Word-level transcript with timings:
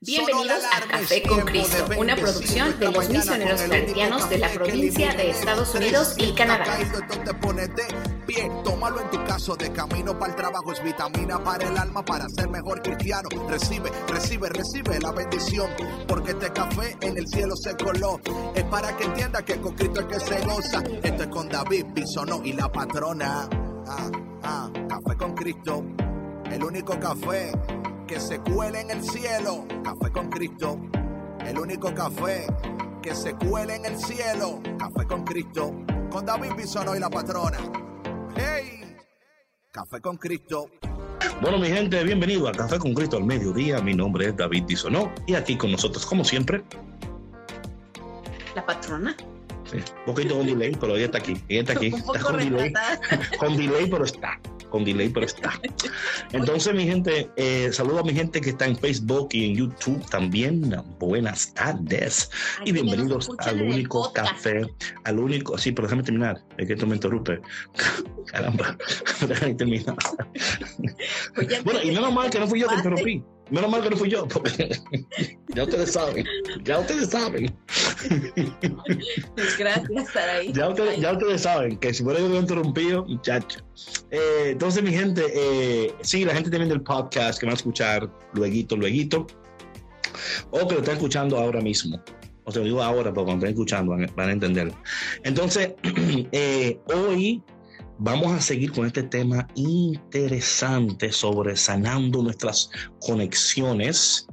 Bienvenidos 0.00 0.62
a 0.72 0.86
Café 0.86 1.22
con 1.24 1.40
Cristo, 1.40 1.84
una 1.98 2.14
producción 2.14 2.78
de 2.78 2.92
los 2.92 3.08
misioneros 3.08 3.60
claretianos 3.62 4.30
de 4.30 4.38
la 4.38 4.48
provincia 4.48 5.12
de 5.12 5.30
Estados 5.30 5.74
Unidos 5.74 6.14
y 6.18 6.32
Canadá. 6.34 6.78
Tómalo 8.64 9.00
en 9.00 9.10
tu 9.10 9.24
caso 9.24 9.56
de 9.56 9.72
camino 9.72 10.16
para 10.16 10.32
el 10.32 10.36
trabajo 10.36 10.72
es 10.72 10.82
vitamina 10.84 11.42
para 11.42 11.68
el 11.68 11.76
alma 11.76 12.04
para 12.04 12.28
ser 12.28 12.48
mejor 12.48 12.80
cristiano. 12.80 13.28
Recibe, 13.48 13.90
recibe, 14.06 14.48
recibe 14.50 15.00
la 15.00 15.10
bendición 15.10 15.68
porque 16.06 16.30
este 16.30 16.52
café 16.52 16.96
en 17.00 17.18
el 17.18 17.26
cielo 17.26 17.56
se 17.56 17.74
coló. 17.76 18.20
Es 18.54 18.64
para 18.64 18.96
que 18.96 19.04
entienda 19.04 19.44
que 19.44 19.60
con 19.60 19.74
Cristo 19.74 20.00
es 20.00 20.06
que 20.06 20.20
se 20.20 20.40
goza. 20.44 20.82
Esto 21.02 21.22
es 21.24 21.28
con 21.28 21.48
David 21.48 21.86
Bisonó 21.92 22.40
y 22.44 22.52
la 22.52 22.70
patrona. 22.70 23.48
Ah, 23.88 24.10
ah, 24.44 24.70
café 24.88 25.16
con 25.16 25.34
Cristo, 25.34 25.84
el 26.50 26.62
único 26.62 26.98
café 27.00 27.52
que 28.08 28.18
se 28.18 28.40
cuele 28.40 28.80
en 28.80 28.90
el 28.90 29.04
cielo. 29.04 29.66
Café 29.84 30.10
con 30.10 30.30
Cristo, 30.30 30.80
el 31.44 31.58
único 31.58 31.94
café 31.94 32.46
que 33.02 33.14
se 33.14 33.34
cuele 33.34 33.76
en 33.76 33.84
el 33.84 33.98
cielo. 33.98 34.60
Café 34.78 35.06
con 35.06 35.24
Cristo, 35.24 35.84
con 36.10 36.24
David 36.24 36.52
Bisonó 36.56 36.96
y 36.96 37.00
la 37.00 37.10
patrona. 37.10 37.58
¡Hey! 38.34 38.96
Café 39.70 40.00
con 40.00 40.16
Cristo. 40.16 40.70
Bueno, 41.42 41.58
mi 41.58 41.68
gente, 41.68 42.02
bienvenido 42.02 42.48
a 42.48 42.52
Café 42.52 42.78
con 42.78 42.94
Cristo 42.94 43.18
al 43.18 43.24
mediodía. 43.24 43.80
Mi 43.80 43.94
nombre 43.94 44.28
es 44.28 44.36
David 44.36 44.64
Bisonó 44.66 45.12
y 45.26 45.34
aquí 45.34 45.56
con 45.56 45.70
nosotros, 45.70 46.06
como 46.06 46.24
siempre, 46.24 46.64
La 48.54 48.64
patrona. 48.64 49.14
Sí, 49.70 49.76
un 49.76 50.04
poquito 50.06 50.36
con 50.36 50.46
delay, 50.46 50.74
pero 50.80 50.96
ella 50.96 51.06
está 51.06 51.18
aquí. 51.18 51.36
Ella 51.48 51.60
está 51.60 51.72
aquí. 51.74 51.86
Está 51.94 52.20
con 52.20 52.38
delay. 52.38 52.72
Con 53.38 53.56
delay, 53.56 53.90
pero 53.90 54.04
está. 54.04 54.40
Con 54.70 54.84
delay, 54.84 55.08
pero 55.10 55.26
está. 55.26 55.60
Entonces, 56.32 56.74
mi 56.74 56.84
gente, 56.84 57.30
eh, 57.36 57.70
saludo 57.72 58.00
a 58.00 58.02
mi 58.02 58.14
gente 58.14 58.40
que 58.40 58.50
está 58.50 58.66
en 58.66 58.76
Facebook 58.76 59.28
y 59.32 59.46
en 59.46 59.56
YouTube 59.56 60.04
también. 60.08 60.74
Buenas 60.98 61.52
tardes. 61.54 62.30
Ay, 62.60 62.68
Y 62.68 62.72
bienvenidos 62.72 63.30
al 63.38 63.62
único 63.62 64.12
café, 64.12 64.66
al 65.04 65.18
único, 65.18 65.56
sí, 65.58 65.72
pero 65.72 65.86
déjame 65.86 66.02
terminar, 66.02 66.42
es 66.56 66.66
que 66.66 66.72
esto 66.74 66.86
me 66.86 66.96
interrumpe. 66.96 67.40
Caramba, 68.26 68.76
déjame 69.28 69.54
terminar. 69.54 69.96
Pues 71.34 71.64
Bueno, 71.64 71.82
y 71.82 71.90
menos 71.90 72.12
mal 72.12 72.30
que 72.30 72.38
no 72.38 72.46
fui 72.46 72.60
yo 72.60 72.68
que 72.68 72.74
interrumpí. 72.74 73.24
Menos 73.50 73.70
mal 73.70 73.82
que 73.82 73.90
no 73.90 73.96
fui 73.96 74.10
yo, 74.10 74.26
porque 74.28 74.68
ya 75.54 75.62
ustedes 75.64 75.92
saben, 75.92 76.26
ya 76.64 76.78
ustedes 76.80 77.10
saben, 77.10 77.54
Pues 79.34 79.58
gracias, 79.58 80.08
Saraí. 80.12 80.52
ya 80.52 80.68
ustedes, 80.68 81.00
ya 81.00 81.12
ustedes 81.12 81.42
saben 81.42 81.78
que 81.78 81.94
si 81.94 82.02
fuera 82.02 82.20
yo 82.20 82.30
que 82.30 82.36
interrumpido, 82.36 83.04
muchacho. 83.06 83.60
Eh, 84.10 84.50
entonces, 84.50 84.82
mi 84.82 84.92
gente, 84.92 85.22
eh, 85.34 85.94
sí, 86.02 86.24
la 86.24 86.34
gente 86.34 86.50
también 86.50 86.68
del 86.68 86.82
podcast 86.82 87.40
que 87.40 87.46
van 87.46 87.54
a 87.54 87.56
escuchar 87.56 88.10
lueguito, 88.34 88.76
lueguito, 88.76 89.26
o 90.50 90.68
que 90.68 90.74
lo 90.74 90.80
están 90.80 90.96
escuchando 90.96 91.38
ahora 91.38 91.60
mismo. 91.60 92.02
O 92.44 92.50
sea, 92.50 92.62
digo 92.62 92.82
ahora, 92.82 93.12
pero 93.12 93.24
cuando 93.26 93.46
estén 93.46 93.50
escuchando 93.50 93.92
van, 93.92 94.10
van 94.16 94.28
a 94.28 94.32
entender. 94.32 94.72
Entonces, 95.22 95.72
eh, 96.32 96.78
hoy 96.86 97.42
vamos 97.98 98.32
a 98.32 98.40
seguir 98.40 98.72
con 98.72 98.86
este 98.86 99.02
tema 99.02 99.46
interesante 99.56 101.12
sobre 101.12 101.56
sanando 101.56 102.22
nuestras 102.22 102.70
conexiones. 103.00 104.26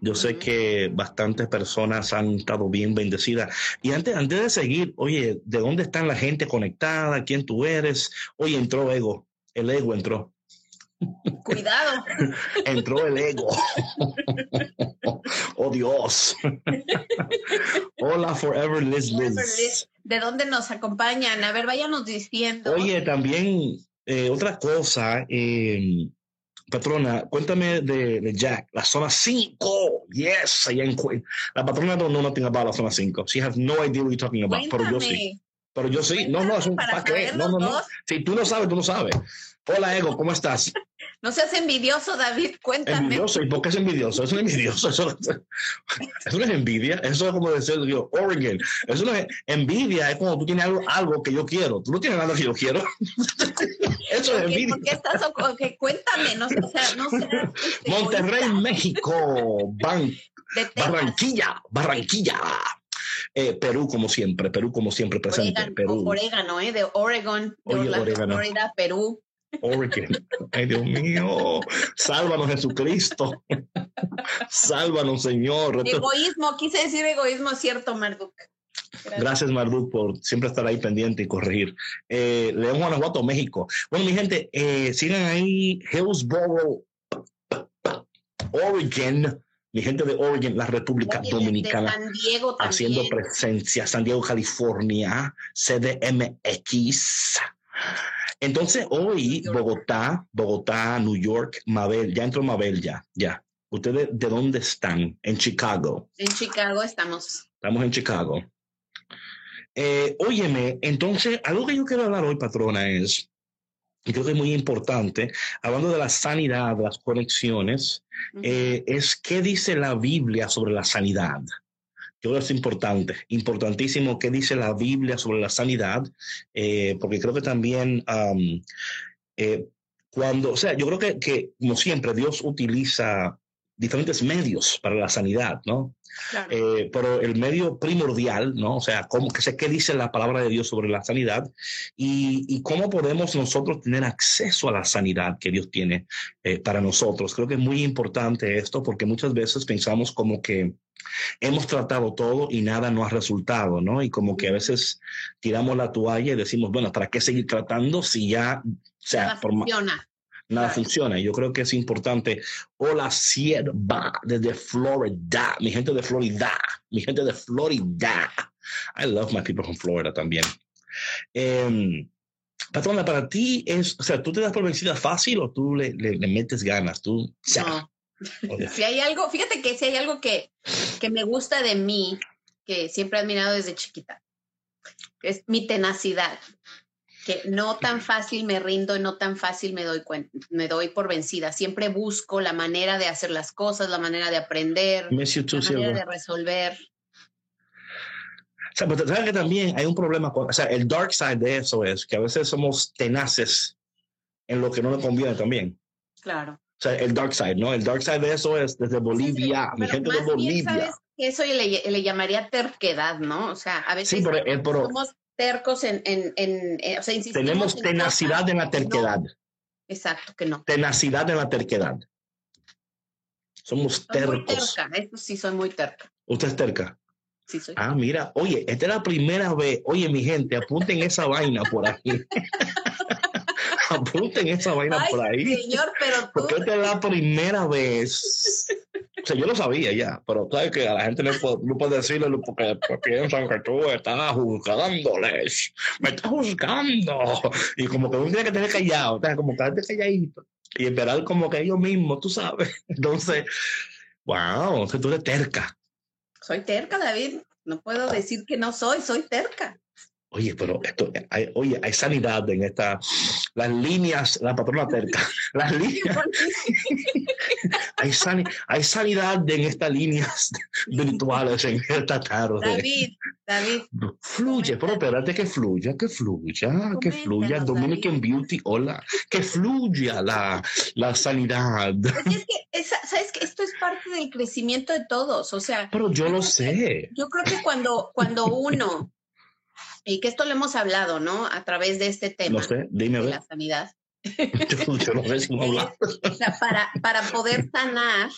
Yo 0.00 0.14
sé 0.14 0.38
que 0.38 0.88
bastantes 0.92 1.48
personas 1.48 2.12
han 2.12 2.36
estado 2.36 2.68
bien 2.68 2.94
bendecidas. 2.94 3.54
Y 3.82 3.92
antes, 3.92 4.14
antes 4.14 4.40
de 4.40 4.50
seguir, 4.50 4.94
oye, 4.96 5.40
¿de 5.44 5.58
dónde 5.58 5.82
están 5.82 6.06
la 6.06 6.14
gente 6.14 6.46
conectada? 6.46 7.24
¿Quién 7.24 7.44
tú 7.44 7.64
eres? 7.64 8.10
Oye, 8.36 8.56
entró 8.56 8.90
ego. 8.92 9.26
El 9.54 9.70
ego 9.70 9.94
entró. 9.94 10.32
Cuidado. 11.44 12.04
Entró 12.64 13.06
el 13.06 13.18
ego. 13.18 13.46
oh 15.56 15.70
Dios. 15.70 16.36
Hola, 18.00 18.34
Forever 18.34 18.82
Liz 18.82 19.12
Liz. 19.12 19.88
¿De 20.08 20.20
dónde 20.20 20.46
nos 20.46 20.70
acompañan? 20.70 21.44
A 21.44 21.52
ver, 21.52 21.66
váyanos 21.66 22.06
diciendo. 22.06 22.72
Oye, 22.72 23.02
también 23.02 23.76
eh, 24.06 24.30
otra 24.30 24.58
cosa, 24.58 25.26
eh, 25.28 26.08
patrona, 26.70 27.24
cuéntame 27.28 27.82
de, 27.82 28.18
de 28.22 28.32
Jack, 28.32 28.68
la 28.72 28.86
zona 28.86 29.10
5. 29.10 30.06
Yes, 30.10 30.66
allá 30.66 30.84
en 30.84 30.96
La 31.54 31.62
patrona 31.62 31.94
no 31.94 32.08
know 32.08 32.22
nothing 32.22 32.44
about 32.44 32.64
la 32.64 32.72
zona 32.72 32.90
5. 32.90 33.26
She 33.26 33.42
has 33.42 33.58
no 33.58 33.84
idea 33.84 34.02
what 34.02 34.12
you're 34.12 34.16
talking 34.16 34.44
about, 34.44 34.62
pero 34.70 34.90
yo 34.90 34.98
sí. 34.98 35.08
Cuéntame. 35.08 35.40
Pero 35.74 35.88
yo 35.88 36.02
sí. 36.02 36.26
No, 36.28 36.42
no, 36.42 36.56
es 36.56 36.66
un 36.66 36.76
Para 36.76 36.92
¿pa' 36.92 37.04
qué? 37.04 37.26
saber 37.26 37.36
No, 37.36 37.50
no, 37.50 37.58
no. 37.58 37.72
Si 38.06 38.24
tú 38.24 38.34
no 38.34 38.46
sabes, 38.46 38.66
tú 38.66 38.76
no 38.76 38.82
sabes. 38.82 39.14
Hola, 39.66 39.94
Ego, 39.94 40.16
¿cómo 40.16 40.32
estás? 40.32 40.72
No 41.20 41.32
seas 41.32 41.52
envidioso, 41.54 42.16
David. 42.16 42.56
Cuéntame. 42.62 42.98
Envidioso. 42.98 43.42
¿Y 43.42 43.46
por 43.48 43.60
qué 43.60 43.70
es 43.70 43.74
envidioso? 43.76 44.22
Eso 44.22 44.36
es 44.36 44.40
envidioso. 44.40 44.88
Eso, 44.90 45.16
eso 45.18 46.38
no 46.38 46.44
es 46.44 46.50
envidia. 46.50 46.94
Eso 47.02 47.26
es 47.26 47.32
como 47.32 47.50
decir, 47.50 47.74
yo, 47.86 48.08
Oregon. 48.12 48.58
Eso 48.86 49.04
no 49.04 49.14
es 49.14 49.26
envidia. 49.46 50.10
Es 50.12 50.16
cuando 50.16 50.38
tú 50.38 50.46
tienes 50.46 50.64
algo, 50.64 50.80
algo 50.88 51.22
que 51.22 51.32
yo 51.32 51.44
quiero. 51.44 51.82
Tú 51.82 51.90
no 51.90 51.98
tienes 51.98 52.18
nada 52.20 52.34
que 52.34 52.44
yo 52.44 52.52
quiero. 52.52 52.84
Eso 54.10 54.32
es 54.36 54.42
¿Por 54.42 54.46
qué, 54.46 54.54
envidia. 54.54 54.74
por 54.76 54.84
qué 54.84 54.90
estás 54.90 55.22
o- 55.22 55.28
ok, 55.52 55.60
cuéntame, 55.78 56.34
no 56.36 56.48
sé, 56.48 56.56
o 56.62 56.68
sea, 56.68 56.94
no 56.96 57.10
sé. 57.10 57.28
este, 57.66 57.90
Monterrey. 57.90 58.48
México. 58.52 59.72
Ban-. 59.82 60.16
Barranquilla. 60.76 61.60
Barranquilla. 61.70 62.40
Eh, 63.34 63.54
Perú, 63.54 63.86
como 63.88 64.08
siempre. 64.08 64.50
Perú, 64.50 64.72
como 64.72 64.90
siempre, 64.90 65.20
presente. 65.20 65.60
Orégano, 65.60 65.74
Perú. 65.74 66.08
orégano, 66.08 66.60
¿eh? 66.60 66.72
De 66.72 66.86
Oregon, 66.94 67.50
de 67.50 67.56
Oye, 67.64 67.80
Orlando, 67.80 68.02
orégano. 68.02 68.34
Florida, 68.34 68.72
Perú. 68.76 69.20
Oregon. 69.60 70.26
Ay, 70.52 70.66
Dios 70.66 70.84
mío. 70.84 71.60
Sálvanos, 71.96 72.48
Jesucristo. 72.48 73.44
Sálvanos, 74.50 75.22
Señor. 75.22 75.82
Egoísmo, 75.86 76.56
quise 76.56 76.78
decir 76.84 77.04
egoísmo, 77.04 77.50
cierto, 77.54 77.94
Marduk. 77.94 78.34
Gracias. 79.04 79.20
Gracias, 79.20 79.50
Marduk, 79.50 79.90
por 79.90 80.16
siempre 80.18 80.48
estar 80.48 80.66
ahí 80.66 80.78
pendiente 80.78 81.22
y 81.22 81.28
corregir. 81.28 81.74
Eh, 82.08 82.52
León, 82.54 82.78
Guanajuato, 82.78 83.22
México. 83.22 83.66
Bueno, 83.90 84.06
mi 84.06 84.12
gente, 84.12 84.48
eh, 84.52 84.92
sigan 84.94 85.24
ahí 85.24 85.80
Hillsboro, 85.92 86.84
Oregon. 88.52 89.42
Mi 89.72 89.82
gente 89.82 90.04
de 90.04 90.14
Oregon, 90.14 90.56
la 90.56 90.66
República 90.66 91.20
Dominicana. 91.30 91.92
San 91.92 92.12
Diego 92.12 92.56
también. 92.56 92.70
haciendo 92.70 93.08
presencia. 93.08 93.86
San 93.86 94.02
Diego, 94.02 94.22
California, 94.22 95.34
CDMX. 95.54 97.38
Entonces, 98.40 98.86
hoy. 98.90 99.42
Bogotá, 99.52 100.26
Bogotá, 100.32 100.98
New 100.98 101.16
York, 101.16 101.60
Mabel, 101.66 102.14
ya 102.14 102.24
entró 102.24 102.42
Mabel, 102.42 102.80
ya, 102.80 103.04
ya. 103.14 103.42
¿Ustedes 103.70 104.08
de 104.12 104.28
dónde 104.28 104.60
están? 104.60 105.18
En 105.22 105.36
Chicago. 105.36 106.08
En 106.16 106.28
Chicago 106.28 106.82
estamos. 106.82 107.50
Estamos 107.54 107.82
en 107.82 107.90
Chicago. 107.90 108.44
Eh, 109.74 110.16
óyeme, 110.18 110.78
entonces, 110.82 111.40
algo 111.44 111.66
que 111.66 111.76
yo 111.76 111.84
quiero 111.84 112.04
hablar 112.04 112.24
hoy, 112.24 112.36
patrona, 112.36 112.88
es, 112.88 113.30
y 114.04 114.12
creo 114.12 114.24
que 114.24 114.32
es 114.32 114.36
muy 114.36 114.52
importante, 114.52 115.32
hablando 115.62 115.90
de 115.90 115.98
la 115.98 116.08
sanidad, 116.08 116.76
de 116.76 116.84
las 116.84 116.98
conexiones, 116.98 118.04
eh, 118.42 118.82
es 118.86 119.16
qué 119.16 119.42
dice 119.42 119.76
la 119.76 119.94
Biblia 119.94 120.48
sobre 120.48 120.72
la 120.72 120.84
sanidad. 120.84 121.42
Yo 122.20 122.30
creo 122.30 122.40
que 122.40 122.44
es 122.44 122.50
importante, 122.50 123.14
importantísimo 123.28 124.18
qué 124.18 124.30
dice 124.30 124.56
la 124.56 124.74
Biblia 124.74 125.18
sobre 125.18 125.40
la 125.40 125.48
sanidad, 125.48 126.02
eh, 126.52 126.96
porque 127.00 127.20
creo 127.20 127.32
que 127.32 127.40
también 127.40 128.02
am, 128.06 128.62
eh, 129.36 129.66
cuando, 130.10 130.52
o 130.52 130.56
sea, 130.56 130.76
yo 130.76 130.86
creo 130.86 130.98
que, 130.98 131.18
que, 131.18 131.50
como 131.58 131.76
siempre, 131.76 132.14
Dios 132.14 132.40
utiliza 132.42 133.38
diferentes 133.78 134.22
medios 134.22 134.78
para 134.82 134.96
la 134.96 135.08
sanidad, 135.08 135.60
¿no? 135.64 135.94
Claro. 136.30 136.48
Eh, 136.50 136.90
pero 136.92 137.20
el 137.20 137.36
medio 137.38 137.78
primordial, 137.78 138.54
¿no? 138.56 138.76
O 138.76 138.80
sea, 138.80 139.04
cómo, 139.04 139.28
que 139.28 139.40
sé 139.40 139.56
qué 139.56 139.68
dice 139.68 139.94
la 139.94 140.10
palabra 140.10 140.42
de 140.42 140.48
Dios 140.48 140.66
sobre 140.66 140.88
la 140.88 141.02
sanidad 141.04 141.48
y, 141.96 142.44
y 142.48 142.60
cómo 142.62 142.90
podemos 142.90 143.36
nosotros 143.36 143.82
tener 143.82 144.02
acceso 144.04 144.68
a 144.68 144.72
la 144.72 144.84
sanidad 144.84 145.38
que 145.38 145.52
Dios 145.52 145.70
tiene 145.70 146.06
eh, 146.42 146.58
para 146.58 146.80
nosotros. 146.80 147.34
Creo 147.34 147.46
que 147.46 147.54
es 147.54 147.60
muy 147.60 147.84
importante 147.84 148.58
esto 148.58 148.82
porque 148.82 149.06
muchas 149.06 149.32
veces 149.32 149.64
pensamos 149.64 150.10
como 150.10 150.42
que 150.42 150.74
hemos 151.40 151.68
tratado 151.68 152.12
todo 152.14 152.48
y 152.50 152.62
nada 152.62 152.90
no 152.90 153.04
ha 153.04 153.08
resultado, 153.08 153.80
¿no? 153.80 154.02
Y 154.02 154.10
como 154.10 154.36
que 154.36 154.48
a 154.48 154.52
veces 154.52 155.00
tiramos 155.38 155.76
la 155.76 155.92
toalla 155.92 156.32
y 156.32 156.36
decimos, 156.36 156.72
bueno, 156.72 156.90
¿para 156.90 157.06
qué 157.06 157.20
seguir 157.20 157.46
tratando 157.46 158.02
si 158.02 158.28
ya, 158.28 158.60
o 158.64 158.70
sea, 158.98 159.34
ma- 159.34 159.40
funciona. 159.40 160.08
Nada 160.48 160.70
funciona. 160.70 161.18
Yo 161.18 161.32
creo 161.32 161.52
que 161.52 161.62
es 161.62 161.74
importante. 161.74 162.42
Hola, 162.76 163.10
sierva 163.10 164.12
desde 164.22 164.54
Florida, 164.54 165.56
mi 165.60 165.70
gente 165.70 165.92
de 165.92 166.02
Florida, 166.02 166.58
mi 166.90 167.00
gente 167.02 167.24
de 167.24 167.32
Florida. 167.32 168.32
I 168.96 169.06
love 169.06 169.32
my 169.32 169.42
people 169.42 169.64
from 169.64 169.76
Florida 169.76 170.12
también. 170.12 170.44
Em, 171.34 172.08
patrona, 172.72 173.04
para 173.04 173.28
ti 173.28 173.64
es, 173.66 173.96
o 173.98 174.02
sea, 174.02 174.22
¿tú 174.22 174.32
te 174.32 174.40
das 174.40 174.52
por 174.52 174.64
vencida 174.64 174.94
fácil 174.94 175.38
o 175.40 175.50
tú 175.50 175.74
le, 175.76 175.92
le- 175.94 176.16
le 176.18 176.26
metes 176.28 176.62
ganas? 176.62 177.00
Tú, 177.02 177.20
o 177.24 177.34
sea, 177.42 177.64
No. 177.64 177.90
Si 178.74 178.82
hay 178.82 178.98
algo, 178.98 179.30
fíjate 179.30 179.62
que 179.62 179.78
si 179.78 179.84
hay 179.84 179.96
algo 179.96 180.20
que, 180.20 180.50
que 181.00 181.08
me 181.08 181.22
gusta 181.22 181.62
de 181.62 181.76
mí, 181.76 182.18
que 182.64 182.88
siempre 182.88 183.18
he 183.18 183.22
admirado 183.22 183.54
desde 183.54 183.76
chiquita, 183.76 184.22
es 185.22 185.44
mi 185.46 185.68
tenacidad. 185.68 186.38
Que 187.28 187.42
no 187.44 187.76
tan 187.76 188.00
fácil 188.00 188.46
me 188.46 188.58
rindo 188.58 188.98
no 188.98 189.18
tan 189.18 189.36
fácil 189.36 189.74
me 189.74 189.84
doy, 189.84 190.02
me 190.48 190.66
doy 190.66 190.88
por 190.88 191.08
vencida. 191.08 191.52
Siempre 191.52 191.90
busco 191.90 192.40
la 192.40 192.54
manera 192.54 192.96
de 192.96 193.06
hacer 193.06 193.30
las 193.30 193.52
cosas, 193.52 193.90
la 193.90 193.98
manera 193.98 194.30
de 194.30 194.38
aprender, 194.38 195.08
la 195.10 195.18
manera 195.18 195.92
de 195.92 196.06
resolver. 196.06 196.72
O 196.72 196.76
sea, 198.74 198.88
pero 198.88 199.06
sabes 199.06 199.24
que 199.24 199.32
también 199.34 199.78
hay 199.78 199.84
un 199.84 199.94
problema 199.94 200.32
con, 200.32 200.48
o 200.48 200.52
sea, 200.54 200.64
el 200.66 200.88
dark 200.88 201.12
side 201.12 201.36
de 201.36 201.58
eso 201.58 201.84
es 201.84 202.06
que 202.06 202.16
a 202.16 202.20
veces 202.20 202.48
somos 202.48 202.94
tenaces 202.94 203.76
en 204.46 204.62
lo 204.62 204.70
que 204.70 204.80
no 204.80 204.90
nos 204.90 205.04
conviene 205.04 205.34
también. 205.34 205.78
Claro. 206.22 206.54
O 206.54 206.80
sea, 206.80 206.94
el 206.94 207.12
dark 207.12 207.34
side, 207.34 207.56
¿no? 207.56 207.74
El 207.74 207.84
dark 207.84 208.00
side 208.00 208.20
de 208.20 208.32
eso 208.32 208.56
es 208.56 208.78
desde 208.78 209.00
Bolivia, 209.00 209.70
mi 209.76 209.86
gente 209.86 210.10
de 210.10 210.22
Bolivia. 210.22 210.94
eso 211.18 211.44
le, 211.44 211.82
le, 211.90 212.02
llamaría 212.02 212.48
terquedad, 212.48 213.18
¿no? 213.18 213.50
O 213.50 213.56
sea, 213.56 213.80
a 213.80 213.94
veces 213.94 214.24
somos 214.24 215.14
tercos 215.38 215.84
en, 215.84 216.02
en, 216.04 216.32
en, 216.36 216.78
eh, 216.82 216.98
o 216.98 217.02
sea, 217.02 217.14
Tenemos 217.32 217.76
tenacidad 217.76 218.46
en 218.50 218.58
la 218.58 218.70
terquedad. 218.70 219.20
exacto, 219.86 220.34
que 220.36 220.44
no. 220.44 220.64
Tenacidad 220.64 221.30
en 221.30 221.36
la 221.36 221.48
terquedad. 221.48 221.96
Somos 223.54 224.06
tercos. 224.08 224.74
terca, 224.74 224.96
eso 224.96 225.16
sí, 225.16 225.36
soy 225.36 225.52
muy 225.52 225.70
terca. 225.70 226.12
¿Usted 226.26 226.48
es 226.48 226.56
terca? 226.56 226.98
Sí, 227.46 227.60
soy. 227.60 227.74
Ah, 227.78 227.94
mira, 227.94 228.32
oye, 228.34 228.64
esta 228.66 228.86
es 228.86 228.94
la 228.94 229.02
primera 229.02 229.54
vez. 229.54 229.80
Oye, 229.84 230.08
mi 230.08 230.24
gente, 230.24 230.56
apunten 230.56 231.02
esa 231.02 231.26
vaina 231.26 231.62
por 231.70 231.88
aquí. 231.88 232.10
apunten 233.90 234.48
esa 234.48 234.74
vaina 234.74 235.06
por 235.08 235.24
ahí. 235.24 235.44
Señor, 235.44 235.92
pero 236.00 236.24
tú... 236.24 236.30
Porque 236.34 236.56
esta 236.56 236.74
es 236.74 236.80
la 236.80 237.00
primera 237.00 237.66
vez 237.68 238.66
yo 239.34 239.46
lo 239.46 239.54
sabía 239.54 239.92
ya, 239.92 240.22
pero 240.26 240.48
sabes 240.50 240.70
que 240.70 240.88
a 240.88 240.94
la 240.94 241.04
gente 241.04 241.22
no 241.22 241.32
puede, 241.78 241.96
decirle 241.96 242.28
porque 242.44 242.78
piensan 243.02 243.48
que 243.48 243.60
tú 243.60 243.88
estás 243.88 244.32
juzgándoles, 244.32 245.74
me 246.00 246.10
estás 246.10 246.30
juzgando. 246.30 247.40
Y 247.76 247.86
como 247.86 248.10
que 248.10 248.16
uno 248.16 248.26
tiene 248.26 248.44
que 248.44 248.52
tener 248.52 248.70
callado, 248.70 249.16
o 249.16 249.20
sea, 249.20 249.36
como 249.36 249.56
quedarte 249.56 249.82
calladito 249.82 250.46
y 250.76 250.86
esperar 250.86 251.24
como 251.24 251.48
que 251.50 251.60
ellos 251.60 251.78
mismos, 251.78 252.20
tú 252.20 252.28
sabes. 252.28 252.84
Entonces, 252.88 253.44
wow, 254.24 254.82
o 254.82 254.86
tú 254.86 255.08
eres 255.08 255.24
terca. 255.24 255.76
Soy 256.40 256.60
terca, 256.60 256.98
David. 256.98 257.38
No 257.64 257.80
puedo 257.80 258.10
decir 258.10 258.44
que 258.46 258.56
no 258.56 258.72
soy, 258.72 259.00
soy 259.00 259.22
terca. 259.22 259.78
Oye, 260.30 260.54
pero 260.54 260.78
esto, 260.84 261.10
hay, 261.30 261.50
oye, 261.54 261.80
hay 261.82 261.92
sanidad 261.94 262.48
en 262.50 262.62
esta, 262.62 263.00
las 263.54 263.70
líneas, 263.70 264.38
la 264.42 264.54
patrona 264.54 264.86
terca, 264.86 265.26
las 265.54 265.72
líneas, 265.72 266.18
hay, 267.96 268.44
hay 268.66 268.84
sanidad 268.84 269.48
en 269.48 269.60
estas 269.62 269.90
líneas 269.90 270.50
virtuales 270.86 271.64
en 271.64 271.80
esta 271.88 272.20
tarde. 272.20 272.60
David, 272.60 273.16
David. 273.46 273.82
Fluye, 274.20 274.76
pero 274.76 274.92
espérate 274.92 275.34
que 275.34 275.46
fluya, 275.46 275.96
que 275.96 276.08
fluya, 276.08 276.90
que 277.00 277.10
fluya, 277.10 277.60
Dominican 277.60 278.20
Beauty, 278.20 278.60
hola, 278.64 279.02
que 279.30 279.42
fluya 279.42 280.20
la, 280.20 280.62
la 280.94 281.14
sanidad. 281.14 281.94
Es 282.04 282.44
que, 282.44 282.84
sabes 282.84 283.32
que 283.32 283.46
esto 283.46 283.62
es 283.62 283.72
parte 283.80 284.10
del 284.10 284.28
crecimiento 284.28 284.92
de 284.92 285.06
todos, 285.08 285.54
o 285.54 285.60
sea. 285.60 285.88
Pero 285.90 286.12
yo 286.12 286.28
lo 286.28 286.42
sé. 286.42 287.08
Yo 287.14 287.28
creo 287.28 287.44
que 287.44 287.62
cuando, 287.62 288.10
cuando 288.12 288.44
uno 288.46 289.10
y 290.08 290.20
que 290.20 290.28
esto 290.28 290.44
lo 290.44 290.52
hemos 290.52 290.74
hablado, 290.74 291.20
¿no? 291.20 291.46
A 291.46 291.64
través 291.64 291.98
de 291.98 292.06
este 292.06 292.30
tema. 292.30 292.60
No 292.60 292.64
sé, 292.64 292.86
dime. 292.90 293.20
De 293.20 293.30
la 293.30 293.42
sanidad. 293.42 293.90
Yo, 294.24 295.14
no 295.14 295.22
sé 295.24 295.40
si 295.40 295.54
hablar. 295.54 295.94
o 296.00 296.34
sea, 296.34 296.56
para, 296.58 296.90
para 297.02 297.22
poder 297.30 297.70
sanar, 297.70 298.30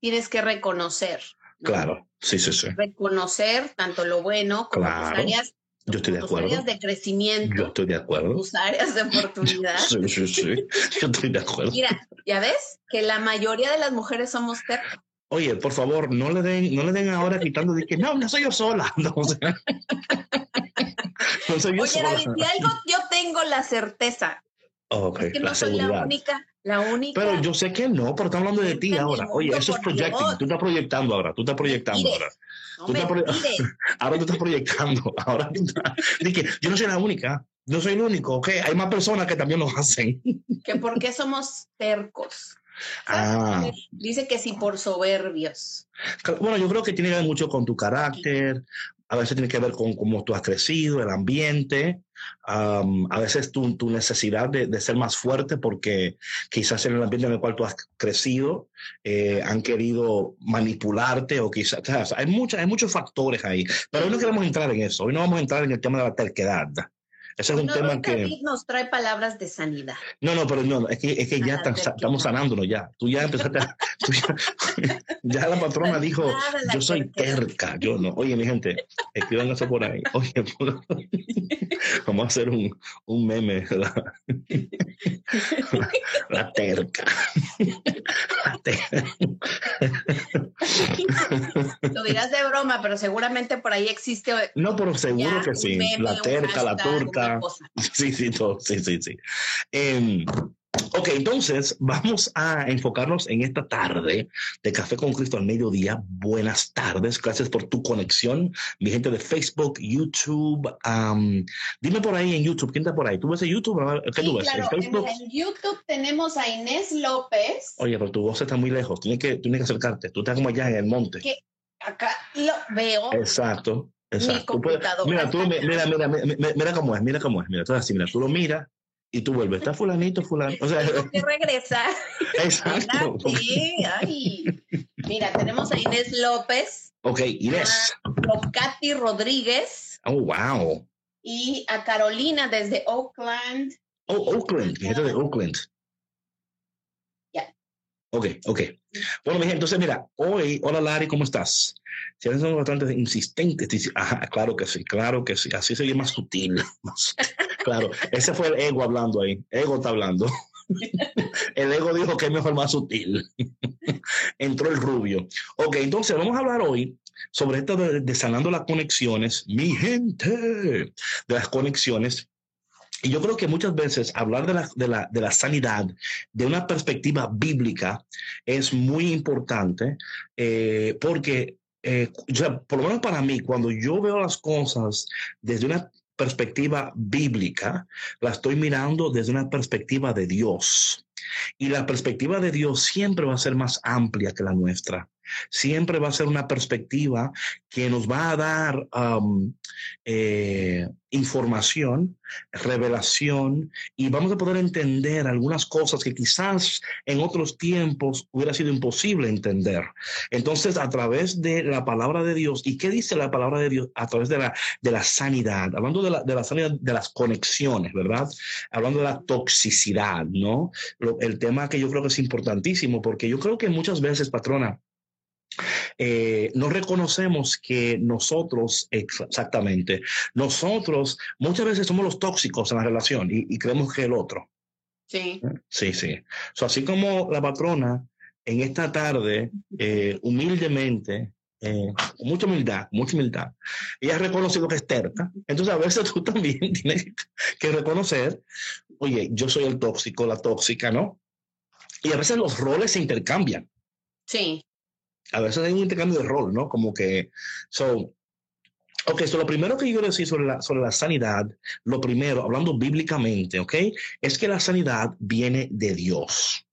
tienes 0.00 0.28
que 0.28 0.40
reconocer. 0.40 1.20
Claro, 1.62 2.08
sí, 2.20 2.38
sí, 2.38 2.52
sí. 2.52 2.68
Reconocer 2.76 3.70
tanto 3.76 4.04
lo 4.04 4.22
bueno 4.22 4.68
como 4.70 4.86
claro. 4.86 5.10
tus 5.10 5.18
áreas 5.18 5.54
yo 5.88 5.96
estoy 5.96 6.12
de 6.12 6.18
acuerdo. 6.18 6.48
áreas 6.48 6.66
de 6.66 6.78
crecimiento. 6.78 7.56
Yo 7.56 7.66
estoy 7.68 7.86
de 7.86 7.94
acuerdo. 7.94 8.34
Tus 8.34 8.54
áreas 8.54 8.94
de 8.94 9.02
oportunidad. 9.02 9.78
sí, 9.78 10.06
sí, 10.06 10.28
sí. 10.28 10.66
Yo 11.00 11.06
estoy 11.06 11.30
de 11.30 11.38
acuerdo. 11.38 11.72
Mira, 11.72 12.06
ya 12.26 12.40
ves 12.40 12.78
que 12.90 13.00
la 13.00 13.18
mayoría 13.18 13.72
de 13.72 13.78
las 13.78 13.92
mujeres 13.92 14.30
somos 14.30 14.58
tercas. 14.66 14.98
Oye, 15.30 15.56
por 15.56 15.72
favor, 15.72 16.12
no 16.12 16.30
le 16.30 16.40
den, 16.42 16.74
no 16.74 16.84
le 16.84 16.92
den 16.92 17.10
ahora 17.10 17.38
quitando 17.38 17.74
de 17.74 17.84
que 17.84 17.98
no, 17.98 18.14
no 18.14 18.28
soy 18.28 18.44
yo 18.44 18.52
sola. 18.52 18.92
No, 18.96 19.12
o 19.14 19.24
sea, 19.24 19.54
no 21.48 21.60
soy 21.60 21.76
yo 21.76 21.82
Oye, 21.82 21.90
sola. 21.90 22.10
David, 22.10 22.28
si 22.36 22.42
algo 22.42 22.68
yo 22.86 22.98
tengo 23.10 23.42
la 23.44 23.62
certeza. 23.62 24.42
Ok, 24.88 25.20
es 25.20 25.32
que 25.34 25.40
la 25.40 25.50
no 25.50 25.54
soy 25.54 25.68
seguridad. 25.72 25.98
la 25.98 26.04
única, 26.04 26.46
la 26.62 26.80
única. 26.80 27.20
Pero 27.20 27.40
yo 27.42 27.52
sé 27.52 27.72
que 27.72 27.88
no, 27.88 28.14
pero 28.14 28.28
estamos 28.28 28.48
hablando 28.48 28.62
de 28.62 28.76
ti 28.76 28.96
ahora. 28.96 29.26
Oye, 29.30 29.50
eso 29.50 29.72
es 29.72 29.78
por 29.78 29.94
projecting. 29.94 30.18
Dios. 30.18 30.38
Tú 30.38 30.44
estás 30.46 30.58
proyectando 30.58 31.14
ahora. 31.14 31.34
Tú 31.34 31.42
estás 31.42 31.56
proyectando 31.56 32.08
ahora. 32.08 32.28
no 32.78 32.86
tú 32.86 32.92
estás 32.94 33.08
pro-. 33.08 33.24
Ahora 33.98 34.16
tú 34.16 34.24
estás 34.24 34.38
proyectando. 34.38 35.14
Ahora 35.26 35.50
tú 35.52 35.64
estás. 35.64 35.92
Dije, 36.20 36.46
yo 36.62 36.70
no 36.70 36.76
soy 36.76 36.86
la 36.86 36.98
única. 36.98 37.44
No 37.66 37.80
soy 37.82 37.92
el 37.94 38.00
único. 38.00 38.36
Ok, 38.36 38.48
hay 38.64 38.74
más 38.74 38.88
personas 38.88 39.26
que 39.26 39.36
también 39.36 39.60
lo 39.60 39.68
hacen. 39.76 40.22
que 40.64 40.76
por 40.76 40.98
qué 40.98 41.12
somos 41.12 41.68
tercos. 41.76 42.57
Ah. 43.06 43.70
Dice 43.90 44.26
que 44.26 44.38
sí 44.38 44.54
por 44.58 44.78
soberbios. 44.78 45.88
Bueno, 46.40 46.56
yo 46.56 46.68
creo 46.68 46.82
que 46.82 46.92
tiene 46.92 47.10
que 47.10 47.16
ver 47.16 47.24
mucho 47.24 47.48
con 47.48 47.64
tu 47.64 47.76
carácter, 47.76 48.64
a 49.08 49.16
veces 49.16 49.36
tiene 49.36 49.48
que 49.48 49.58
ver 49.58 49.72
con 49.72 49.94
cómo 49.96 50.22
tú 50.22 50.34
has 50.34 50.42
crecido, 50.42 51.02
el 51.02 51.08
ambiente, 51.08 52.00
um, 52.46 53.06
a 53.10 53.20
veces 53.20 53.50
tu, 53.50 53.76
tu 53.76 53.88
necesidad 53.90 54.50
de, 54.50 54.66
de, 54.66 54.80
ser 54.80 54.96
más 54.96 55.16
fuerte 55.16 55.56
porque 55.56 56.18
quizás 56.50 56.84
en 56.84 56.94
el 56.94 57.02
ambiente 57.02 57.26
en 57.26 57.32
el 57.32 57.40
cual 57.40 57.56
tú 57.56 57.64
has 57.64 57.74
crecido 57.96 58.68
eh, 59.02 59.40
han 59.42 59.62
querido 59.62 60.36
manipularte 60.40 61.40
o 61.40 61.50
quizás, 61.50 61.80
o 61.80 62.04
sea, 62.04 62.18
hay, 62.18 62.26
mucha, 62.26 62.60
hay 62.60 62.66
muchos 62.66 62.92
factores 62.92 63.44
ahí, 63.44 63.64
pero 63.90 64.04
hoy 64.04 64.10
no 64.10 64.18
queremos 64.18 64.44
entrar 64.44 64.70
en 64.70 64.82
eso, 64.82 65.04
hoy 65.04 65.14
no 65.14 65.20
vamos 65.20 65.38
a 65.38 65.42
entrar 65.42 65.64
en 65.64 65.72
el 65.72 65.80
tema 65.80 65.98
de 65.98 66.04
la 66.04 66.14
terquedad. 66.14 66.68
Ese 67.38 67.52
es 67.52 67.60
un 67.60 67.66
no, 67.66 67.72
tema 67.72 68.02
que... 68.02 68.10
David 68.10 68.42
nos 68.42 68.66
trae 68.66 68.86
palabras 68.86 69.38
de 69.38 69.46
sanidad. 69.46 69.94
No, 70.20 70.34
no, 70.34 70.44
pero 70.44 70.64
no, 70.64 70.88
es 70.88 70.98
que, 70.98 71.12
es 71.12 71.28
que 71.28 71.40
ya 71.40 71.62
tan, 71.62 71.74
estamos 71.74 72.24
sanándonos 72.24 72.66
ya. 72.66 72.90
Tú 72.98 73.08
ya 73.08 73.22
empezaste 73.22 73.60
a, 73.60 73.76
tú 74.00 74.12
ya, 74.12 74.98
ya, 75.22 75.46
la 75.46 75.60
patrona 75.60 76.00
dijo, 76.00 76.24
la 76.64 76.74
yo 76.74 76.80
soy 76.80 77.08
terca, 77.10 77.76
yo 77.78 77.96
no. 77.96 78.10
Oye, 78.10 78.34
mi 78.34 78.44
gente, 78.44 78.88
escriban 79.14 79.48
eso 79.50 79.68
por 79.68 79.84
ahí. 79.84 80.02
Oye, 80.14 80.32
vamos 82.06 82.24
a 82.24 82.26
hacer 82.26 82.50
un, 82.50 82.76
un 83.06 83.26
meme. 83.26 83.64
La, 83.70 83.94
la, 85.72 85.90
la 86.30 86.52
terca. 86.52 87.04
La 88.44 88.58
terca. 88.64 89.04
Lo 91.82 92.02
dirás 92.02 92.32
de 92.32 92.48
broma, 92.48 92.80
pero 92.82 92.96
seguramente 92.96 93.58
por 93.58 93.72
ahí 93.72 93.86
existe. 93.86 94.32
No, 94.56 94.74
pero 94.74 94.92
seguro 94.98 95.40
que 95.44 95.54
sí. 95.54 95.76
Meme, 95.76 96.02
la 96.02 96.20
terca, 96.20 96.64
la 96.64 96.76
turca. 96.76 97.27
Sí, 97.92 98.12
sí, 98.12 98.30
todo. 98.30 98.58
Sí, 98.60 98.78
sí, 98.78 98.98
sí. 99.00 99.16
Eh, 99.72 100.24
Ok, 100.96 101.08
entonces 101.08 101.76
vamos 101.80 102.30
a 102.34 102.64
enfocarnos 102.68 103.28
en 103.28 103.42
esta 103.42 103.66
tarde 103.66 104.28
de 104.62 104.72
Café 104.72 104.96
con 104.96 105.12
Cristo 105.12 105.36
al 105.36 105.44
mediodía. 105.44 106.02
Buenas 106.06 106.72
tardes, 106.72 107.20
gracias 107.20 107.48
por 107.48 107.64
tu 107.64 107.82
conexión, 107.82 108.52
mi 108.78 108.90
gente 108.90 109.10
de 109.10 109.18
Facebook, 109.18 109.78
YouTube. 109.80 110.66
Um, 110.86 111.44
dime 111.80 112.00
por 112.00 112.14
ahí 112.14 112.36
en 112.36 112.44
YouTube, 112.44 112.72
¿quién 112.72 112.82
está 112.82 112.94
por 112.94 113.06
ahí? 113.06 113.18
¿Tú 113.18 113.28
ves 113.28 113.42
en 113.42 113.48
YouTube? 113.48 113.80
¿Qué 114.14 114.22
sí, 114.22 114.28
tú 114.28 114.36
ves? 114.36 114.44
Claro, 114.44 114.68
¿En 114.70 114.82
Facebook? 114.82 115.06
En 115.08 115.30
YouTube 115.30 115.82
tenemos 115.86 116.36
a 116.36 116.48
Inés 116.48 116.92
López. 116.92 117.74
Oye, 117.78 117.98
pero 117.98 118.10
tu 118.10 118.22
voz 118.22 118.40
está 118.40 118.56
muy 118.56 118.70
lejos, 118.70 119.00
tienes 119.00 119.18
que, 119.18 119.36
tienes 119.36 119.60
que 119.60 119.64
acercarte, 119.64 120.10
tú 120.10 120.20
estás 120.20 120.36
como 120.36 120.50
allá 120.50 120.68
en 120.68 120.76
el 120.76 120.86
monte. 120.86 121.20
Que 121.20 121.38
acá 121.80 122.10
lo 122.34 122.52
veo. 122.74 123.12
Exacto. 123.14 123.90
Exacto. 124.10 124.54
Tú 124.54 124.60
puedes, 124.62 124.80
mira, 125.06 125.30
tú, 125.30 125.38
mira, 125.38 125.86
mira, 125.86 126.08
mira, 126.08 126.54
mira, 126.56 126.72
cómo 126.72 126.96
es, 126.96 127.02
mira 127.02 127.20
cómo 127.20 127.42
es, 127.42 127.48
mira, 127.48 127.64
tú 127.64 127.74
así, 127.74 127.92
mira, 127.92 128.06
tú 128.10 128.20
lo 128.20 128.28
miras 128.28 128.66
y 129.10 129.22
tú 129.22 129.32
vuelves, 129.32 129.60
está 129.60 129.72
fulanito, 129.74 130.22
fulano. 130.22 130.56
O 130.60 130.68
sea, 130.68 130.80
Tengo 130.86 131.10
que 131.10 131.20
regresar. 131.20 131.90
Exacto. 132.42 133.28
Sí, 133.28 133.74
ay. 134.00 134.44
Mira, 134.96 135.32
tenemos 135.32 135.72
a 135.72 135.78
Inés 135.78 136.12
López. 136.18 136.94
Ok, 137.02 137.20
Inés. 137.20 137.94
A 138.04 138.50
Katy 138.50 138.94
Rodríguez. 138.94 140.00
Oh, 140.04 140.20
wow. 140.20 140.86
Y 141.22 141.64
a 141.68 141.84
Carolina 141.84 142.48
desde 142.48 142.84
Oakland. 142.86 143.72
Oh, 144.06 144.34
Oakland, 144.34 144.78
gente 144.78 145.02
de 145.02 145.12
Oakland. 145.12 145.56
Ya. 147.32 147.42
Yeah. 147.42 147.56
Ok, 148.10 148.26
ok. 148.46 148.60
Bueno, 149.24 149.40
mi 149.40 149.46
gente, 149.46 149.54
entonces 149.54 149.78
mira, 149.78 150.06
hoy, 150.16 150.60
hola 150.62 150.80
Lari, 150.80 151.06
¿cómo 151.06 151.24
estás? 151.24 151.74
Si 152.18 152.28
son 152.38 152.56
bastante 152.56 152.84
ajá, 153.94 154.20
claro 154.30 154.56
que 154.56 154.66
sí, 154.66 154.84
claro 154.84 155.24
que 155.24 155.36
sí, 155.36 155.50
así 155.54 155.76
sería 155.76 155.94
más 155.94 156.10
sutil. 156.10 156.60
Claro, 157.64 157.90
ese 158.10 158.34
fue 158.34 158.48
el 158.48 158.60
ego 158.60 158.82
hablando 158.82 159.22
ahí, 159.22 159.42
ego 159.50 159.76
está 159.76 159.90
hablando. 159.90 160.26
el 161.54 161.72
ego 161.72 161.94
dijo 161.94 162.16
que 162.16 162.26
es 162.26 162.32
mejor 162.32 162.54
más 162.54 162.72
sutil. 162.72 163.24
Entró 164.38 164.70
el 164.70 164.76
rubio. 164.76 165.28
Ok, 165.56 165.76
entonces 165.76 166.16
vamos 166.16 166.36
a 166.36 166.40
hablar 166.40 166.60
hoy 166.60 166.98
sobre 167.30 167.58
esto 167.58 167.76
de, 167.76 168.00
de 168.00 168.14
sanando 168.14 168.50
las 168.50 168.62
conexiones, 168.62 169.44
mi 169.46 169.74
gente, 169.76 170.28
de 170.28 170.92
las 171.28 171.48
conexiones 171.48 172.28
y 173.02 173.10
yo 173.10 173.20
creo 173.20 173.36
que 173.36 173.46
muchas 173.46 173.74
veces 173.74 174.12
hablar 174.14 174.46
de 174.46 174.54
la, 174.54 174.68
de, 174.74 174.88
la, 174.88 175.08
de 175.12 175.20
la, 175.20 175.30
sanidad 175.30 175.86
de 176.32 176.46
una 176.46 176.66
perspectiva 176.66 177.30
bíblica 177.32 178.04
es 178.44 178.72
muy 178.72 179.12
importante 179.12 179.96
eh, 180.36 180.98
porque, 181.00 181.57
eh, 181.82 182.10
por 182.66 182.78
lo 182.78 182.84
menos 182.84 183.00
para 183.00 183.22
mí, 183.22 183.40
cuando 183.40 183.70
yo 183.70 184.00
veo 184.00 184.18
las 184.20 184.38
cosas 184.38 185.06
desde 185.40 185.66
una 185.66 185.90
perspectiva 186.16 186.92
bíblica, 186.96 187.86
la 188.20 188.30
estoy 188.30 188.56
mirando 188.56 189.10
desde 189.10 189.32
una 189.32 189.48
perspectiva 189.48 190.12
de 190.12 190.26
Dios. 190.26 191.06
Y 191.58 191.68
la 191.68 191.86
perspectiva 191.86 192.40
de 192.40 192.50
Dios 192.50 192.82
siempre 192.82 193.26
va 193.26 193.34
a 193.34 193.38
ser 193.38 193.54
más 193.54 193.80
amplia 193.82 194.32
que 194.32 194.42
la 194.42 194.52
nuestra 194.52 195.08
siempre 195.50 195.98
va 195.98 196.08
a 196.08 196.12
ser 196.12 196.26
una 196.26 196.46
perspectiva 196.48 197.32
que 197.68 197.90
nos 197.90 198.10
va 198.10 198.30
a 198.30 198.36
dar 198.36 198.88
eh, 200.04 200.88
información, 201.10 202.16
revelación 202.52 203.70
y 203.96 204.08
vamos 204.08 204.32
a 204.32 204.36
poder 204.36 204.56
entender 204.56 205.26
algunas 205.26 205.66
cosas 205.66 206.02
que 206.02 206.14
quizás 206.14 206.80
en 207.06 207.20
otros 207.20 207.56
tiempos 207.56 208.28
hubiera 208.30 208.52
sido 208.54 208.70
imposible 208.70 209.28
entender. 209.28 209.84
Entonces, 210.30 210.76
a 210.76 210.88
través 210.88 211.40
de 211.40 211.62
la 211.62 211.84
palabra 211.84 212.22
de 212.24 212.34
Dios, 212.34 212.62
¿y 212.64 212.76
qué 212.76 212.90
dice 212.90 213.16
la 213.16 213.30
palabra 213.30 213.60
de 213.60 213.68
Dios? 213.70 213.88
A 213.94 214.06
través 214.06 214.28
de 214.28 214.38
la, 214.38 214.54
de 214.82 214.90
la 214.90 215.02
sanidad, 215.02 215.74
hablando 215.74 216.02
de 216.02 216.10
la, 216.10 216.22
de 216.22 216.34
la 216.34 216.44
sanidad 216.44 216.72
de 216.72 216.92
las 216.92 217.10
conexiones, 217.10 217.92
¿verdad? 217.92 218.28
Hablando 218.70 218.98
de 218.98 219.04
la 219.04 219.20
toxicidad, 219.20 220.26
¿no? 220.26 220.70
el 221.20 221.38
tema 221.38 221.68
que 221.68 221.80
yo 221.80 221.88
creo 221.88 222.02
que 222.02 222.08
es 222.08 222.18
importantísimo, 222.18 223.00
porque 223.02 223.28
yo 223.28 223.38
creo 223.38 223.58
que 223.58 223.68
muchas 223.68 224.00
veces, 224.00 224.30
patrona, 224.30 224.78
eh, 225.96 226.52
no 226.54 226.68
reconocemos 226.68 227.58
que 227.58 227.98
nosotros, 227.98 228.88
exactamente, 228.90 230.02
nosotros 230.34 231.18
muchas 231.38 231.66
veces 231.66 231.86
somos 231.86 232.04
los 232.04 232.18
tóxicos 232.18 232.70
en 232.70 232.78
la 232.78 232.84
relación 232.84 233.28
y, 233.30 233.58
creemos 233.58 233.92
que 233.92 234.04
el 234.04 234.12
otro. 234.12 234.48
Sí. 235.06 235.40
¿Eh? 235.42 235.60
Sí, 235.68 235.92
sí. 235.92 236.20
así 236.60 236.84
como 236.84 237.30
la 237.32 237.40
patrona 237.40 238.06
en 238.44 238.60
esta 238.60 238.92
tarde, 238.92 239.50
eh, 239.78 240.18
humildemente, 240.22 241.32
con 241.60 242.28
mucha 242.28 242.46
humildad, 242.46 242.86
mucha 242.92 243.16
humildad, 243.16 243.48
ella 244.00 244.14
ha 244.14 244.18
reconocido 244.18 244.68
que 244.68 244.76
es 244.76 244.86
terca. 244.86 245.32
Entonces, 245.48 245.74
a 245.74 245.78
veces 245.78 246.12
tú 246.12 246.22
también 246.22 246.60
tienes 246.72 247.06
que 247.58 247.72
reconocer, 247.72 248.40
oye, 248.98 249.28
yo 249.32 249.48
soy 249.48 249.64
el 249.64 249.78
tóxico, 249.78 250.24
la 250.24 250.36
tóxica, 250.36 250.92
¿no? 250.92 251.20
Y 252.04 252.12
a 252.12 252.16
veces 252.16 252.36
los 252.36 252.60
roles 252.60 252.92
se 252.92 253.00
intercambian. 253.00 253.68
Sí 254.24 254.64
a 255.32 255.40
veces 255.40 255.64
hay 255.64 255.72
un 255.72 255.80
intercambio 255.80 256.20
de 256.20 256.28
rol, 256.28 256.52
¿no? 256.52 256.68
Como 256.68 256.92
que, 256.94 257.30
so, 257.68 258.14
ok, 259.06 259.22
so 259.26 259.38
lo 259.38 259.46
primero 259.46 259.76
que 259.76 259.86
yo 259.86 259.92
quiero 259.92 260.06
decir 260.06 260.26
sobre 260.26 260.46
la, 260.46 260.62
sobre 260.62 260.80
la 260.80 260.92
sanidad, 260.92 261.46
lo 261.84 262.00
primero, 262.00 262.42
hablando 262.42 262.76
bíblicamente, 262.78 263.58
ok, 263.58 263.74
es 264.20 264.38
que 264.38 264.48
la 264.48 264.60
sanidad 264.60 265.14
viene 265.18 265.68
de 265.70 265.94
Dios. 265.94 266.64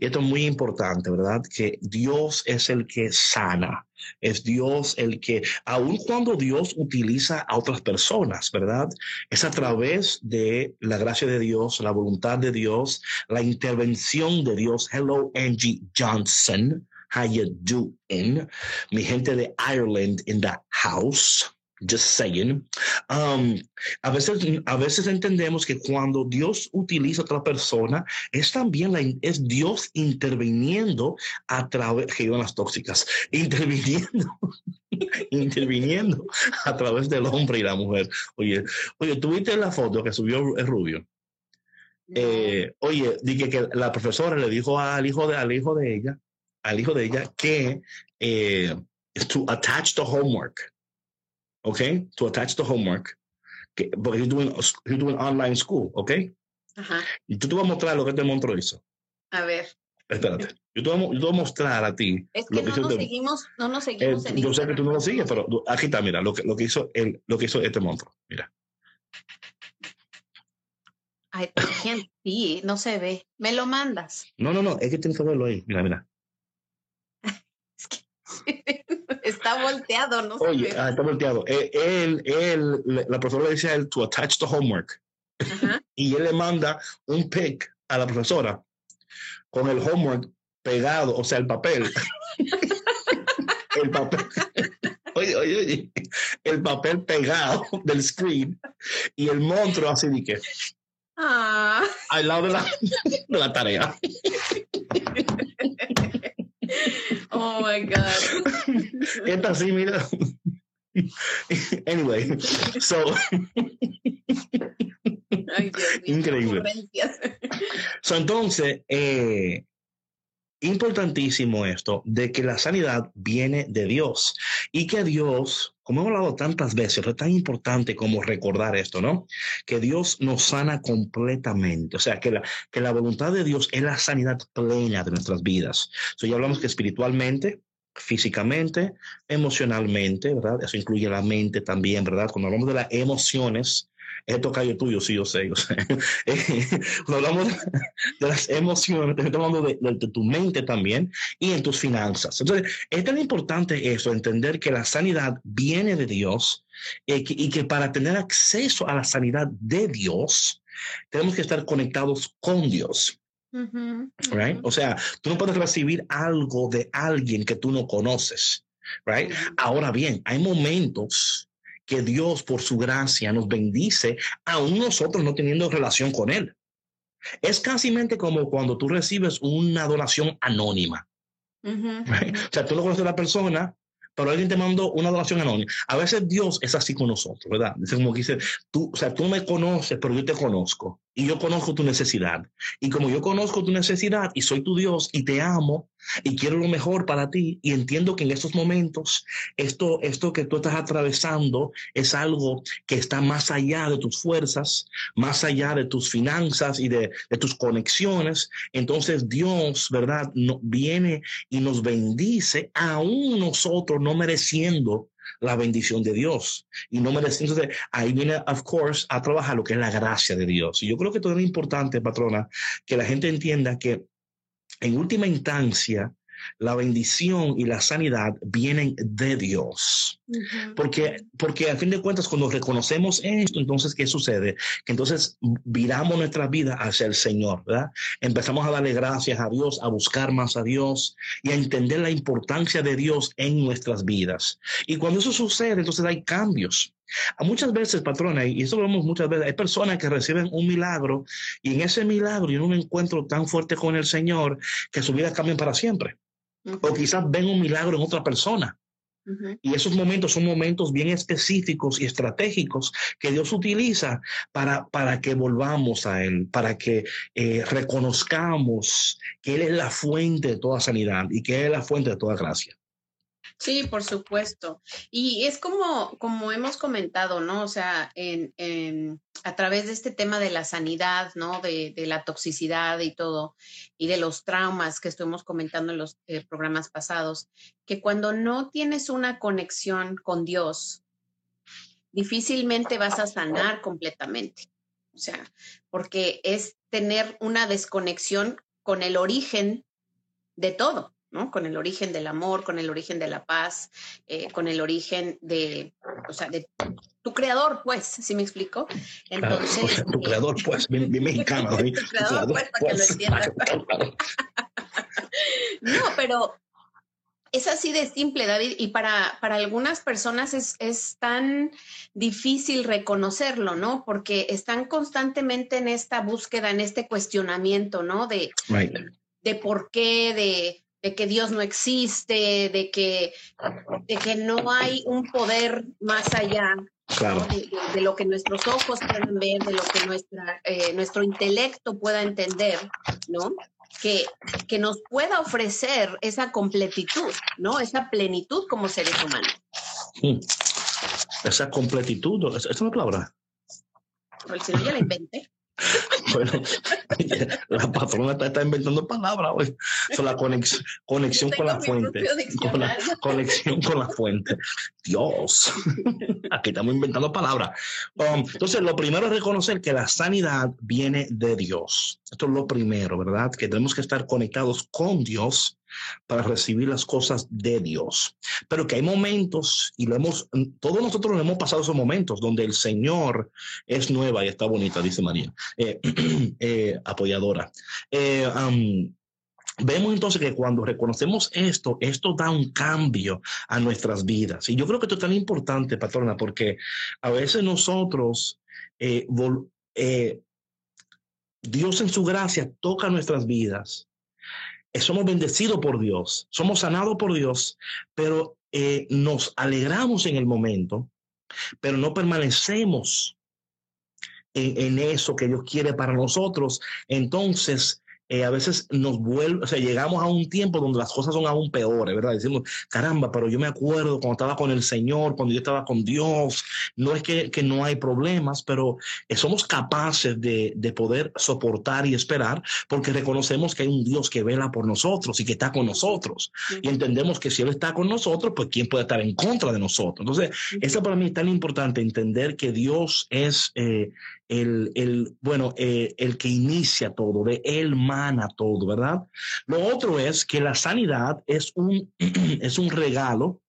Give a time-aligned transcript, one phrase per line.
[0.00, 1.40] Y esto es muy importante, ¿verdad?
[1.54, 3.86] Que Dios es el que sana,
[4.20, 8.88] es Dios el que, aun cuando Dios utiliza a otras personas, ¿verdad?
[9.30, 14.56] Es a través de la gracia de Dios, la voluntad de Dios, la intervención de
[14.56, 14.90] Dios.
[14.92, 16.86] Hello, Angie Johnson.
[17.08, 18.48] How you doing?
[18.92, 21.56] Mi gente de Ireland in the house.
[21.82, 22.66] Just saying.
[23.10, 23.60] Um,
[24.02, 29.00] a, veces, a veces entendemos que cuando Dios utiliza a otra persona, es también la,
[29.20, 31.16] es Dios interviniendo
[31.48, 34.38] a través, que las tóxicas, interviniendo,
[35.30, 36.24] interviniendo
[36.64, 38.08] a través del hombre y la mujer.
[38.36, 38.64] Oye,
[38.98, 41.06] oye, ¿tuviste la foto que subió el rubio?
[42.08, 46.18] Eh, oye, dije que la profesora le dijo al hijo de, al hijo de ella
[46.66, 47.80] al hijo de ella que
[48.20, 48.76] eh,
[49.28, 50.72] to attach the homework.
[51.62, 51.80] ¿Ok?
[52.16, 53.16] To attach the homework.
[53.74, 54.54] Que, porque you're doing,
[54.84, 56.12] you're doing online school, ¿ok?
[56.76, 57.00] Ajá.
[57.26, 58.82] Y tú te vas a mostrar lo que este monstruo hizo.
[59.30, 59.66] A ver.
[60.08, 60.54] Espérate.
[60.74, 62.26] Yo te, voy, yo te voy a mostrar a ti.
[62.32, 65.00] Es que, no, nos seguimos, no nos seguimos eh, Yo sé que tú no lo
[65.00, 67.80] sigues, pero aquí está, mira, lo que, lo que, hizo, el, lo que hizo este
[67.80, 68.14] monstruo.
[68.28, 68.52] Mira.
[71.32, 71.50] Ay,
[72.22, 73.26] sí, no se ve.
[73.38, 74.32] ¿Me lo mandas?
[74.38, 75.64] No, no, no, es que tienes que verlo ahí.
[75.66, 76.06] Mira, mira.
[79.22, 81.44] está volteado, no Oye, ah, está volteado.
[81.46, 85.00] Eh, él, él, la profesora le dice a él to attach the homework.
[85.96, 88.62] y él le manda un pic a la profesora
[89.50, 90.28] con el homework
[90.62, 91.90] pegado, o sea, el papel.
[93.82, 94.26] el papel.
[95.14, 95.90] Oye, oye, oye,
[96.44, 98.60] el papel pegado del screen
[99.14, 100.40] y el monstruo así de que
[101.16, 101.82] ah.
[102.10, 102.66] al lado de la,
[103.28, 103.96] de la tarea.
[107.32, 108.12] Oh my God.
[109.26, 110.06] Esta sí, mira.
[111.86, 112.38] Anyway,
[112.80, 113.14] so.
[116.06, 116.62] Increíble.
[118.02, 119.64] So, entonces, eh,
[120.60, 124.36] importantísimo esto de que la sanidad viene de Dios
[124.72, 129.26] y que Dios, como hemos hablado tantas veces, es tan importante como recordar esto, ¿no?
[129.66, 133.82] Que Dios nos sana completamente, o sea, que la, que la voluntad de Dios es
[133.82, 135.90] la sanidad plena de nuestras vidas.
[136.16, 137.60] So, ya hablamos que espiritualmente,
[137.94, 138.94] físicamente,
[139.28, 140.62] emocionalmente, ¿verdad?
[140.62, 142.30] Eso incluye la mente también, ¿verdad?
[142.30, 143.90] Cuando hablamos de las emociones,
[144.26, 145.48] esto tocayo tuyo, sí, yo sé.
[145.48, 145.76] Yo sé.
[147.06, 147.52] Cuando hablamos
[148.20, 152.40] de las emociones, estamos hablando de, tu mente también y en tus finanzas.
[152.40, 156.64] Entonces, es tan importante eso, entender que la sanidad viene de Dios
[157.06, 160.62] eh, y que para tener acceso a la sanidad de Dios,
[161.10, 163.20] tenemos que estar conectados con Dios.
[164.32, 164.58] right?
[164.64, 168.64] O sea, tú no puedes recibir algo de alguien que tú no conoces.
[169.04, 169.32] Right?
[169.56, 171.45] Ahora bien, hay momentos
[171.86, 176.54] que Dios por su gracia nos bendice, aún nosotros no teniendo relación con Él.
[177.42, 181.06] Es casi como cuando tú recibes una donación anónima.
[181.66, 183.74] O sea, tú no conoces a la persona,
[184.14, 185.70] pero alguien te mandó una donación anónima.
[185.88, 187.74] A veces Dios es así con nosotros, ¿verdad?
[187.82, 188.38] Es como que dice,
[188.70, 192.46] tú, o sea, tú me conoces, pero yo te conozco y yo conozco tu necesidad.
[192.80, 195.90] Y como yo conozco tu necesidad y soy tu Dios y te amo
[196.22, 199.24] y quiero lo mejor para ti y entiendo que en estos momentos
[199.56, 204.86] esto, esto que tú estás atravesando es algo que está más allá de tus fuerzas,
[205.14, 207.10] más allá de tus finanzas y de,
[207.40, 208.50] tus conexiones.
[208.72, 210.30] Entonces Dios, ¿verdad?
[210.34, 215.08] No, viene y nos bendice aún nosotros no mereciendo
[215.40, 217.52] la bendición de Dios y no merecemos.
[217.52, 220.82] Entonces, ahí viene, of course, a trabajar lo que es la gracia de Dios.
[220.82, 222.48] Y yo creo que todo es importante, patrona,
[222.84, 224.04] que la gente entienda que
[224.80, 226.12] en última instancia,
[226.58, 230.20] la bendición y la sanidad vienen de Dios.
[230.74, 234.56] Porque, porque a fin de cuentas, cuando reconocemos esto, entonces, ¿qué sucede?
[234.84, 237.90] Que entonces viramos nuestra vida hacia el Señor, ¿verdad?
[238.20, 242.10] Empezamos a darle gracias a Dios, a buscar más a Dios y a entender la
[242.10, 244.58] importancia de Dios en nuestras vidas.
[244.86, 246.92] Y cuando eso sucede, entonces hay cambios.
[247.40, 251.24] Muchas veces, patrona, y eso lo vemos muchas veces, hay personas que reciben un milagro
[251.62, 254.58] y en ese milagro y en un encuentro tan fuerte con el Señor
[254.90, 256.16] que su vida cambia para siempre.
[256.80, 258.76] O quizás ven un milagro en otra persona.
[259.60, 264.20] Y esos momentos son momentos bien específicos y estratégicos que Dios utiliza
[264.52, 270.48] para, para que volvamos a Él, para que eh, reconozcamos que Él es la fuente
[270.48, 272.76] de toda sanidad y que Él es la fuente de toda gracia.
[273.58, 274.82] Sí, por supuesto.
[275.10, 277.62] Y es como, como hemos comentado, ¿no?
[277.62, 281.60] O sea, en, a través de este tema de la sanidad, ¿no?
[281.62, 283.56] De, la toxicidad y todo,
[283.96, 287.48] y de los traumas que estuvimos comentando en los eh, programas pasados,
[287.86, 291.02] que cuando no tienes una conexión con Dios,
[292.12, 294.70] difícilmente vas a sanar completamente.
[295.14, 295.50] O sea,
[295.88, 299.86] porque es tener una desconexión con el origen
[300.56, 301.15] de todo.
[301.50, 303.90] Con el origen del amor, con el origen de la paz,
[304.26, 305.94] eh, con el origen de,
[306.28, 306.68] o sea, de
[307.22, 308.86] tu creador, pues, ¿sí me explico?
[309.30, 311.70] Entonces, tu creador, pues, bien, mexicano.
[311.76, 313.10] tu creador, pues, para que lo pues.
[313.10, 313.50] entiendas.
[315.82, 316.54] no, pero
[317.52, 321.70] es así de simple, David, y para, para algunas personas es, es, tan
[322.14, 324.04] difícil reconocerlo, ¿no?
[324.04, 328.26] Porque están constantemente en esta búsqueda, en este cuestionamiento, ¿no?
[328.26, 328.50] De,
[329.42, 333.32] de por qué, de de que Dios no existe, de que,
[334.08, 336.74] de que no hay un poder más allá
[337.94, 342.22] de, lo que nuestros ojos pueden ver, de lo que nuestra, eh, nuestro intelecto pueda
[342.22, 342.80] entender,
[343.28, 343.54] ¿no?
[344.02, 344.24] Que,
[344.66, 347.78] que nos pueda ofrecer esa completitud, ¿no?
[347.78, 349.62] Esa plenitud como seres humanos.
[350.20, 350.40] Hmm.
[351.44, 353.32] Esa completitud, ¿es una palabra?
[354.48, 355.48] Pues si no, ya la inventé.
[356.32, 356.52] Bueno,
[357.68, 359.76] la patrona está, inventando palabras hoy.
[360.22, 362.24] la conexión, conexión con la fuente.
[362.60, 364.56] Con la, conexión con la fuente.
[365.04, 365.72] Dios.
[366.50, 367.78] Aquí estamos inventando palabras.
[368.16, 372.20] Um, entonces, lo primero es reconocer que la sanidad viene de Dios.
[372.30, 373.50] Esto es lo primero, ¿verdad?
[373.52, 375.78] Que tenemos que estar conectados con Dios
[376.26, 378.36] para recibir las cosas de Dios.
[378.68, 380.48] Pero que hay momentos, y lo hemos,
[380.80, 383.50] todos nosotros hemos pasado esos momentos donde el Señor
[383.86, 386.00] es nueva y está bonita, dice María, eh,
[386.60, 387.70] eh, apoyadora.
[388.10, 388.48] Eh,
[389.78, 394.68] vemos entonces que cuando reconocemos esto, esto da un cambio a nuestras vidas.
[394.68, 396.78] Y yo creo que esto es tan importante, patrona, porque
[397.20, 398.60] a veces nosotros,
[401.62, 404.05] Dios en su gracia toca nuestras vidas
[405.00, 407.78] somos bendecidos por Dios, somos sanados por Dios,
[408.14, 411.08] pero eh, nos alegramos en el momento,
[411.80, 413.36] pero no permanecemos
[414.54, 416.80] en, en, eso que Dios quiere para nosotros.
[417.08, 421.34] Entonces, eh, a veces nos vuelve, o sea, llegamos a un tiempo donde las cosas
[421.34, 422.32] son aún peores, ¿verdad?
[422.32, 426.04] Decimos, caramba, pero yo me acuerdo cuando estaba con el Señor, cuando yo estaba con
[426.04, 426.64] Dios,
[426.96, 432.06] no es que, que no hay problemas, pero eh, somos capaces de, de, poder soportar
[432.06, 435.70] y esperar porque reconocemos que hay un Dios que vela por nosotros y que está
[435.70, 436.52] con nosotros.
[436.82, 439.78] Y entendemos que si Él está con nosotros, pues ¿quién puede estar en contra de
[439.78, 440.20] nosotros?
[440.20, 443.72] Entonces, eso para mí es tan importante, entender que Dios es...
[443.74, 444.10] Eh,
[444.48, 449.22] el, el bueno, eh, el que inicia todo, de él mana todo, ¿verdad?
[449.66, 453.60] Lo otro es que la sanidad es un, es un regalo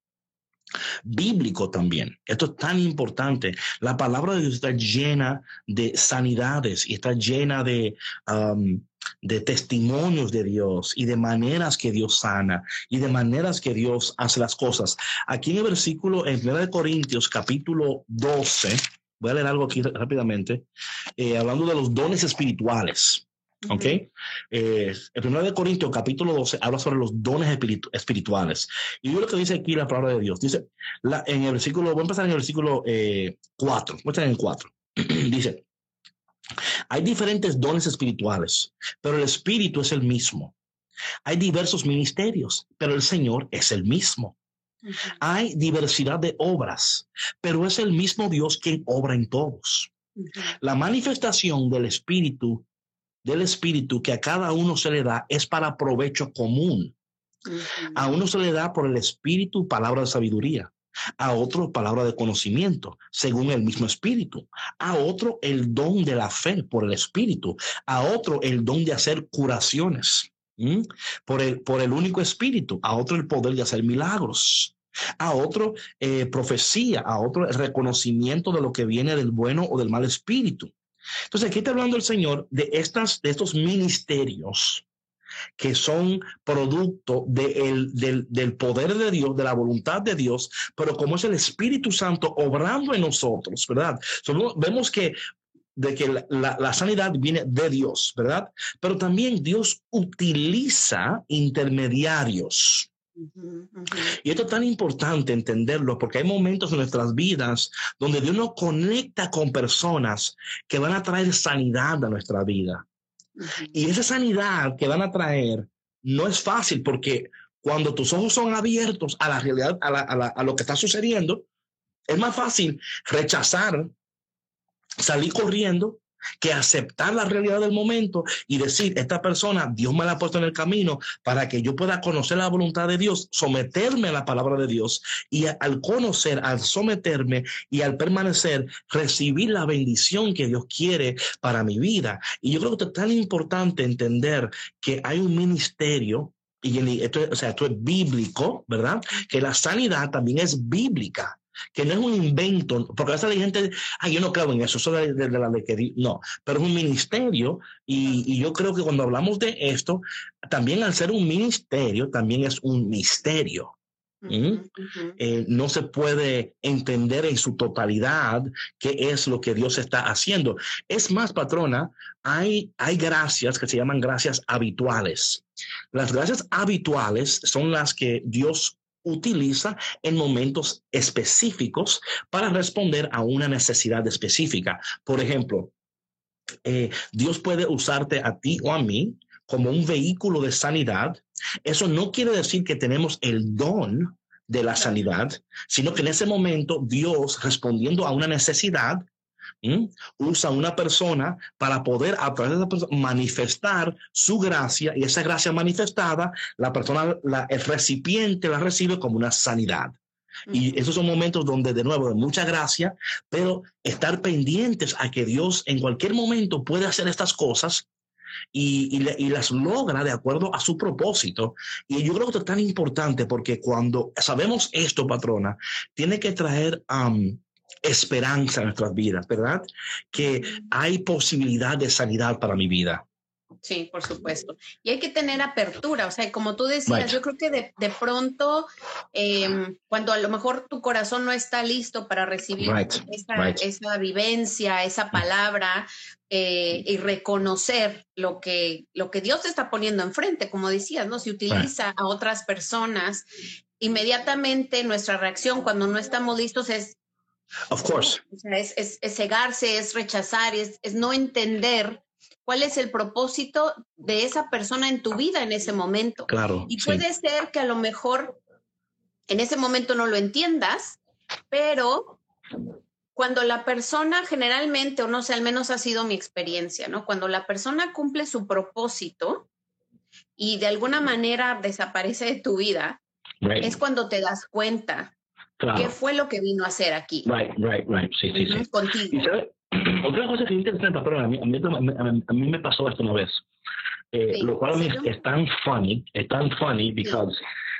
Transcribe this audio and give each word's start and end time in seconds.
bíblico 1.03 1.69
también. 1.69 2.17
Esto 2.25 2.45
es 2.45 2.55
tan 2.57 2.79
importante. 2.79 3.55
La 3.79 3.95
palabra 3.95 4.33
de 4.33 4.41
Dios 4.41 4.55
está 4.55 4.71
llena 4.71 5.41
de 5.65 5.95
sanidades 5.95 6.87
y 6.87 6.95
está 6.95 7.13
llena 7.13 7.63
de, 7.63 7.95
de 9.21 9.41
testimonios 9.41 10.31
de 10.31 10.43
Dios 10.43 10.93
y 10.95 11.05
de 11.05 11.15
maneras 11.15 11.77
que 11.77 11.91
Dios 11.91 12.19
sana 12.19 12.63
y 12.89 12.97
de 12.99 13.07
maneras 13.07 13.61
que 13.61 13.73
Dios 13.73 14.13
hace 14.17 14.39
las 14.39 14.55
cosas. 14.55 14.97
Aquí 15.25 15.51
en 15.51 15.57
el 15.57 15.63
versículo, 15.63 16.25
en 16.27 16.47
1 16.47 16.69
Corintios 16.69 17.29
capítulo 17.29 18.03
12, 18.07 18.75
Voy 19.19 19.31
a 19.31 19.33
leer 19.35 19.47
algo 19.47 19.65
aquí 19.65 19.81
rápidamente, 19.81 20.63
eh, 21.15 21.37
hablando 21.37 21.65
de 21.65 21.75
los 21.75 21.93
dones 21.93 22.23
espirituales. 22.23 23.27
¿Ok? 23.69 23.85
Eh, 23.85 24.93
el 25.13 25.21
primero 25.21 25.43
de 25.43 25.53
Corintios, 25.53 25.89
capítulo 25.91 26.33
12, 26.33 26.59
habla 26.61 26.77
sobre 26.77 26.97
los 26.97 27.23
dones 27.23 27.57
espirituales. 27.91 28.67
Y 29.01 29.11
yo 29.11 29.19
lo 29.19 29.25
que 29.25 29.35
dice 29.35 29.55
aquí 29.55 29.73
la 29.73 29.87
palabra 29.87 30.13
de 30.13 30.19
Dios. 30.19 30.39
Dice, 30.39 30.67
la, 31.01 31.23
en 31.25 31.43
el 31.43 31.53
versículo, 31.53 31.91
voy 31.91 32.01
a 32.01 32.03
empezar 32.03 32.25
en 32.25 32.31
el 32.31 32.37
versículo 32.37 32.83
4. 32.83 32.87
Eh, 32.93 33.37
voy 33.59 33.71
a 33.71 33.85
empezar 33.97 34.23
en 34.25 34.29
el 34.29 34.37
4. 34.37 34.69
dice, 35.31 35.65
hay 36.89 37.01
diferentes 37.01 37.59
dones 37.59 37.87
espirituales, 37.87 38.73
pero 39.01 39.17
el 39.17 39.23
espíritu 39.23 39.81
es 39.81 39.91
el 39.91 40.03
mismo. 40.03 40.55
Hay 41.23 41.37
diversos 41.37 41.85
ministerios, 41.85 42.67
pero 42.77 42.93
el 42.93 43.01
Señor 43.01 43.47
es 43.51 43.71
el 43.71 43.83
mismo. 43.83 44.37
Hay 45.19 45.55
diversidad 45.55 46.19
de 46.19 46.35
obras, 46.37 47.09
pero 47.41 47.65
es 47.65 47.79
el 47.79 47.91
mismo 47.91 48.29
Dios 48.29 48.57
quien 48.57 48.83
obra 48.85 49.15
en 49.15 49.27
todos. 49.29 49.91
La 50.61 50.75
manifestación 50.75 51.69
del 51.69 51.85
Espíritu, 51.85 52.65
del 53.23 53.41
Espíritu 53.41 54.01
que 54.01 54.13
a 54.13 54.19
cada 54.19 54.51
uno 54.51 54.75
se 54.77 54.91
le 54.91 55.03
da 55.03 55.25
es 55.29 55.45
para 55.45 55.77
provecho 55.77 56.31
común. 56.33 56.95
A 57.95 58.07
uno 58.07 58.27
se 58.27 58.39
le 58.39 58.51
da 58.51 58.73
por 58.73 58.87
el 58.87 58.97
Espíritu 58.97 59.67
palabra 59.67 60.01
de 60.01 60.07
sabiduría, 60.07 60.71
a 61.17 61.33
otro 61.33 61.71
palabra 61.71 62.03
de 62.03 62.15
conocimiento, 62.15 62.97
según 63.11 63.51
el 63.51 63.61
mismo 63.61 63.85
espíritu, 63.85 64.47
a 64.79 64.95
otro 64.95 65.39
el 65.41 65.73
don 65.73 66.03
de 66.03 66.15
la 66.15 66.29
fe 66.29 66.63
por 66.63 66.83
el 66.83 66.93
espíritu, 66.93 67.55
a 67.85 68.01
otro 68.01 68.41
el 68.41 68.65
don 68.65 68.83
de 68.83 68.93
hacer 68.93 69.27
curaciones 69.29 70.31
por, 71.25 71.41
el, 71.41 71.61
por 71.61 71.81
el 71.81 71.93
único 71.93 72.21
espíritu, 72.21 72.79
a 72.81 72.95
otro 72.95 73.15
el 73.15 73.27
poder 73.27 73.53
de 73.53 73.61
hacer 73.61 73.83
milagros, 73.83 74.75
a 75.17 75.33
otro 75.33 75.73
eh, 75.99 76.25
profecía, 76.25 77.01
a 77.01 77.19
otro 77.19 77.45
reconocimiento 77.45 78.51
de 78.51 78.61
lo 78.61 78.71
que 78.71 78.85
viene 78.85 79.15
del 79.15 79.31
bueno 79.31 79.65
o 79.69 79.77
del 79.77 79.89
mal 79.89 80.05
espíritu. 80.05 80.71
Entonces 81.25 81.49
aquí 81.49 81.59
está 81.59 81.71
hablando 81.71 81.95
el 81.95 82.01
Señor 82.01 82.47
de, 82.49 82.69
estas, 82.73 83.21
de 83.21 83.29
estos 83.29 83.53
ministerios 83.53 84.85
que 85.55 85.75
son 85.75 86.19
producto 86.43 87.25
del, 87.27 87.91
del, 87.93 88.55
poder 88.55 88.95
de 88.95 89.11
Dios, 89.11 89.35
de 89.35 89.43
la 89.43 89.53
voluntad 89.53 90.01
de 90.01 90.15
Dios, 90.15 90.49
pero 90.75 90.95
como 90.95 91.15
es 91.15 91.23
el 91.25 91.33
Espíritu 91.33 91.91
Santo 91.91 92.33
obrando 92.37 92.93
en 92.93 93.01
nosotros, 93.01 93.65
¿verdad? 93.67 93.99
vemos 94.55 94.89
que 94.89 95.13
de 95.75 95.93
que 95.93 96.25
la, 96.29 96.73
sanidad 96.73 97.13
viene 97.19 97.43
de 97.45 97.69
Dios, 97.69 98.11
¿verdad? 98.17 98.49
Pero 98.79 98.97
también 98.97 99.43
Dios 99.43 99.83
utiliza 99.91 101.23
intermediarios. 101.27 102.89
Y 104.23 104.29
esto 104.29 104.43
es 104.43 104.49
tan 104.49 104.63
importante 104.63 105.33
entenderlo 105.33 105.97
porque 105.97 106.19
hay 106.19 106.23
momentos 106.23 106.71
en 106.71 106.77
nuestras 106.77 107.15
vidas 107.15 107.71
donde 107.99 108.21
Dios 108.21 108.35
nos 108.35 108.53
conecta 108.53 109.29
con 109.31 109.51
personas 109.51 110.35
que 110.67 110.79
van 110.79 110.93
a 110.93 111.03
traer 111.03 111.33
sanidad 111.33 112.03
a 112.03 112.09
nuestra 112.09 112.43
vida. 112.43 112.85
Y 113.73 113.89
esa 113.89 114.03
sanidad 114.03 114.75
que 114.77 114.87
van 114.87 115.01
a 115.01 115.11
traer 115.11 115.67
no 116.03 116.27
es 116.27 116.39
fácil 116.39 116.83
porque 116.83 117.29
cuando 117.61 117.93
tus 117.93 118.13
ojos 118.13 118.33
son 118.33 118.53
abiertos 118.53 119.15
a 119.19 119.29
la 119.29 119.39
realidad, 119.39 119.77
a, 119.81 119.87
a 119.89 120.43
lo 120.43 120.55
que 120.55 120.63
está 120.63 120.75
sucediendo, 120.75 121.43
es 122.05 122.17
más 122.17 122.35
fácil 122.35 122.79
rechazar, 123.05 123.89
salir 124.97 125.33
corriendo 125.33 125.99
que 126.39 126.53
aceptar 126.53 127.13
la 127.13 127.25
realidad 127.25 127.59
del 127.59 127.71
momento 127.71 128.23
y 128.47 128.57
decir, 128.57 128.93
esta 128.97 129.21
persona, 129.21 129.71
Dios 129.73 129.93
me 129.93 130.05
la 130.05 130.13
ha 130.13 130.19
puesto 130.19 130.37
en 130.37 130.43
el 130.43 130.53
camino 130.53 130.99
para 131.23 131.47
que 131.47 131.61
yo 131.61 131.75
pueda 131.75 132.01
conocer 132.01 132.37
la 132.37 132.47
voluntad 132.47 132.87
de 132.87 132.97
Dios, 132.97 133.27
someterme 133.31 134.09
a 134.09 134.11
la 134.11 134.25
palabra 134.25 134.57
de 134.57 134.67
Dios 134.67 135.01
y 135.29 135.45
al 135.47 135.81
conocer, 135.81 136.39
al 136.43 136.59
someterme 136.59 137.43
y 137.69 137.81
al 137.81 137.97
permanecer, 137.97 138.65
recibir 138.89 139.49
la 139.49 139.65
bendición 139.65 140.33
que 140.33 140.47
Dios 140.47 140.65
quiere 140.65 141.15
para 141.41 141.63
mi 141.63 141.79
vida. 141.79 142.19
Y 142.41 142.51
yo 142.51 142.59
creo 142.59 142.77
que 142.77 142.85
es 142.85 142.93
tan 142.93 143.11
importante 143.11 143.83
entender 143.83 144.49
que 144.79 145.01
hay 145.03 145.19
un 145.19 145.35
ministerio 145.35 146.33
y 146.61 147.01
esto, 147.01 147.21
o 147.31 147.35
sea, 147.35 147.49
esto 147.49 147.65
es 147.67 147.71
bíblico, 147.75 148.65
¿verdad? 148.67 149.01
Que 149.29 149.39
la 149.39 149.53
sanidad 149.53 150.09
también 150.09 150.39
es 150.39 150.67
bíblica 150.67 151.36
que 151.73 151.85
no 151.85 151.93
es 151.93 151.99
un 151.99 152.13
invento, 152.13 152.87
porque 152.95 153.11
a 153.11 153.15
veces 153.15 153.29
la 153.29 153.41
gente, 153.41 153.71
ay, 153.99 154.13
yo 154.13 154.21
no 154.21 154.31
creo 154.31 154.51
en 154.51 154.61
eso, 154.61 154.77
eso 154.77 154.91
de, 154.91 155.29
la 155.29 155.49
de 155.49 155.63
que 155.63 155.93
no, 155.95 156.19
pero 156.43 156.59
es 156.59 156.65
un 156.65 156.73
ministerio 156.73 157.59
y, 157.85 158.39
yo 158.39 158.53
creo 158.53 158.73
que 158.73 158.83
cuando 158.83 159.03
hablamos 159.03 159.39
de 159.39 159.55
esto, 159.59 160.01
también 160.49 160.83
al 160.83 160.93
ser 160.93 161.11
un 161.11 161.27
ministerio, 161.27 162.09
también 162.09 162.43
es 162.43 162.59
un 162.61 162.89
misterio. 162.89 163.73
Eh, 164.29 165.45
no 165.47 165.69
se 165.69 165.83
puede 165.83 166.55
entender 166.61 167.25
en 167.25 167.37
su 167.37 167.55
totalidad 167.55 168.43
qué 168.79 169.11
es 169.11 169.27
lo 169.27 169.39
que 169.39 169.53
Dios 169.53 169.77
está 169.77 170.09
haciendo. 170.09 170.57
Es 170.87 171.11
más, 171.11 171.33
patrona, 171.33 171.91
hay, 172.23 172.71
hay 172.77 172.97
gracias 172.97 173.59
que 173.59 173.67
se 173.67 173.77
llaman 173.77 174.01
gracias 174.01 174.41
habituales. 174.47 175.45
Las 175.91 176.11
gracias 176.11 176.47
habituales 176.49 177.39
son 177.43 177.71
las 177.71 177.93
que 177.93 178.23
Dios 178.25 178.76
utiliza 179.07 179.77
en 180.03 180.15
momentos 180.15 180.83
específicos 180.91 182.01
para 182.29 182.49
responder 182.49 183.09
a 183.11 183.23
una 183.23 183.47
necesidad 183.47 184.05
específica. 184.07 184.79
Por 185.03 185.19
ejemplo, 185.19 185.71
eh, 186.63 186.89
Dios 187.11 187.39
puede 187.39 187.65
usarte 187.65 188.21
a 188.23 188.39
ti 188.39 188.57
o 188.63 188.71
a 188.71 188.81
mí 188.81 189.17
como 189.45 189.69
un 189.69 189.85
vehículo 189.85 190.41
de 190.41 190.51
sanidad. 190.51 191.17
Eso 191.63 191.87
no 191.87 192.11
quiere 192.11 192.31
decir 192.31 192.63
que 192.63 192.75
tenemos 192.75 193.17
el 193.21 193.55
don 193.55 194.17
de 194.47 194.63
la 194.63 194.75
sanidad, 194.75 195.31
sino 195.67 195.93
que 195.93 196.01
en 196.01 196.07
ese 196.07 196.25
momento 196.25 196.81
Dios, 196.85 197.43
respondiendo 197.43 198.05
a 198.05 198.11
una 198.11 198.27
necesidad, 198.27 199.05
usa 200.17 200.49
una 200.49 200.75
persona 200.75 201.37
para 201.57 201.83
poder 201.83 202.15
a 202.19 202.33
través 202.33 202.51
de 202.51 202.57
esa 202.57 202.69
persona 202.69 202.97
manifestar 202.97 203.95
su 204.11 204.39
gracia 204.39 204.93
y 204.95 205.03
esa 205.03 205.23
gracia 205.23 205.51
manifestada, 205.51 206.31
la 206.57 206.71
persona, 206.71 207.17
la, 207.23 207.45
el 207.49 207.61
recipiente 207.61 208.49
la 208.49 208.59
recibe 208.59 208.99
como 208.99 209.17
una 209.17 209.31
sanidad. 209.31 209.91
Y 210.51 210.79
esos 210.79 210.95
son 210.95 211.07
momentos 211.07 211.45
donde, 211.45 211.73
de 211.73 211.83
nuevo, 211.83 212.09
de 212.09 212.15
mucha 212.15 212.45
gracia, 212.45 212.95
pero 213.29 213.63
estar 213.83 214.21
pendientes 214.21 214.95
a 214.99 215.09
que 215.09 215.25
Dios 215.25 215.63
en 215.65 215.79
cualquier 215.79 216.13
momento 216.13 216.63
puede 216.63 216.85
hacer 216.85 217.07
estas 217.07 217.33
cosas 217.33 217.87
y, 218.51 218.89
y, 219.17 219.29
las 219.29 219.51
logra 219.51 220.03
de 220.03 220.11
acuerdo 220.11 220.53
a 220.53 220.59
su 220.59 220.77
propósito. 220.77 221.55
Y 221.87 222.03
yo 222.03 222.13
creo 222.13 222.31
que 222.31 222.37
es 222.37 222.45
tan 222.45 222.59
importante 222.59 223.25
porque 223.25 223.59
cuando 223.59 224.11
sabemos 224.15 224.69
esto, 224.73 225.07
patrona, 225.07 225.57
tiene 225.93 226.19
que 226.19 226.33
traer 226.33 226.83
esperanza 227.81 228.61
en 228.61 228.67
nuestras 228.67 228.93
vidas, 228.93 229.27
¿verdad? 229.27 229.61
Que 230.11 230.41
hay 230.71 230.99
posibilidad 230.99 231.77
de 231.77 231.89
sanidad 231.89 232.39
para 232.39 232.55
mi 232.55 232.67
vida. 232.67 233.05
Sí, 233.61 233.89
por 233.91 234.03
supuesto. 234.03 234.57
Y 234.83 234.91
hay 234.91 234.99
que 234.99 235.09
tener 235.09 235.41
apertura, 235.41 236.07
o 236.07 236.11
sea, 236.11 236.31
como 236.31 236.55
tú 236.55 236.65
decías, 236.65 237.11
yo 237.11 237.21
creo 237.21 237.37
que 237.37 237.49
de, 237.49 237.73
de 237.77 237.89
pronto, 237.89 238.67
em, 239.13 239.77
cuando 239.87 240.11
a 240.11 240.17
lo 240.17 240.29
mejor 240.29 240.67
tu 240.69 240.81
corazón 240.81 241.25
no 241.25 241.31
está 241.31 241.63
listo 241.63 242.07
para 242.07 242.25
recibir 242.25 242.69
esa, 243.11 243.49
esa, 243.49 243.97
vivencia, 243.97 244.83
esa 244.83 245.11
palabra, 245.11 245.87
eh, 246.29 246.83
y 246.85 246.97
reconocer 246.97 248.05
lo 248.15 248.41
que, 248.41 248.85
lo 248.93 249.11
que 249.11 249.21
Dios 249.21 249.41
te 249.41 249.47
está 249.47 249.69
poniendo 249.69 250.03
enfrente, 250.03 250.49
como 250.49 250.69
decías, 250.69 251.07
¿no? 251.07 251.19
Si 251.19 251.29
utiliza 251.29 251.93
a 251.95 252.05
otras 252.05 252.43
personas, 252.43 253.25
inmediatamente 253.79 254.83
nuestra 254.83 255.17
reacción 255.17 255.61
cuando 255.61 255.87
no 255.87 255.97
estamos 255.97 256.37
listos 256.37 256.69
es 256.69 256.96
Of 257.69 257.83
course. 257.83 258.21
es, 258.51 258.99
cegarse, 259.01 259.77
es 259.77 259.93
rechazar, 259.93 260.55
es, 260.55 260.79
es 260.81 260.93
no 260.93 261.13
entender 261.13 262.03
cuál 262.43 262.63
es 262.63 262.77
el 262.77 262.91
propósito 262.91 263.73
de 263.95 264.25
esa 264.25 264.49
persona 264.49 264.89
en 264.89 265.01
tu 265.01 265.15
vida 265.15 265.43
en 265.43 265.51
ese 265.51 265.73
momento. 265.73 266.25
Claro. 266.27 266.65
Y 266.69 266.81
puede 266.81 267.13
ser 267.13 267.51
que 267.51 267.59
a 267.59 267.65
lo 267.65 267.75
mejor 267.75 268.39
en 269.27 269.39
ese 269.39 269.57
momento 269.57 269.95
no 269.95 270.05
lo 270.05 270.15
entiendas, 270.15 270.99
pero 271.49 272.19
cuando 273.13 273.43
la 273.43 273.65
persona 273.65 274.25
generalmente, 274.25 275.03
o 275.03 275.07
no 275.07 275.23
sé, 275.23 275.33
al 275.33 275.41
menos 275.41 275.71
ha 275.71 275.77
sido 275.77 276.03
mi 276.03 276.13
experiencia, 276.13 276.87
¿no? 276.87 277.05
Cuando 277.05 277.27
la 277.27 277.45
persona 277.45 277.91
cumple 277.91 278.25
su 278.25 278.47
propósito 278.47 279.49
y 280.35 280.59
de 280.59 280.67
alguna 280.67 281.01
manera 281.01 281.59
desaparece 281.61 282.25
de 282.25 282.39
tu 282.39 282.57
vida, 282.57 283.01
es 283.41 283.75
cuando 283.75 284.07
te 284.07 284.21
das 284.21 284.45
cuenta 284.45 285.16
¿Qué 285.57 285.89
fue 285.89 286.13
lo 286.13 286.27
que 286.27 286.39
vino 286.39 286.63
a 286.63 286.67
hacer 286.67 286.93
aquí? 286.93 287.23
Right, 287.25 287.51
right, 287.57 287.85
right. 287.87 288.11
Sí, 288.19 288.31
sí, 288.31 288.45
sí. 288.45 288.69
Contigo. 288.69 289.23
Otra 290.07 290.27
cosa 290.27 290.45
que 290.45 290.53
es 290.53 290.59
interesante, 290.59 290.99
pero 291.03 291.19
a 291.19 291.27
mí, 291.27 291.39
a 291.41 292.33
mí, 292.33 292.47
me 292.49 292.59
pasó 292.59 292.87
esto 292.87 293.03
una 293.03 293.13
vez. 293.13 293.29
Eh, 294.11 294.39
lo 294.41 294.57
cual 294.57 294.81
es, 294.81 295.21
tan 295.21 295.45
funny, 295.65 296.05
es 296.13 296.27
tan 296.29 296.49
funny, 296.51 296.93
because 296.93 297.37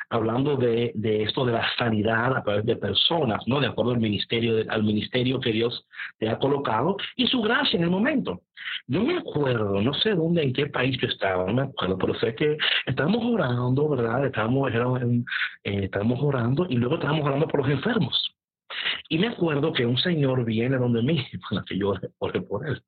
hablando 0.09 0.55
de, 0.55 0.91
de, 0.95 1.23
esto 1.23 1.45
de 1.45 1.53
la 1.53 1.65
sanidad 1.77 2.37
a 2.37 2.43
través 2.43 2.65
de 2.65 2.75
personas, 2.75 3.41
¿no? 3.47 3.59
De 3.59 3.67
acuerdo 3.67 3.91
al 3.91 3.99
ministerio, 3.99 4.63
al 4.69 4.83
ministerio 4.83 5.39
que 5.39 5.51
Dios 5.51 5.85
te 6.17 6.29
ha 6.29 6.39
colocado 6.39 6.97
y 7.15 7.27
su 7.27 7.41
gracia 7.41 7.77
en 7.77 7.83
el 7.83 7.89
momento. 7.89 8.41
Yo 8.87 9.03
me 9.03 9.17
acuerdo, 9.17 9.81
no 9.81 9.93
sé 9.93 10.11
dónde, 10.11 10.43
en 10.43 10.53
qué 10.53 10.67
país 10.67 10.97
yo 11.01 11.07
estaba, 11.07 11.45
no 11.45 11.53
me 11.53 11.61
acuerdo, 11.63 11.97
pero 11.97 12.15
sé 12.19 12.35
que 12.35 12.57
estábamos 12.85 13.23
orando, 13.25 13.89
¿verdad? 13.89 14.25
Estábamos, 14.25 14.71
eh, 14.71 15.83
estábamos 15.83 16.19
orando 16.21 16.65
y 16.69 16.75
luego 16.75 16.95
estábamos 16.95 17.25
orando 17.25 17.47
por 17.47 17.61
los 17.61 17.69
enfermos. 17.69 18.37
Y 19.09 19.17
me 19.19 19.27
acuerdo 19.27 19.73
que 19.73 19.85
un 19.85 19.97
señor 19.97 20.45
viene 20.45 20.77
donde 20.77 21.01
mí, 21.01 21.25
para 21.49 21.63
que 21.63 21.77
yo 21.77 21.93
oré 22.19 22.41
por 22.41 22.67
él. 22.67 22.81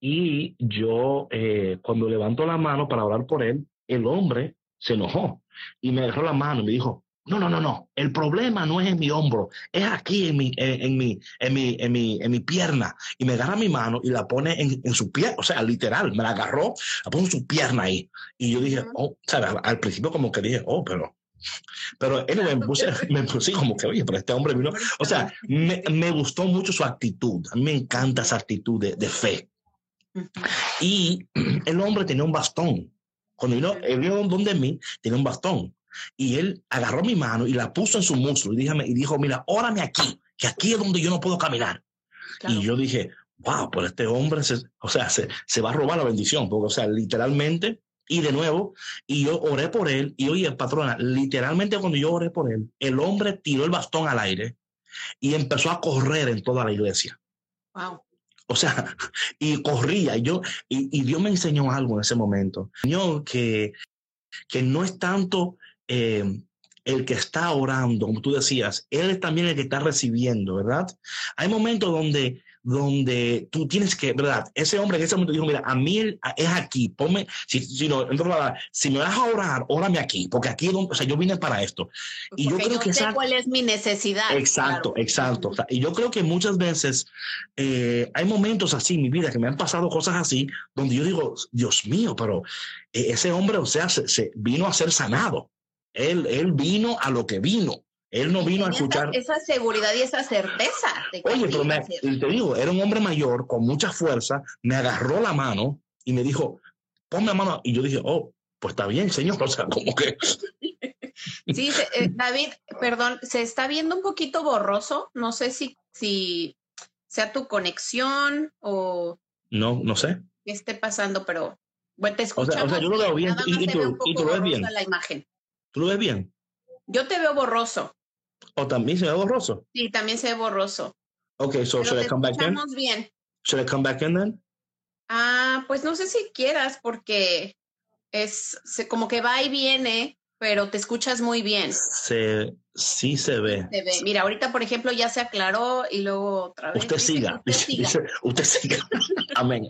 Y 0.00 0.56
yo, 0.58 1.28
eh, 1.30 1.78
cuando 1.82 2.08
levanto 2.08 2.46
la 2.46 2.56
mano 2.56 2.88
para 2.88 3.04
orar 3.04 3.26
por 3.26 3.42
él, 3.42 3.66
el 3.86 4.06
hombre 4.06 4.54
se 4.80 4.94
enojó 4.94 5.42
y 5.80 5.92
me 5.92 6.02
dejó 6.02 6.22
la 6.22 6.32
mano 6.32 6.62
y 6.62 6.64
me 6.64 6.72
dijo, 6.72 7.04
no, 7.26 7.38
no, 7.38 7.48
no, 7.48 7.60
no, 7.60 7.90
el 7.94 8.10
problema 8.10 8.66
no 8.66 8.80
es 8.80 8.88
en 8.88 8.98
mi 8.98 9.10
hombro, 9.10 9.50
es 9.70 9.84
aquí 9.84 10.28
en 10.28 10.36
mi, 10.36 10.52
en, 10.56 10.96
mi, 10.96 11.20
en 11.38 11.54
mi, 11.54 11.76
en 11.78 11.92
mi, 11.92 12.18
en 12.20 12.30
mi 12.30 12.40
pierna. 12.40 12.96
Y 13.18 13.24
me 13.24 13.34
agarra 13.34 13.54
mi 13.54 13.68
mano 13.68 14.00
y 14.02 14.10
la 14.10 14.26
pone 14.26 14.60
en, 14.60 14.80
en 14.82 14.94
su 14.94 15.12
pierna, 15.12 15.36
o 15.38 15.42
sea, 15.42 15.62
literal, 15.62 16.10
me 16.12 16.24
la 16.24 16.30
agarró, 16.30 16.74
la 17.04 17.10
puso 17.10 17.24
en 17.26 17.30
su 17.30 17.46
pierna 17.46 17.84
ahí. 17.84 18.10
Y 18.36 18.52
yo 18.52 18.60
dije, 18.60 18.84
oh, 18.94 19.16
¿sabes? 19.26 19.50
Al 19.62 19.78
principio 19.78 20.10
como 20.10 20.32
que 20.32 20.40
dije, 20.40 20.62
oh, 20.66 20.82
pero 20.82 21.14
pero 21.98 22.26
él 22.26 22.42
me 22.42 22.56
puse, 22.66 22.86
me 23.10 23.22
puse 23.24 23.52
como 23.52 23.76
que, 23.76 23.86
oye, 23.86 24.04
pero 24.04 24.18
este 24.18 24.32
hombre 24.32 24.54
vino. 24.54 24.72
O 24.98 25.04
sea, 25.04 25.32
me, 25.48 25.82
me, 25.90 26.10
gustó 26.10 26.44
mucho 26.44 26.72
su 26.72 26.84
actitud. 26.84 27.46
A 27.52 27.56
mí 27.56 27.62
me 27.62 27.72
encanta 27.72 28.22
esa 28.22 28.36
actitud 28.36 28.80
de, 28.80 28.96
de 28.96 29.08
fe. 29.08 29.48
Y 30.80 31.26
el 31.66 31.80
hombre 31.80 32.04
tenía 32.04 32.24
un 32.24 32.32
bastón. 32.32 32.90
Cuando 33.40 33.56
vino, 33.56 33.72
él 33.82 34.00
vino 34.00 34.22
donde 34.28 34.54
mí, 34.54 34.78
tenía 35.00 35.16
un 35.18 35.24
bastón. 35.24 35.74
y 36.16 36.36
él 36.36 36.62
agarró 36.68 37.02
mi 37.02 37.16
mano 37.16 37.46
y 37.48 37.54
la 37.54 37.72
puso 37.72 37.98
en 37.98 38.04
su 38.04 38.14
muslo 38.14 38.52
y, 38.52 38.56
díjame, 38.56 38.86
y 38.86 38.94
dijo, 38.94 39.18
mira, 39.18 39.42
órame 39.46 39.80
aquí, 39.80 40.20
que 40.36 40.46
aquí 40.46 40.74
es 40.74 40.78
donde 40.78 41.00
yo 41.00 41.10
no 41.10 41.18
puedo 41.18 41.38
caminar. 41.38 41.82
Y 42.46 42.60
yo 42.60 42.76
dije, 42.76 43.10
wow, 43.38 43.70
pues 43.70 43.86
este 43.86 44.06
hombre, 44.06 44.42
se, 44.44 44.56
o 44.78 44.88
sea, 44.88 45.08
se, 45.10 45.28
se, 45.46 45.60
va 45.60 45.70
a 45.70 45.72
robar 45.72 45.98
la 45.98 46.04
bendición, 46.04 46.48
porque, 46.48 46.66
o 46.66 46.70
sea, 46.70 46.86
literalmente, 46.86 47.80
y 48.06 48.20
de 48.20 48.32
nuevo, 48.32 48.74
y 49.06 49.24
yo 49.24 49.40
oré 49.40 49.68
por 49.68 49.88
él, 49.88 50.14
y 50.16 50.28
oye, 50.28 50.52
patrona, 50.52 50.96
literalmente 50.98 51.78
cuando 51.78 51.96
yo 51.98 52.12
oré 52.12 52.30
por 52.30 52.52
él, 52.52 52.70
el 52.78 53.00
hombre 53.00 53.32
tiró 53.32 53.64
el 53.64 53.70
bastón 53.70 54.06
al 54.06 54.18
aire 54.18 54.56
y 55.18 55.34
empezó 55.34 55.70
a 55.70 55.80
correr 55.80 56.28
en 56.28 56.42
toda 56.42 56.64
la 56.64 56.72
iglesia. 56.72 57.18
Wow. 57.74 58.02
O 58.50 58.56
sea, 58.56 58.74
y 59.38 59.62
corría, 59.62 60.16
y 60.16 60.22
yo, 60.22 60.42
y, 60.68 61.02
Dios 61.02 61.22
me 61.22 61.30
enseñó 61.30 61.70
algo 61.70 61.94
en 61.94 62.00
ese 62.00 62.16
momento. 62.16 62.70
Señor, 62.82 63.22
que, 63.22 63.72
que 64.48 64.62
no 64.62 64.82
es 64.82 64.98
tanto 64.98 65.56
eh, 65.86 66.24
el 66.84 67.04
que 67.04 67.14
está 67.14 67.52
orando, 67.52 68.06
como 68.06 68.20
tú 68.20 68.32
decías, 68.32 68.88
Él 68.90 69.10
es 69.10 69.20
también 69.20 69.46
el 69.46 69.54
que 69.54 69.62
está 69.62 69.78
recibiendo, 69.78 70.56
¿verdad? 70.56 70.86
Hay 71.36 71.48
momentos 71.48 71.92
donde 71.92 72.42
donde 72.62 73.48
tú 73.50 73.66
tienes 73.66 73.96
que, 73.96 74.12
¿verdad? 74.12 74.44
Ese 74.54 74.78
hombre 74.78 74.98
en 74.98 75.04
ese 75.04 75.14
momento 75.14 75.32
dijo, 75.32 75.46
mira, 75.46 75.62
a 75.64 75.74
mí 75.74 76.18
es 76.36 76.48
aquí, 76.48 76.88
ponme, 76.90 77.26
si, 77.46 77.60
si, 77.64 77.88
no, 77.88 78.06
si 78.72 78.90
me 78.90 78.98
vas 78.98 79.16
a 79.16 79.24
orar, 79.24 79.64
órame 79.68 79.98
aquí, 79.98 80.28
porque 80.28 80.48
aquí 80.48 80.70
o 80.72 80.94
sea, 80.94 81.06
yo 81.06 81.16
vine 81.16 81.36
para 81.36 81.62
esto. 81.62 81.88
Y 82.36 82.48
porque 82.48 82.64
yo 82.64 82.68
creo 82.68 82.78
yo 82.78 82.80
que 82.80 82.92
sé 82.92 83.04
esa, 83.04 83.14
cuál 83.14 83.32
es 83.32 83.46
mi 83.46 83.62
necesidad. 83.62 84.36
Exacto, 84.36 84.92
claro. 84.92 85.02
exacto. 85.02 85.48
O 85.50 85.54
sea, 85.54 85.66
y 85.68 85.80
yo 85.80 85.92
creo 85.92 86.10
que 86.10 86.22
muchas 86.22 86.58
veces 86.58 87.06
eh, 87.56 88.10
hay 88.14 88.24
momentos 88.24 88.74
así 88.74 88.94
en 88.94 89.02
mi 89.02 89.10
vida 89.10 89.30
que 89.30 89.38
me 89.38 89.48
han 89.48 89.56
pasado 89.56 89.88
cosas 89.88 90.16
así, 90.16 90.46
donde 90.74 90.94
yo 90.94 91.04
digo, 91.04 91.34
Dios 91.52 91.86
mío, 91.86 92.14
pero 92.14 92.42
eh, 92.92 93.06
ese 93.10 93.32
hombre, 93.32 93.58
o 93.58 93.66
sea, 93.66 93.88
se, 93.88 94.06
se 94.08 94.32
vino 94.34 94.66
a 94.66 94.72
ser 94.72 94.92
sanado. 94.92 95.50
Él, 95.92 96.26
él 96.26 96.52
vino 96.52 96.98
a 97.00 97.10
lo 97.10 97.26
que 97.26 97.40
vino. 97.40 97.84
Él 98.10 98.32
no 98.32 98.44
vino 98.44 98.66
a 98.66 98.70
escuchar. 98.70 99.10
Esa, 99.14 99.36
esa, 99.36 99.44
seguridad 99.44 99.94
y 99.94 100.02
esa 100.02 100.24
certeza. 100.24 100.88
De 101.12 101.22
Oye, 101.24 101.46
pero 101.48 101.64
me, 101.64 101.80
te 101.80 102.26
digo, 102.26 102.56
era 102.56 102.70
un 102.70 102.80
hombre 102.82 103.00
mayor 103.00 103.46
con 103.46 103.64
mucha 103.64 103.92
fuerza, 103.92 104.42
me 104.62 104.74
agarró 104.74 105.20
la 105.20 105.32
mano 105.32 105.80
y 106.04 106.12
me 106.12 106.22
dijo, 106.22 106.60
ponme 107.08 107.26
la 107.26 107.34
mano. 107.34 107.60
Y 107.62 107.72
yo 107.72 107.82
dije, 107.82 108.00
oh, 108.02 108.32
pues 108.58 108.72
está 108.72 108.86
bien, 108.86 109.10
señor. 109.10 109.36
O 109.42 109.48
sea, 109.48 109.66
como 109.66 109.94
que. 109.94 110.16
Sí, 111.46 111.70
eh, 111.96 112.08
David, 112.10 112.48
perdón, 112.80 113.18
se 113.20 113.42
está 113.42 113.68
viendo 113.68 113.94
un 113.94 114.00
poquito 114.00 114.42
borroso. 114.42 115.10
No 115.12 115.32
sé 115.32 115.50
si, 115.50 115.76
si 115.92 116.56
sea 117.08 117.32
tu 117.32 117.46
conexión 117.46 118.54
o. 118.60 119.18
No, 119.50 119.80
no 119.84 119.96
sé. 119.96 120.22
¿Qué 120.46 120.52
esté 120.52 120.74
pasando? 120.74 121.26
Pero 121.26 121.58
bueno, 121.96 122.16
te 122.16 122.22
o 122.34 122.46
sea, 122.46 122.64
o 122.64 122.68
sea, 122.70 122.80
yo 122.80 122.88
lo 122.88 122.96
veo 122.96 123.14
bien. 123.14 123.36
Y, 123.44 123.64
y, 123.64 123.66
tú, 123.66 123.98
y 124.06 124.14
tú 124.14 124.24
lo 124.24 124.32
ves 124.32 124.42
bien. 124.42 124.62
La 124.62 124.82
imagen. 124.82 125.26
¿Tú 125.72 125.80
lo 125.80 125.86
ves 125.88 125.98
bien? 125.98 126.32
Yo 126.86 127.06
te 127.06 127.18
veo 127.18 127.34
borroso. 127.34 127.94
¿O 128.54 128.66
también 128.66 128.98
se 128.98 129.06
ve 129.06 129.12
borroso? 129.12 129.66
Sí, 129.72 129.90
también 129.90 130.18
se 130.18 130.28
ve 130.28 130.34
borroso. 130.34 130.96
Okay, 131.38 131.64
so 131.64 131.78
Pero 131.78 131.90
should 131.90 132.04
I 132.04 132.08
come 132.08 132.28
back 132.28 132.42
in? 132.42 132.56
bien. 132.74 133.10
Should 133.44 133.64
I 133.64 133.66
come 133.66 133.82
back 133.82 134.02
in 134.02 134.14
then? 134.14 134.42
Ah, 135.08 135.64
pues 135.66 135.82
no 135.84 135.96
sé 135.96 136.06
si 136.06 136.30
quieras 136.34 136.78
porque 136.82 137.56
es 138.12 138.60
se, 138.64 138.88
como 138.88 139.08
que 139.08 139.20
va 139.20 139.42
y 139.42 139.48
viene, 139.48 140.18
pero 140.38 140.70
te 140.70 140.76
escuchas 140.76 141.20
muy 141.20 141.42
bien. 141.42 141.72
Se, 141.72 142.54
sí 142.74 143.16
se 143.16 143.40
ve. 143.40 143.66
Se 143.72 143.82
ve. 143.82 143.92
Mira, 144.02 144.22
ahorita 144.22 144.52
por 144.52 144.62
ejemplo 144.62 144.92
ya 144.92 145.08
se 145.08 145.20
aclaró 145.20 145.84
y 145.90 146.02
luego 146.02 146.44
otra 146.44 146.72
vez. 146.72 146.82
Usted 146.82 146.96
dice, 146.96 147.12
siga. 147.12 147.42
Usted 147.46 147.52
siga. 147.52 147.88
Dice, 147.88 148.00
usted 148.22 148.44
siga. 148.44 148.88
Amén. 149.34 149.66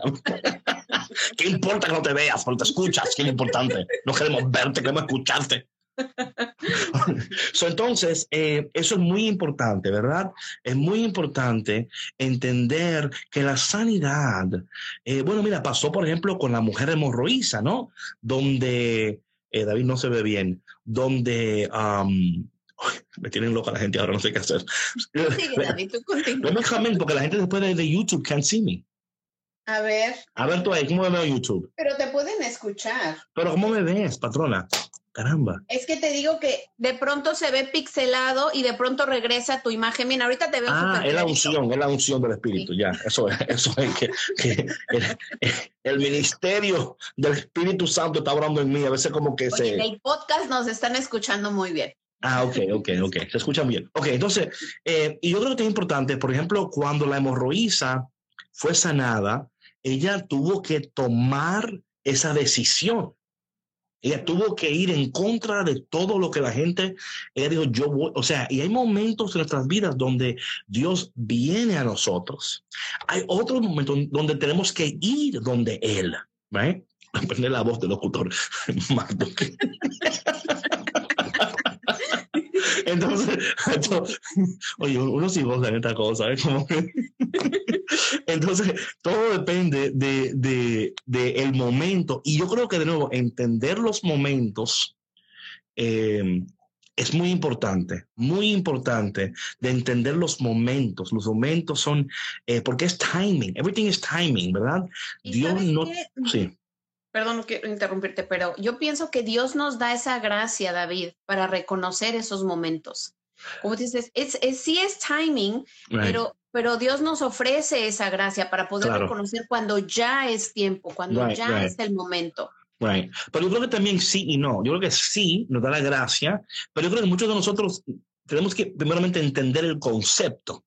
¿Qué 1.37 1.47
importa 1.47 1.87
que 1.87 1.93
no 1.93 2.01
te 2.01 2.13
veas? 2.13 2.43
Porque 2.43 2.59
te 2.59 2.69
escuchas, 2.69 3.09
es 3.17 3.23
lo 3.23 3.31
importante. 3.31 3.85
No 4.05 4.13
queremos 4.13 4.49
verte, 4.51 4.81
queremos 4.81 5.03
escucharte. 5.03 5.67
so, 7.53 7.67
entonces, 7.67 8.27
eh, 8.31 8.69
eso 8.73 8.95
es 8.95 9.01
muy 9.01 9.27
importante, 9.27 9.91
¿verdad? 9.91 10.31
Es 10.63 10.75
muy 10.75 11.03
importante 11.03 11.89
entender 12.17 13.09
que 13.29 13.43
la 13.43 13.57
sanidad, 13.57 14.47
eh, 15.05 15.21
bueno, 15.21 15.43
mira, 15.43 15.63
pasó 15.63 15.91
por 15.91 16.05
ejemplo 16.05 16.37
con 16.37 16.51
la 16.51 16.61
mujer 16.61 16.89
hemorroísa, 16.89 17.61
¿no? 17.61 17.91
Donde, 18.21 19.21
eh, 19.51 19.65
David 19.65 19.85
no 19.85 19.97
se 19.97 20.09
ve 20.09 20.23
bien, 20.23 20.63
donde... 20.83 21.69
Um, 21.73 22.47
me 23.17 23.29
tienen 23.29 23.53
loca 23.53 23.71
la 23.71 23.77
gente 23.77 23.99
ahora, 23.99 24.13
no 24.13 24.19
sé 24.19 24.33
qué 24.33 24.39
hacer. 24.39 24.65
Sigue, 25.13 25.55
David, 25.63 25.91
tú. 25.91 26.01
No 26.37 26.51
me 26.51 26.97
porque 26.97 27.13
la 27.13 27.21
gente 27.21 27.37
después 27.37 27.61
de, 27.61 27.75
de 27.75 27.87
YouTube 27.87 28.23
can't 28.23 28.43
see 28.43 28.61
me. 28.63 28.83
A 29.67 29.81
ver. 29.81 30.15
A 30.33 30.47
ver 30.47 30.63
tú 30.63 30.73
ahí, 30.73 30.87
¿cómo 30.87 31.03
me 31.03 31.09
veo 31.09 31.25
YouTube? 31.25 31.71
Pero 31.75 31.95
te 31.95 32.07
pueden 32.07 32.41
escuchar. 32.41 33.17
Pero 33.33 33.51
¿cómo 33.51 33.69
me 33.69 33.83
ves, 33.83 34.17
patrona? 34.17 34.67
Caramba. 35.13 35.61
Es 35.67 35.85
que 35.85 35.97
te 35.97 36.11
digo 36.11 36.39
que 36.39 36.63
de 36.77 36.93
pronto 36.93 37.35
se 37.35 37.51
ve 37.51 37.65
pixelado 37.65 38.49
y 38.53 38.63
de 38.63 38.73
pronto 38.73 39.05
regresa 39.05 39.61
tu 39.61 39.69
imagen. 39.69 40.07
Mira, 40.07 40.23
ahorita 40.25 40.49
te 40.51 40.61
veo. 40.61 40.69
Ah, 40.71 41.03
es 41.05 41.13
la 41.13 41.25
unción, 41.25 41.69
es 41.71 41.77
la 41.77 41.89
unción 41.89 42.21
del 42.21 42.31
Espíritu, 42.31 42.71
sí. 42.71 42.79
ya. 42.79 42.91
Eso 43.05 43.27
es, 43.27 43.37
eso 43.47 43.73
es 43.77 43.93
que, 43.95 44.09
que 44.37 44.65
el, 44.89 45.17
el, 45.83 45.97
ministerio 45.97 46.97
del 47.17 47.33
Espíritu 47.33 47.87
Santo 47.87 48.19
está 48.19 48.33
orando 48.33 48.61
en 48.61 48.71
mí. 48.71 48.85
A 48.85 48.89
veces 48.89 49.11
como 49.11 49.35
que 49.35 49.47
Oye, 49.47 49.57
se... 49.57 49.73
En 49.75 49.81
el 49.81 49.99
podcast 49.99 50.49
nos 50.49 50.67
están 50.67 50.95
escuchando 50.95 51.51
muy 51.51 51.73
bien. 51.73 51.93
Ah, 52.21 52.43
ok, 52.43 52.57
ok, 52.73 52.89
ok. 53.03 53.17
Se 53.29 53.37
escuchan 53.37 53.67
bien. 53.67 53.89
Ok, 53.93 54.07
entonces, 54.07 54.49
eh, 54.85 55.17
y 55.21 55.31
yo 55.31 55.41
creo 55.41 55.55
que 55.55 55.63
es 55.63 55.69
importante, 55.69 56.17
por 56.17 56.31
ejemplo, 56.31 56.69
cuando 56.69 57.05
la 57.05 57.17
hemorroísa 57.17 58.07
fue 58.53 58.75
sanada, 58.75 59.49
ella 59.83 60.25
tuvo 60.25 60.61
que 60.61 60.81
tomar 60.81 61.81
esa 62.03 62.33
decisión. 62.33 63.13
Ella 64.01 64.25
tuvo 64.25 64.55
que 64.55 64.71
ir 64.71 64.89
en 64.89 65.11
contra 65.11 65.63
de 65.63 65.81
todo 65.89 66.17
lo 66.17 66.31
que 66.31 66.41
la 66.41 66.51
gente, 66.51 66.95
ella 67.35 67.49
dijo, 67.49 67.63
yo 67.65 67.89
voy, 67.89 68.11
o 68.15 68.23
sea, 68.23 68.47
y 68.49 68.61
hay 68.61 68.69
momentos 68.69 69.35
en 69.35 69.39
nuestras 69.39 69.67
vidas 69.67 69.97
donde 69.97 70.37
Dios 70.67 71.11
viene 71.15 71.77
a 71.77 71.83
nosotros. 71.83 72.65
Hay 73.07 73.23
otros 73.27 73.61
momentos 73.61 73.97
donde 74.09 74.35
tenemos 74.35 74.73
que 74.73 74.97
ir 74.99 75.41
donde 75.41 75.79
Él, 75.81 76.15
¿right? 76.49 76.83
Aprende 77.13 77.49
la 77.49 77.61
voz 77.61 77.79
del 77.79 77.89
locutor, 77.89 78.29
Entonces, 82.85 83.37
entonces, 83.73 84.19
oye, 84.79 84.97
uno 84.99 85.29
sí 85.29 85.41
goza 85.41 85.69
en 85.69 85.75
esta 85.75 85.93
cosa, 85.93 86.31
¿eh? 86.31 86.35
Como 86.41 86.65
que... 86.65 86.91
Entonces, 88.27 88.73
todo 89.01 89.37
depende 89.37 89.91
de, 89.91 90.33
de, 90.33 90.93
de, 91.05 91.31
el 91.31 91.53
momento. 91.53 92.21
Y 92.23 92.37
yo 92.37 92.47
creo 92.47 92.67
que, 92.67 92.79
de 92.79 92.85
nuevo, 92.85 93.09
entender 93.11 93.79
los 93.79 94.03
momentos 94.03 94.97
eh, 95.75 96.43
es 96.95 97.13
muy 97.13 97.29
importante, 97.29 98.05
muy 98.15 98.51
importante 98.51 99.33
de 99.59 99.69
entender 99.69 100.15
los 100.15 100.41
momentos. 100.41 101.11
Los 101.11 101.25
momentos 101.25 101.79
son, 101.79 102.09
eh, 102.45 102.61
porque 102.61 102.85
es 102.85 102.97
timing, 102.97 103.53
everything 103.55 103.85
is 103.85 104.01
timing, 104.01 104.53
¿verdad? 104.53 104.85
Dios 105.23 105.61
no... 105.63 105.85
Sí. 106.25 106.57
Perdón, 107.11 107.37
no 107.37 107.43
quiero 107.45 107.67
interrumpirte, 107.69 108.23
pero 108.23 108.55
yo 108.57 108.77
pienso 108.77 109.11
que 109.11 109.21
Dios 109.23 109.55
nos 109.55 109.77
da 109.79 109.93
esa 109.93 110.19
gracia, 110.19 110.71
David, 110.71 111.09
para 111.25 111.47
reconocer 111.47 112.15
esos 112.15 112.43
momentos. 112.43 113.15
Como 113.61 113.75
dices, 113.75 114.11
es, 114.13 114.37
es, 114.41 114.59
sí 114.61 114.77
es 114.79 114.99
timing, 114.99 115.65
right. 115.89 116.01
pero, 116.03 116.35
pero 116.51 116.77
Dios 116.77 117.01
nos 117.01 117.21
ofrece 117.21 117.87
esa 117.87 118.09
gracia 118.09 118.49
para 118.49 118.69
poder 118.69 118.87
Claro. 118.89 119.03
reconocer 119.03 119.45
cuando 119.49 119.79
ya 119.79 120.29
es 120.29 120.53
tiempo, 120.53 120.93
cuando 120.93 121.25
Right, 121.25 121.37
ya 121.37 121.47
right. 121.47 121.63
es 121.63 121.79
el 121.79 121.93
momento. 121.93 122.51
Right. 122.79 123.11
Pero 123.31 123.45
yo 123.45 123.49
creo 123.49 123.61
que 123.61 123.67
también 123.67 123.99
sí 123.99 124.25
y 124.27 124.37
no. 124.37 124.63
Yo 124.63 124.71
creo 124.73 124.79
que 124.79 124.91
sí 124.91 125.45
nos 125.49 125.61
da 125.61 125.69
la 125.69 125.79
gracia, 125.81 126.41
pero 126.73 126.87
yo 126.87 126.91
creo 126.91 127.03
que 127.03 127.09
muchos 127.09 127.27
de 127.27 127.35
nosotros 127.35 127.83
tenemos 128.25 128.55
que 128.55 128.67
primeramente 128.67 129.19
entender 129.19 129.65
el 129.65 129.79
concepto. 129.79 130.63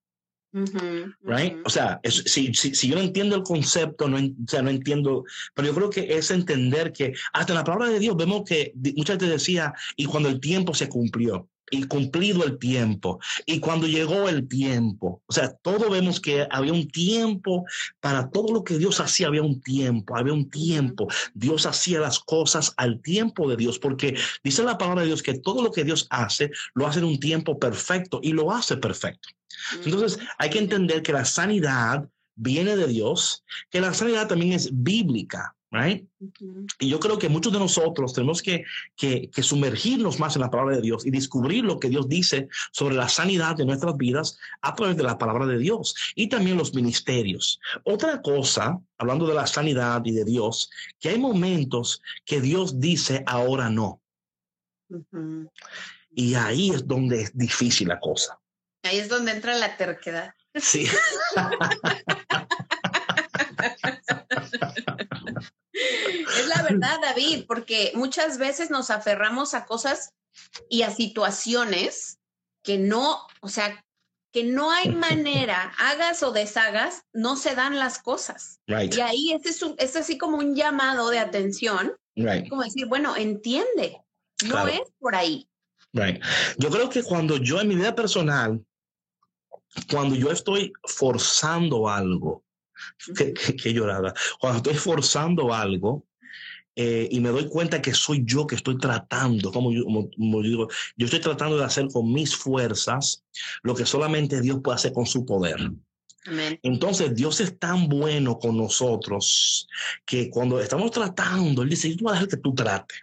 Ujú, 0.55 1.11
Right? 1.23 1.53
ujú. 1.55 1.61
O 1.65 1.69
sea, 1.69 1.99
es- 2.01 2.23
si, 2.27 2.53
si, 2.53 2.73
si 2.73 2.87
yo 2.87 2.95
no 2.95 3.01
entiendo 3.01 3.35
el 3.35 3.43
concepto, 3.43 4.07
no, 4.07 4.17
o 4.17 4.47
sea, 4.47 4.61
no 4.61 4.69
entiendo, 4.69 5.25
pero 5.53 5.67
yo 5.67 5.75
creo 5.75 5.89
que 5.89 6.15
es 6.17 6.31
entender 6.31 6.93
que 6.93 7.13
hasta 7.33 7.51
en 7.51 7.57
la 7.57 7.63
palabra 7.65 7.89
de 7.89 7.99
Dios 7.99 8.15
vemos 8.15 8.43
que 8.47 8.71
muchas 8.95 9.17
veces 9.17 9.31
decía, 9.33 9.73
y 9.97 10.05
cuando 10.05 10.29
el 10.29 10.39
tiempo 10.39 10.73
se 10.73 10.87
cumplió, 10.87 11.49
y 11.71 11.83
cumplido 11.83 12.43
el 12.43 12.57
tiempo, 12.59 13.19
y 13.45 13.59
cuando 13.59 13.87
llegó 13.87 14.29
el 14.29 14.47
tiempo, 14.47 15.21
o 15.25 15.33
sea, 15.33 15.53
todo 15.61 15.89
vemos 15.89 16.19
que 16.19 16.47
había 16.49 16.73
un 16.73 16.87
tiempo 16.87 17.65
para 17.99 18.29
todo 18.29 18.53
lo 18.53 18.63
que 18.63 18.77
Dios 18.77 18.99
hacía, 18.99 19.27
había 19.27 19.41
un 19.41 19.61
tiempo, 19.61 20.15
había 20.15 20.33
un 20.33 20.49
tiempo. 20.49 21.07
Dios 21.33 21.65
hacía 21.65 21.99
las 21.99 22.19
cosas 22.19 22.73
al 22.77 23.01
tiempo 23.01 23.49
de 23.49 23.57
Dios, 23.57 23.79
porque 23.79 24.17
dice 24.43 24.63
la 24.63 24.77
palabra 24.77 25.01
de 25.01 25.07
Dios 25.07 25.23
que 25.23 25.39
todo 25.39 25.63
lo 25.63 25.71
que 25.71 25.83
Dios 25.83 26.07
hace, 26.09 26.51
lo 26.73 26.87
hace 26.87 26.99
en 26.99 27.05
un 27.05 27.19
tiempo 27.19 27.59
perfecto 27.59 28.19
y 28.21 28.31
lo 28.31 28.51
hace 28.51 28.77
perfecto. 28.77 29.29
Entonces, 29.83 30.19
hay 30.37 30.49
que 30.49 30.59
entender 30.59 31.01
que 31.01 31.13
la 31.13 31.25
sanidad 31.25 32.07
viene 32.35 32.75
de 32.75 32.87
Dios, 32.87 33.43
que 33.69 33.81
la 33.81 33.93
sanidad 33.93 34.27
también 34.27 34.53
es 34.53 34.69
bíblica, 34.71 35.55
right? 35.75 36.07
Y 36.79 36.89
yo 36.89 36.99
creo 36.99 37.19
que 37.19 37.29
muchos 37.29 37.51
de 37.51 37.59
nosotros 37.59 38.13
tenemos 38.13 38.41
que, 38.41 38.63
que, 38.95 39.29
que 39.29 39.43
sumergirnos 39.43 40.19
más 40.19 40.35
en 40.35 40.41
la 40.41 40.49
palabra 40.49 40.77
de 40.77 40.81
Dios 40.81 41.05
y 41.05 41.11
descubrir 41.11 41.63
lo 41.63 41.79
que 41.79 41.89
Dios 41.89 42.07
dice 42.07 42.47
sobre 42.71 42.95
la 42.95 43.09
sanidad 43.09 43.55
de 43.55 43.65
nuestras 43.65 43.97
vidas 43.97 44.37
a 44.61 44.73
través 44.73 44.97
de 44.97 45.03
la 45.03 45.17
palabra 45.17 45.45
de 45.45 45.57
Dios 45.57 45.95
y 46.15 46.29
también 46.29 46.57
los 46.57 46.73
ministerios. 46.73 47.59
Otra 47.83 48.21
cosa, 48.21 48.79
hablando 48.97 49.27
de 49.27 49.35
la 49.35 49.47
sanidad 49.47 50.01
y 50.05 50.11
de 50.11 50.25
Dios, 50.25 50.69
que 50.99 51.09
hay 51.09 51.19
momentos 51.19 52.01
que 52.23 52.41
Dios 52.41 52.79
dice 52.79 53.23
ahora 53.27 53.69
no. 53.69 54.01
Y 56.11 56.35
ahí 56.35 56.71
es 56.71 56.87
donde 56.87 57.23
es 57.23 57.37
difícil 57.37 57.89
la 57.89 57.99
cosa. 57.99 58.39
Ahí 58.83 58.99
es 58.99 59.09
donde 59.09 59.31
entra 59.31 59.55
la 59.55 59.75
terquedad. 59.75 60.33
Sí. 60.53 60.87
es 66.39 66.47
la 66.47 66.61
verdad, 66.63 66.99
David, 67.01 67.45
porque 67.47 67.91
muchas 67.95 68.37
veces 68.37 68.69
nos 68.69 68.89
aferramos 68.89 69.53
a 69.53 69.65
cosas 69.65 70.13
y 70.69 70.81
a 70.81 70.91
situaciones 70.91 72.19
que 72.63 72.77
no, 72.77 73.19
o 73.41 73.47
sea, 73.47 73.85
que 74.31 74.43
no 74.43 74.71
hay 74.71 74.89
manera, 74.89 75.73
hagas 75.77 76.21
o 76.23 76.31
deshagas, 76.31 77.03
no 77.13 77.37
se 77.37 77.55
dan 77.55 77.79
las 77.79 77.99
cosas. 77.99 78.59
Y 78.67 78.99
ahí 78.99 79.31
ese 79.31 79.49
es, 79.49 79.61
es 79.77 79.95
así 79.95 80.17
como 80.17 80.37
un 80.37 80.55
llamado 80.55 81.09
de 81.09 81.19
atención, 81.19 81.93
como 82.49 82.63
decir, 82.63 82.85
bueno, 82.87 83.15
entiende, 83.15 84.01
no 84.47 84.67
es 84.67 84.81
por 84.99 85.15
ahí. 85.15 85.47
Yo 86.57 86.69
creo 86.69 86.89
que 86.89 87.03
cuando 87.03 87.37
yo 87.37 87.61
en 87.61 87.69
mi 87.69 87.75
vida 87.75 87.95
personal, 87.95 88.61
cuando 89.89 90.15
yo 90.15 90.31
estoy 90.31 90.73
forzando 90.83 91.87
algo, 91.89 92.43
qué, 93.15 93.73
llorada, 93.73 94.13
cuando 94.39 94.57
estoy 94.57 94.75
forzando 94.75 95.53
algo, 95.53 96.05
eh, 96.75 97.07
y 97.09 97.19
me 97.21 97.29
doy 97.29 97.47
cuenta 97.47 97.81
que 97.81 97.93
soy 97.93 98.23
yo 98.25 98.45
que 98.45 98.55
estoy 98.55 98.77
tratando, 98.77 99.51
como 99.51 99.71
yo, 99.71 99.83
digo, 100.41 100.67
yo 100.97 101.05
estoy 101.05 101.21
tratando 101.21 101.57
de 101.57 101.63
hacer 101.63 101.87
con 101.87 102.11
mis 102.11 102.35
fuerzas 102.35 103.23
lo 103.63 103.75
que 103.75 103.85
solamente 103.85 104.41
Dios 104.41 104.59
puede 104.63 104.75
hacer 104.75 104.91
con 104.93 105.05
su 105.05 105.25
poder. 105.25 105.71
Entonces 106.63 107.15
Dios 107.15 107.39
es 107.39 107.57
tan 107.59 107.87
bueno 107.87 108.39
con 108.39 108.57
nosotros 108.57 109.67
que 110.05 110.29
cuando 110.29 110.59
estamos 110.59 110.91
tratando, 110.91 111.61
Él 111.61 111.69
dice, 111.69 111.95
yo 111.95 111.97
voy 112.01 112.11
a 112.11 112.13
dejar 112.13 112.29
que 112.29 112.37
tú 112.37 112.53
trates, 112.53 112.99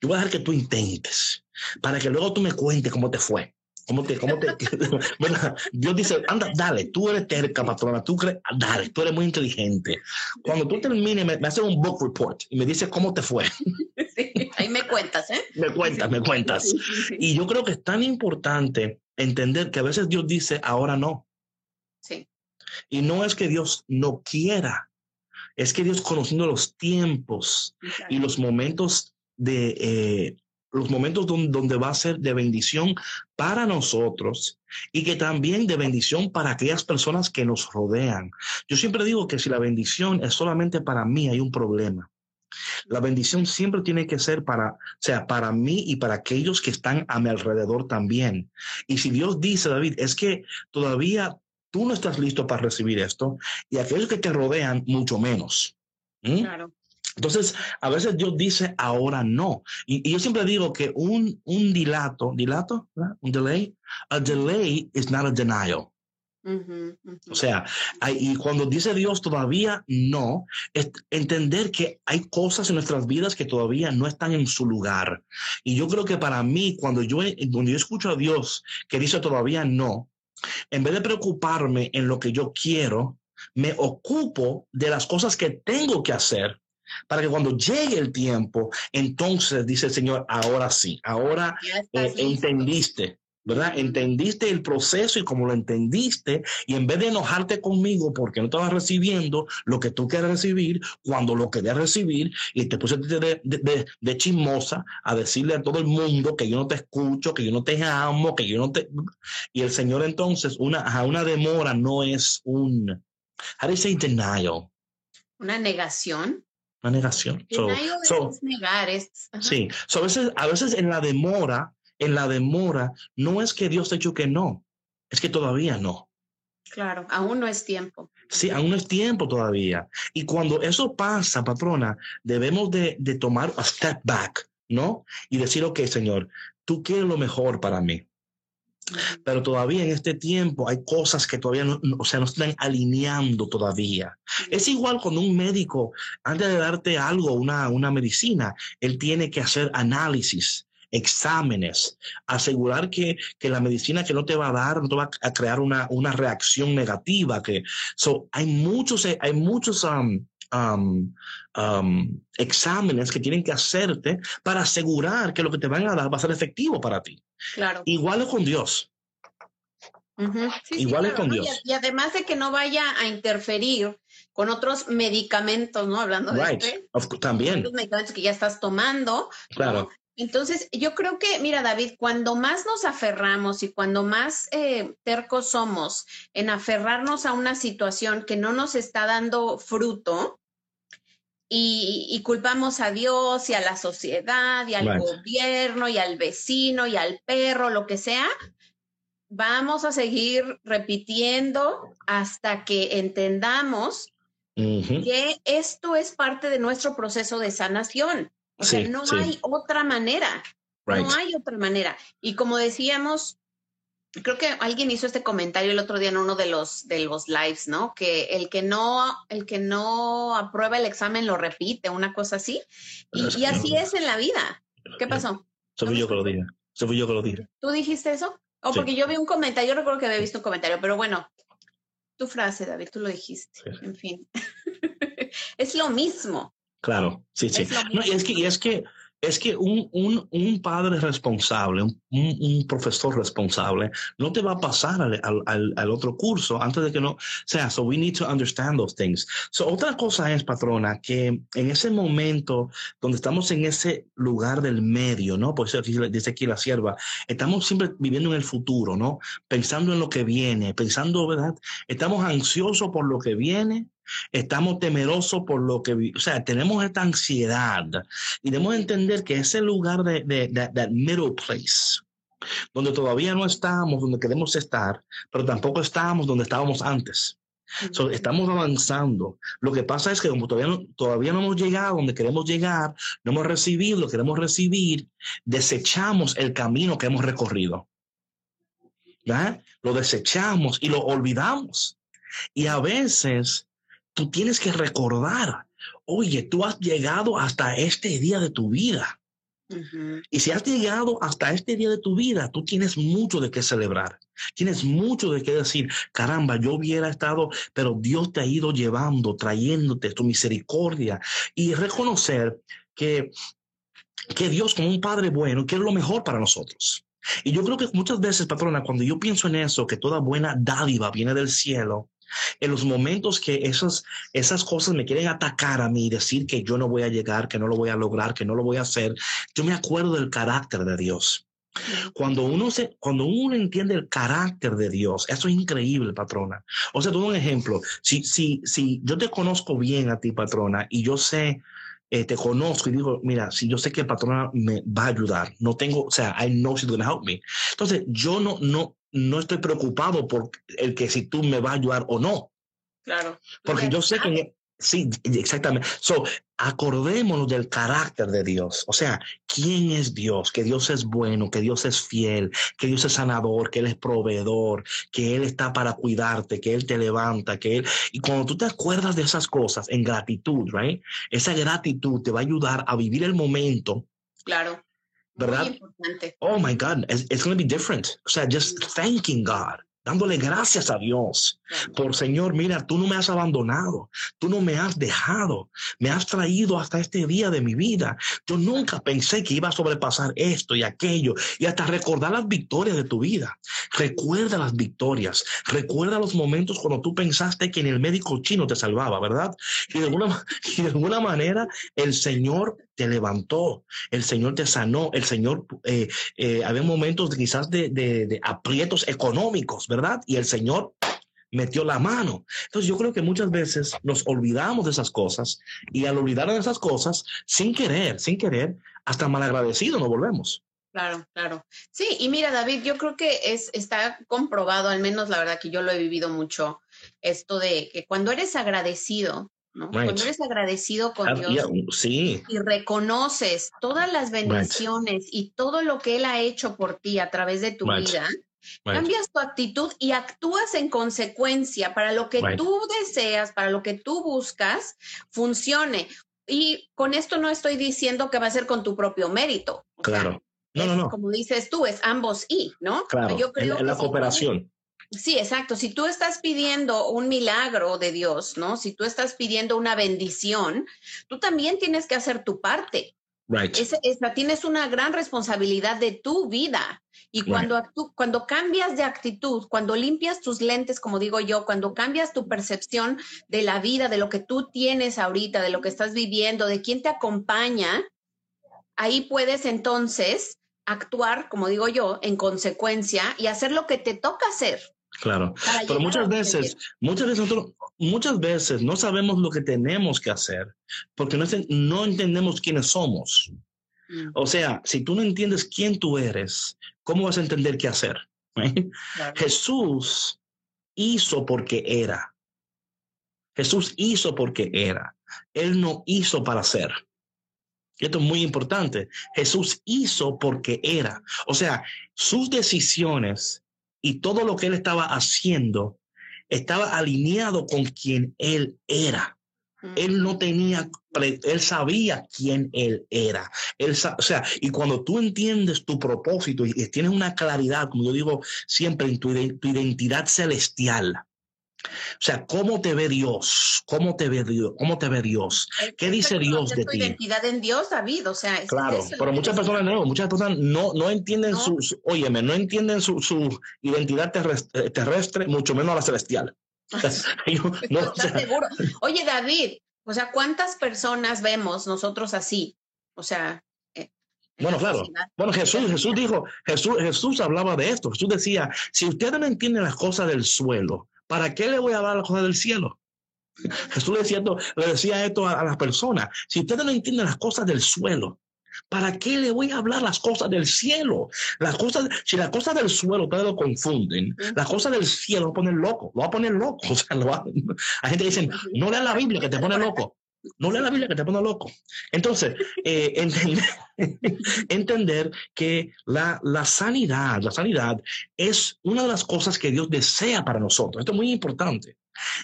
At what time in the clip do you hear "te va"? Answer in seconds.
154.24-154.50, 154.88-155.10, 244.32-244.52, 372.22-372.40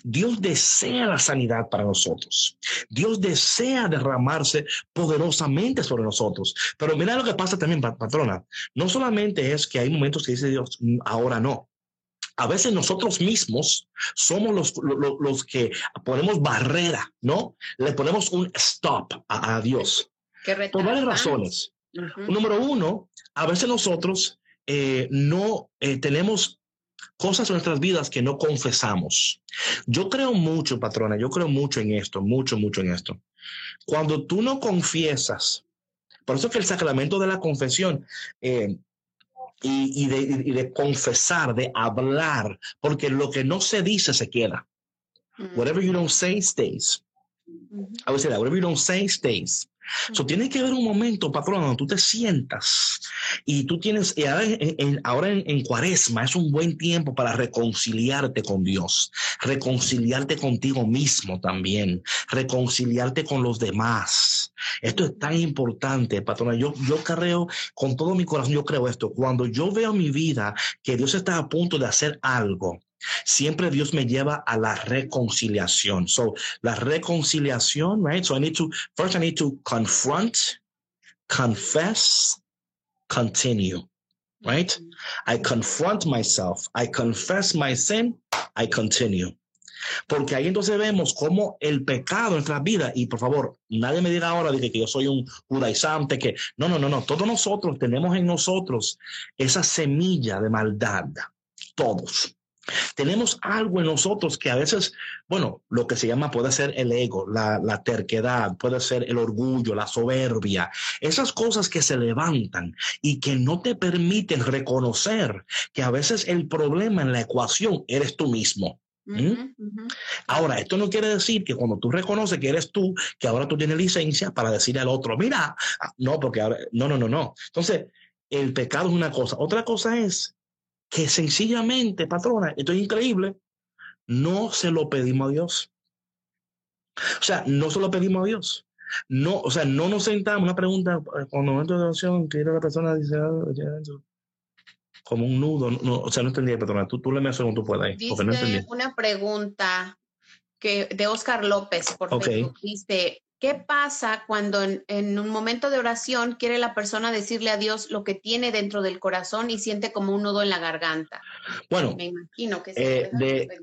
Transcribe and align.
Dios 0.03 0.41
desea 0.41 1.07
la 1.07 1.19
sanidad 1.19 1.69
para 1.69 1.85
nosotros. 1.85 2.59
Dios 2.89 3.21
desea 3.21 3.89
derramarse 3.89 4.65
poderosamente 4.93 5.83
sobre 5.83 6.05
nosotros. 6.05 6.55
Pero 6.79 6.97
mira 6.97 7.17
lo 7.17 7.25
que 7.25 7.35
pasa 7.35 7.59
también, 7.59 7.81
patrona. 7.81 8.45
No 8.75 8.89
solamente 8.89 9.53
es 9.53 9.67
que 9.67 9.79
hay 9.79 9.91
momentos 9.91 10.25
que 10.25 10.33
dice 10.33 10.49
Dios, 10.49 10.79
mm, 10.81 10.99
ahora 11.05 11.41
no. 11.41 11.68
A 12.39 12.47
veces 12.47 12.72
nosotros 12.72 13.20
mismos 13.20 13.89
somos 14.14 14.55
los, 14.55 14.74
los, 15.20 15.45
que 15.45 15.72
ponemos 16.05 16.41
barrera, 16.41 17.12
¿no? 17.20 17.57
Le 17.78 17.93
ponemos 17.93 18.30
un 18.30 18.51
stop 18.55 19.12
a, 19.28 19.61
Dios. 19.61 20.11
Por 20.72 20.84
varias 20.84 21.05
razones. 21.05 21.72
Número 22.28 22.61
uno, 22.61 23.11
a 23.34 23.47
veces 23.47 23.68
nosotros 23.68 24.39
eh, 24.68 25.09
no 25.11 25.70
eh, 25.80 25.99
tenemos 25.99 26.61
cosas 27.16 27.51
en 27.51 27.55
nuestras 27.55 27.80
vidas 27.80 28.09
que 28.09 28.22
no 28.22 28.39
confesamos. 28.39 29.43
Yo 29.86 30.09
creo 30.09 30.32
mucho, 30.32 30.78
patrona, 30.78 31.18
yo 31.18 31.30
creo 31.30 31.49
mucho 31.49 31.80
en 31.80 31.93
esto, 31.93 32.22
mucho, 32.22 32.57
mucho 32.57 32.82
en 32.82 32.93
esto. 32.93 33.20
Cuando 33.84 34.26
tú 34.26 34.43
no 34.43 34.61
confiesas, 34.61 35.64
por 36.24 36.36
eso 36.36 36.51
que 36.51 36.59
el 36.59 36.64
sacramento 36.64 37.18
de 37.18 37.26
la 37.26 37.41
confesión 37.41 38.07
eh, 38.41 38.76
y, 39.63 40.07
de, 40.07 40.73
confesar, 40.73 41.55
de 41.55 41.71
hablar, 41.75 42.59
porque 42.81 43.11
lo 43.11 43.31
que 43.31 43.45
no 43.45 43.61
se 43.61 43.83
dice 43.83 44.15
se 44.15 44.31
queda. 44.31 44.67
Whatever 45.55 45.83
you 45.83 45.93
don't 45.93 46.11
say 46.11 46.41
stays. 46.41 47.03
I 48.07 48.11
would 48.11 48.21
say 48.21 48.29
that. 48.29 48.39
Whatever 48.39 48.57
you 48.57 48.63
don't 48.63 48.79
say 48.79 49.07
stays. 49.09 49.69
So, 50.12 50.26
tiene 50.26 50.49
que 50.49 50.61
haber 50.61 50.72
un 50.72 50.84
momento, 50.84 51.32
patrón, 51.32 51.62
donde 51.62 51.76
tú 51.76 51.86
te 51.86 51.99
sientas 51.99 53.01
y 53.45 53.64
tú 53.64 53.78
tienes, 53.78 54.14
y 54.16 54.24
ahora, 54.24 55.30
en, 55.30 55.62
cuaresma 55.64 56.24
es 56.24 56.36
un 56.36 56.51
buen 56.51 56.76
tiempo 56.76 57.14
para 57.14 57.32
reconciliarte 57.32 58.43
con 58.43 58.64
Dios, 58.64 59.11
reconciliarte 59.41 60.36
contigo 60.36 60.86
mismo 60.86 61.41
también, 61.41 62.03
reconciliarte 62.30 63.24
con 63.24 63.43
los 63.43 63.59
demás. 63.59 64.53
Esto 64.82 65.05
es 65.05 65.18
tan 65.18 65.34
importante, 65.34 66.22
patrona. 66.22 66.55
Yo, 66.55 66.74
yo 66.86 66.97
creo, 66.99 67.47
con 67.74 67.97
todo 67.97 68.14
mi 68.14 68.24
corazón, 68.24 68.53
yo 68.53 68.64
creo 68.64 68.89
esto. 68.89 69.11
Cuando 69.11 69.47
yo 69.47 69.70
veo 69.70 69.93
mi 69.93 70.11
vida 70.11 70.55
que 70.82 70.97
Dios 70.97 71.14
está 71.14 71.39
a 71.39 71.49
punto 71.49 71.78
de 71.78 71.86
hacer 71.86 72.18
algo, 72.22 72.80
Siempre 73.25 73.71
Dios 73.71 73.95
me 73.95 74.07
lleva 74.07 74.43
a 74.47 74.59
la 74.59 74.75
reconciliación. 74.75 76.09
So, 76.09 76.35
la 76.63 76.75
reconciliación, 76.75 78.05
right? 78.05 78.25
So 78.25 78.37
I 78.37 78.41
need 78.41 78.57
to, 78.57 78.71
first 78.97 79.17
I 79.17 79.21
need 79.21 79.37
to 79.39 79.59
confront, 79.65 80.61
confess, 81.29 82.41
continue, 83.09 83.83
right? 84.45 84.79
I 85.27 85.39
confront 85.39 86.07
myself, 86.07 86.67
I 86.75 86.87
confess 86.87 87.55
my 87.55 87.75
sin, 87.75 88.19
I 88.57 88.67
continue. 88.69 89.37
Porque 90.07 90.35
ahí 90.35 90.47
entonces 90.47 90.77
vemos 90.79 91.15
cómo 91.15 91.57
el 91.61 91.85
pecado 91.85 92.29
en 92.29 92.33
nuestra 92.35 92.61
vida, 92.61 92.93
y 92.95 93.07
por 93.07 93.21
favor, 93.21 93.59
nadie 93.69 94.01
me 94.01 94.11
diga 94.11 94.29
ahora 94.29 94.51
que 94.59 94.71
yo 94.71 94.87
soy 94.87 95.07
un 95.07 95.27
judaizante, 95.47 96.19
que 96.19 96.35
no, 96.57 96.69
no, 96.69 96.79
no, 96.79 96.89
no, 96.89 97.03
todos 97.03 97.27
nosotros 97.27 97.79
tenemos 97.79 98.17
en 98.17 98.27
nosotros 98.27 98.99
esa 99.37 99.63
semilla 99.63 100.41
de 100.41 100.51
maldad, 100.51 101.05
todos. 101.75 102.38
Tenemos 102.95 103.39
algo 103.43 103.81
en 103.81 103.87
nosotros 103.87 104.39
que 104.39 104.51
a 104.51 104.57
veces, 104.57 104.93
bueno, 105.29 105.62
lo 105.69 105.87
que 105.87 105.97
se 105.97 106.07
llama 106.07 106.31
puede 106.31 106.53
ser 106.53 106.75
el 106.77 106.93
ego, 106.93 107.27
la, 107.29 107.59
la, 107.62 107.83
terquedad, 107.83 108.57
puede 108.57 108.81
ser 108.81 109.05
el 109.09 109.19
orgullo, 109.19 109.75
la 109.75 109.87
soberbia, 109.87 110.71
esas 111.01 111.33
cosas 111.33 111.69
que 111.69 111.83
se 111.83 111.97
levantan 111.97 112.75
y 113.01 113.21
que 113.21 113.37
no 113.37 113.61
te 113.61 113.75
permiten 113.75 114.45
reconocer 114.45 115.45
que 115.73 115.83
a 115.83 115.91
veces 115.91 116.29
el 116.29 116.49
problema 116.49 117.03
en 117.03 117.12
la 117.12 117.21
ecuación 117.21 117.85
eres 117.89 118.16
tú 118.16 118.29
mismo. 118.29 118.81
Ahora, 120.27 120.59
esto 120.59 120.77
no 120.77 120.91
quiere 120.91 121.09
decir 121.09 121.43
que 121.43 121.55
cuando 121.55 121.79
tú 121.79 121.91
reconoces 121.91 122.39
que 122.39 122.51
eres 122.51 122.71
tú, 122.71 122.95
que 123.19 123.27
ahora 123.27 123.49
tú 123.49 123.57
tienes 123.57 123.77
licencia 123.77 124.33
para 124.33 124.51
decirle 124.51 124.83
al 124.83 124.89
otro, 124.89 125.16
mira, 125.16 125.57
ah, 125.81 125.93
no, 125.97 126.21
porque 126.21 126.43
ahora, 126.43 126.59
no, 126.73 126.89
no, 126.89 126.99
no, 126.99 127.09
no. 127.09 127.35
Entonces, 127.47 127.87
el 128.29 128.53
pecado 128.53 128.89
es 128.89 128.95
una 128.95 129.11
cosa. 129.11 129.37
Otra 129.39 129.64
cosa 129.64 129.99
es 129.99 130.37
que 130.89 131.09
sencillamente, 131.09 132.07
patrona, 132.07 132.55
esto 132.57 132.72
es 132.72 132.78
increíble, 132.78 133.36
no 134.07 134.51
se 134.51 134.70
lo 134.70 134.89
pedimos 134.89 135.28
a 135.28 135.32
Dios. 135.32 135.72
O 137.20 137.22
sea, 137.22 137.45
no 137.47 137.70
se 137.70 137.78
lo 137.78 137.91
pedimos 137.91 138.22
a 138.22 138.26
Dios. 138.26 138.66
No, 139.09 139.41
o 139.41 139.51
sea, 139.51 139.64
no 139.64 139.89
nos 139.89 140.05
sentamos, 140.05 140.43
una 140.43 140.55
pregunta, 140.55 141.03
eh, 141.20 141.26
cuando 141.28 141.53
momento 141.53 141.76
de 141.76 141.84
oración, 141.84 142.28
que 142.28 142.39
la 142.39 142.59
persona 142.59 142.95
dice, 142.95 143.16
como 145.05 145.26
un 145.26 145.39
nudo, 145.39 145.70
no, 145.70 146.01
o 146.01 146.11
sea, 146.11 146.22
no 146.22 146.30
entendía, 146.30 146.59
patrona, 146.59 146.89
tú, 146.89 147.01
tú 147.01 147.12
le 147.12 147.20
me 147.20 147.34
como 147.36 147.55
tú 147.55 147.64
puedas, 147.64 147.97
porque 148.09 148.24
no 148.24 148.32
entendí. 148.32 148.66
Una 148.68 148.95
pregunta 148.95 149.99
que 150.59 150.86
de 150.86 151.07
Oscar 151.07 151.45
López, 151.45 151.95
por 151.99 152.12
okay. 152.12 152.51
dice, 152.62 153.22
¿Qué 153.41 153.55
pasa 153.55 154.24
cuando 154.26 154.62
en, 154.62 155.18
un 155.18 155.28
momento 155.28 155.70
de 155.70 155.78
oración 155.78 156.36
quiere 156.39 156.59
la 156.59 156.74
persona 156.74 157.12
decirle 157.12 157.51
a 157.51 157.57
Dios 157.57 157.89
lo 157.89 158.03
que 158.03 158.14
tiene 158.14 158.51
dentro 158.51 158.82
del 158.82 158.99
corazón 158.99 159.49
y 159.49 159.59
siente 159.59 159.93
como 159.93 160.12
un 160.12 160.24
nudo 160.24 160.43
en 160.43 160.51
la 160.51 160.59
garganta? 160.59 161.22
Bueno, 161.70 161.95
me 161.97 162.07
imagino 162.07 162.64
que 162.64 162.72
eh, 162.74 163.11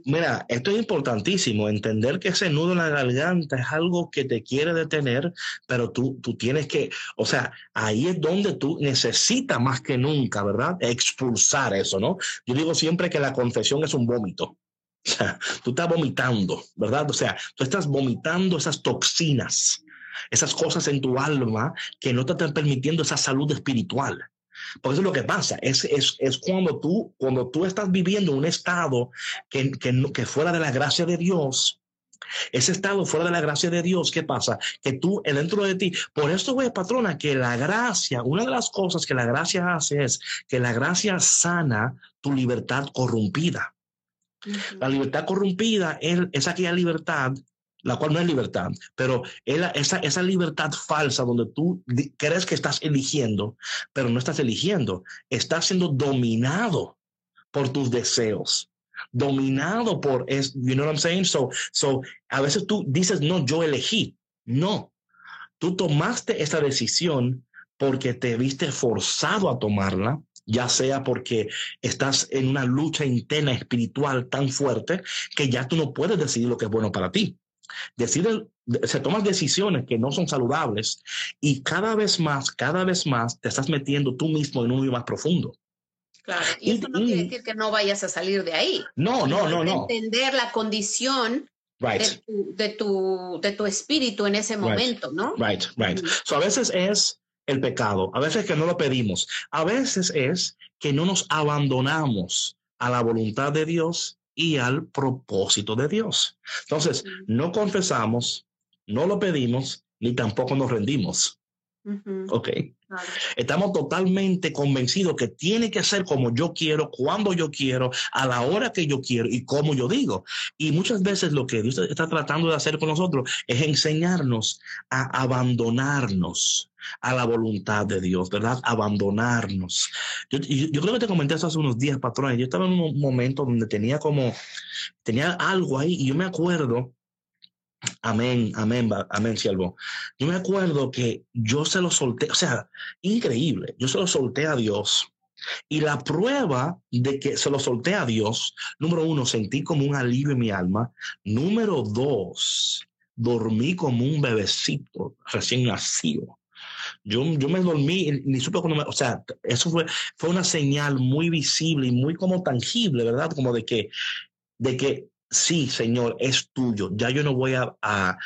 mira, 0.05 0.45
esto 0.47 0.71
es 0.71 0.78
importantísimo, 0.78 1.67
entender 1.67 2.19
que 2.19 2.30
ese 2.30 2.49
nudo 2.49 2.71
en 2.71 2.78
la 2.78 2.89
garganta 2.89 3.57
es 3.57 3.67
algo 3.69 4.09
que 4.09 4.23
te 4.23 4.43
quiere 4.43 4.73
detener, 4.73 5.34
pero 5.67 5.91
tú, 5.91 6.19
tú 6.21 6.38
tienes 6.38 6.67
que, 6.67 6.89
o 7.17 7.26
sea, 7.26 7.51
ahí 7.73 8.07
es 8.07 8.21
donde 8.21 8.53
tú 8.53 8.78
necesitas 8.80 9.59
más 9.59 9.82
que 9.82 9.97
nunca, 9.97 10.41
¿verdad? 10.43 10.78
Expulsar 10.80 11.73
eso, 11.73 11.99
¿no? 11.99 12.17
Yo 12.45 12.53
digo 12.53 12.73
siempre 12.73 13.09
que 13.09 13.19
la 13.19 13.34
confesión 13.34 13.84
es 13.84 13.93
un 13.93 14.05
vómito. 14.05 14.57
O 15.08 15.12
sea, 15.12 15.39
tú 15.64 15.70
estás 15.70 15.88
vomitando, 15.88 16.64
¿verdad? 16.76 17.10
O 17.10 17.14
sea, 17.14 17.38
tú 17.56 17.64
estás 17.64 17.86
vomitando 17.86 18.58
esas 18.58 18.82
toxinas, 18.82 19.84
esas 20.32 20.56
cosas 20.56 20.88
en 20.88 20.99
tu 20.99 21.20
alma 21.20 21.74
que 21.99 22.12
no 22.12 22.26
te 22.26 22.34
están 22.34 22.53
permitiendo 22.53 23.03
esa 23.03 23.18
salud 23.18 23.51
espiritual. 23.51 24.20
Porque 24.82 24.93
eso 24.93 25.01
es 25.01 25.06
lo 25.06 25.12
que 25.12 25.24
pasa, 25.24 25.58
es, 25.62 25.84
es, 25.86 26.16
es 26.20 26.38
cuando, 26.39 26.80
tú, 26.80 27.14
cuando 27.18 27.49
tú 27.49 27.66
estás 27.66 27.91
viviendo 27.91 28.32
un 28.32 28.45
estado 28.45 29.12
que, 29.49 29.72
que, 29.72 30.12
que 30.14 30.26
fuera 30.26 30.51
de 30.51 30.60
la 30.60 30.72
gracia 30.72 31.06
de 31.06 31.18
Dios, 31.18 31.82
ese 32.51 32.72
estado 32.72 33.06
fuera 33.06 33.26
de 33.26 33.32
la 33.32 33.41
gracia 33.41 33.70
de 33.70 33.84
Dios, 33.84 34.12
¿qué 34.12 34.24
pasa? 34.24 34.58
Que 34.82 34.93
tú, 34.93 35.22
dentro 35.24 35.64
de 35.64 35.76
ti, 35.76 35.91
por 36.14 36.32
esto, 36.32 36.53
güey, 36.53 36.72
patrona, 36.72 37.18
que 37.18 37.36
la 37.36 37.58
gracia, 37.58 38.24
una 38.24 38.45
de 38.45 38.51
las 38.51 38.70
cosas 38.70 39.06
que 39.06 39.14
la 39.14 39.26
gracia 39.26 39.76
hace 39.76 40.03
es 40.03 40.20
que 40.47 40.60
la 40.60 40.74
gracia 40.74 41.20
sana 41.20 41.95
tu 42.22 42.34
libertad 42.34 42.88
corrompida. 42.93 43.74
La 44.80 44.89
libertad 44.89 45.26
corrompida 45.26 45.98
es, 46.02 46.48
aquella 46.48 46.72
libertad 46.74 47.34
la 47.82 47.98
cual 47.98 48.14
no 48.14 48.20
es 48.20 48.26
libertad, 48.26 48.72
pero 48.96 49.22
esa, 49.46 49.98
esa 50.00 50.24
libertad 50.24 50.72
falsa 50.72 51.24
donde 51.24 51.46
tú 51.46 51.84
crees 52.18 52.43
que 52.48 52.56
estás 52.56 52.80
eligiendo, 52.82 53.58
pero 53.93 54.10
no 54.10 54.18
estás 54.18 54.39
eligiendo, 54.39 55.04
estás 55.30 55.66
siendo 55.66 55.89
dominado 55.89 56.98
por 57.52 57.70
tus 57.70 57.91
deseos, 57.91 58.72
dominado 59.12 60.02
por, 60.02 60.26
es, 60.28 60.56
you 60.56 60.74
know 60.74 60.86
what 60.86 60.93
I'm 60.93 60.98
saying? 60.98 61.26
So, 61.26 61.52
so, 61.72 62.02
a 62.30 62.41
veces 62.41 62.66
tú 62.66 62.84
dices, 62.88 63.22
no, 63.22 63.46
yo 63.46 63.62
elegí, 63.62 64.18
no, 64.46 64.91
tú 65.60 65.76
tomaste 65.76 66.41
esa 66.41 66.60
decisión 66.62 67.46
porque 67.78 68.16
te 68.16 68.36
viste 68.36 68.72
forzado 68.72 69.48
a 69.48 69.60
tomarla 69.60 70.22
ya 70.46 70.70
sea 70.70 71.04
porque 71.04 71.50
estás 71.82 72.28
en 72.32 72.50
una 72.50 72.66
lucha 72.66 73.06
interna 73.06 73.52
espiritual 73.52 74.28
tan 74.28 74.50
fuerte 74.50 75.02
que 75.36 75.50
ya 75.50 75.68
tú 75.68 75.76
no 75.76 75.93
puedes 75.93 76.18
decidir 76.18 76.50
lo 76.50 76.58
que 76.58 76.66
es 76.66 76.72
bueno 76.72 76.91
para 76.91 77.12
ti. 77.12 77.38
Decide, 77.96 78.46
se 78.84 79.00
toman 79.00 79.24
decisiones 79.24 79.86
que 79.88 79.98
no 79.98 80.12
son 80.12 80.28
saludables 80.28 81.02
y 81.41 81.62
cada 81.62 81.96
vez 81.96 82.20
más, 82.20 82.52
cada 82.52 82.84
vez 82.84 83.06
más 83.06 83.39
te 83.39 83.50
estás 83.50 83.70
metiendo 83.70 84.16
tú 84.16 84.28
mismo 84.30 84.64
en 84.64 84.72
un 84.72 84.82
hoyo 84.82 84.91
más 84.91 85.04
profundo. 85.04 85.56
Claro, 86.24 86.46
y, 86.60 86.72
eso 86.72 86.88
no 86.89 87.00
quiere 87.00 87.24
decir 87.24 87.43
que 87.43 87.54
no 87.54 87.70
vayas 87.70 88.04
a 88.04 88.10
salir 88.10 88.43
de 88.43 88.54
ahí. 88.54 88.84
No, 88.96 89.28
no, 89.28 89.48
no, 89.48 89.64
no. 89.64 89.88
Entender 89.89 90.34
la 90.34 90.52
condición 90.52 91.50
de, 91.80 92.70
tu, 92.78 93.39
de, 93.41 93.52
tu, 93.52 93.66
espíritu 93.66 94.26
en 94.26 94.36
ese 94.36 94.58
momento, 94.58 95.12
¿no? 95.12 95.36
Right, 95.36 95.66
right. 95.78 96.04
So 96.24 96.38
a 96.38 96.39
veces 96.39 96.72
es 96.74 97.20
el 97.48 97.62
pecado, 97.62 98.12
a 98.14 98.20
veces 98.20 98.46
que 98.46 98.56
no 98.56 98.66
lo 98.66 98.78
pedimos, 98.78 99.28
a 99.52 99.64
veces 99.64 100.12
es 100.16 100.58
que 100.80 100.93
no 100.93 101.06
nos 101.06 101.26
abandonamos 101.30 102.58
a 102.80 102.89
la 102.89 103.02
voluntad 103.02 103.52
de 103.52 103.66
Dios 103.66 104.18
y 104.34 104.58
al 104.58 104.86
propósito 104.88 105.76
de 105.76 105.88
Dios. 105.88 106.38
Entonces, 106.64 107.04
no 107.28 107.52
confesamos, 107.52 108.46
no 108.88 109.08
lo 109.08 109.20
pedimos, 109.20 109.84
ni 110.00 110.14
tampoco 110.14 110.56
nos 110.56 110.72
rendimos. 110.72 111.39
Ok. 112.30 112.50
Estamos 113.36 113.74
totalmente 113.74 114.52
convencidos 114.52 115.16
que 115.16 115.28
tiene 115.28 115.70
que 115.70 115.84
ser 115.84 116.04
como 116.04 116.34
yo 116.34 116.54
quiero, 116.54 116.90
cuando 116.90 117.34
yo 117.34 117.52
quiero, 117.52 117.92
a 118.12 118.26
la 118.26 118.42
hora 118.42 118.72
que 118.72 118.88
yo 118.88 119.02
quiero 119.02 119.28
y 119.30 119.46
como 119.46 119.74
yo 119.74 119.88
digo. 119.88 120.24
Y 120.58 120.72
muchas 120.72 121.04
veces 121.04 121.32
lo 121.32 121.46
que 121.46 121.62
Dios 121.62 121.78
está 121.78 122.08
tratando 122.08 122.50
de 122.50 122.56
hacer 122.56 122.80
con 122.80 122.90
nosotros 122.90 123.30
es 123.48 123.62
enseñarnos 123.62 124.60
a 124.90 125.04
abandonarnos 125.22 126.72
a 127.02 127.14
la 127.14 127.26
voluntad 127.26 127.86
de 127.86 128.02
Dios, 128.02 128.30
¿verdad? 128.30 128.60
Abandonarnos. 128.64 129.90
Yo, 130.30 130.40
yo, 130.40 130.82
creo 130.82 130.94
que 130.94 131.00
te 131.00 131.08
comenté 131.08 131.36
eso 131.36 131.48
hace 131.48 131.58
unos 131.58 131.78
días, 131.78 131.98
patrones. 132.00 132.38
Yo 132.38 132.46
estaba 132.46 132.66
en 132.66 132.74
un 132.74 133.00
momento 133.00 133.46
donde 133.46 133.68
tenía 133.68 134.00
como, 134.00 134.34
tenía 135.04 135.32
algo 135.34 135.80
ahí 135.80 135.94
y 135.94 136.08
yo 136.08 136.16
me 136.16 136.26
acuerdo 136.26 136.94
Amén, 138.02 138.52
amén, 138.56 138.90
amén, 139.10 139.38
siervo. 139.38 139.76
Yo 140.20 140.28
me 140.28 140.36
acuerdo 140.36 140.92
que 140.92 141.24
yo 141.34 141.66
se 141.66 141.82
lo 141.82 141.92
solté, 141.92 142.30
o 142.30 142.36
sea, 142.36 142.70
increíble, 143.02 143.76
yo 143.78 143.88
se 143.88 143.98
lo 143.98 144.08
solté 144.08 144.48
a 144.48 144.56
Dios. 144.56 145.08
Y 145.70 145.82
la 145.82 146.00
prueba 146.00 146.80
de 146.92 147.20
que 147.20 147.38
se 147.38 147.50
lo 147.50 147.60
solté 147.60 147.94
a 147.94 148.06
Dios, 148.06 148.56
número 148.80 149.04
uno, 149.04 149.26
sentí 149.26 149.64
como 149.64 149.86
un 149.86 149.96
alivio 149.96 150.32
en 150.32 150.40
mi 150.40 150.50
alma. 150.50 150.92
Número 151.24 151.84
dos, 151.84 152.88
dormí 153.16 153.76
como 153.76 154.06
un 154.06 154.22
bebecito 154.22 155.16
recién 155.32 155.64
nacido. 155.64 156.40
Yo, 157.04 157.24
yo 157.24 157.50
me 157.50 157.60
dormí, 157.60 158.12
ni 158.26 158.40
supe 158.40 158.60
cuando 158.60 158.78
me, 158.78 158.84
o 158.84 158.92
sea, 158.92 159.24
eso 159.44 159.70
fue, 159.70 159.86
fue 160.18 160.30
una 160.30 160.44
señal 160.44 161.00
muy 161.00 161.30
visible 161.30 161.88
y 161.88 161.92
muy 161.92 162.16
como 162.16 162.42
tangible, 162.42 163.04
¿verdad? 163.04 163.32
Como 163.36 163.54
de 163.54 163.66
que, 163.66 163.90
de 164.58 164.78
que 164.78 165.08
sí, 165.36 165.70
Señor, 165.70 166.16
es 166.20 166.50
tuyo. 166.52 166.90
Ya 166.94 167.10
yo 167.10 167.24
no 167.24 167.34
voy 167.34 167.54
a, 167.56 168.18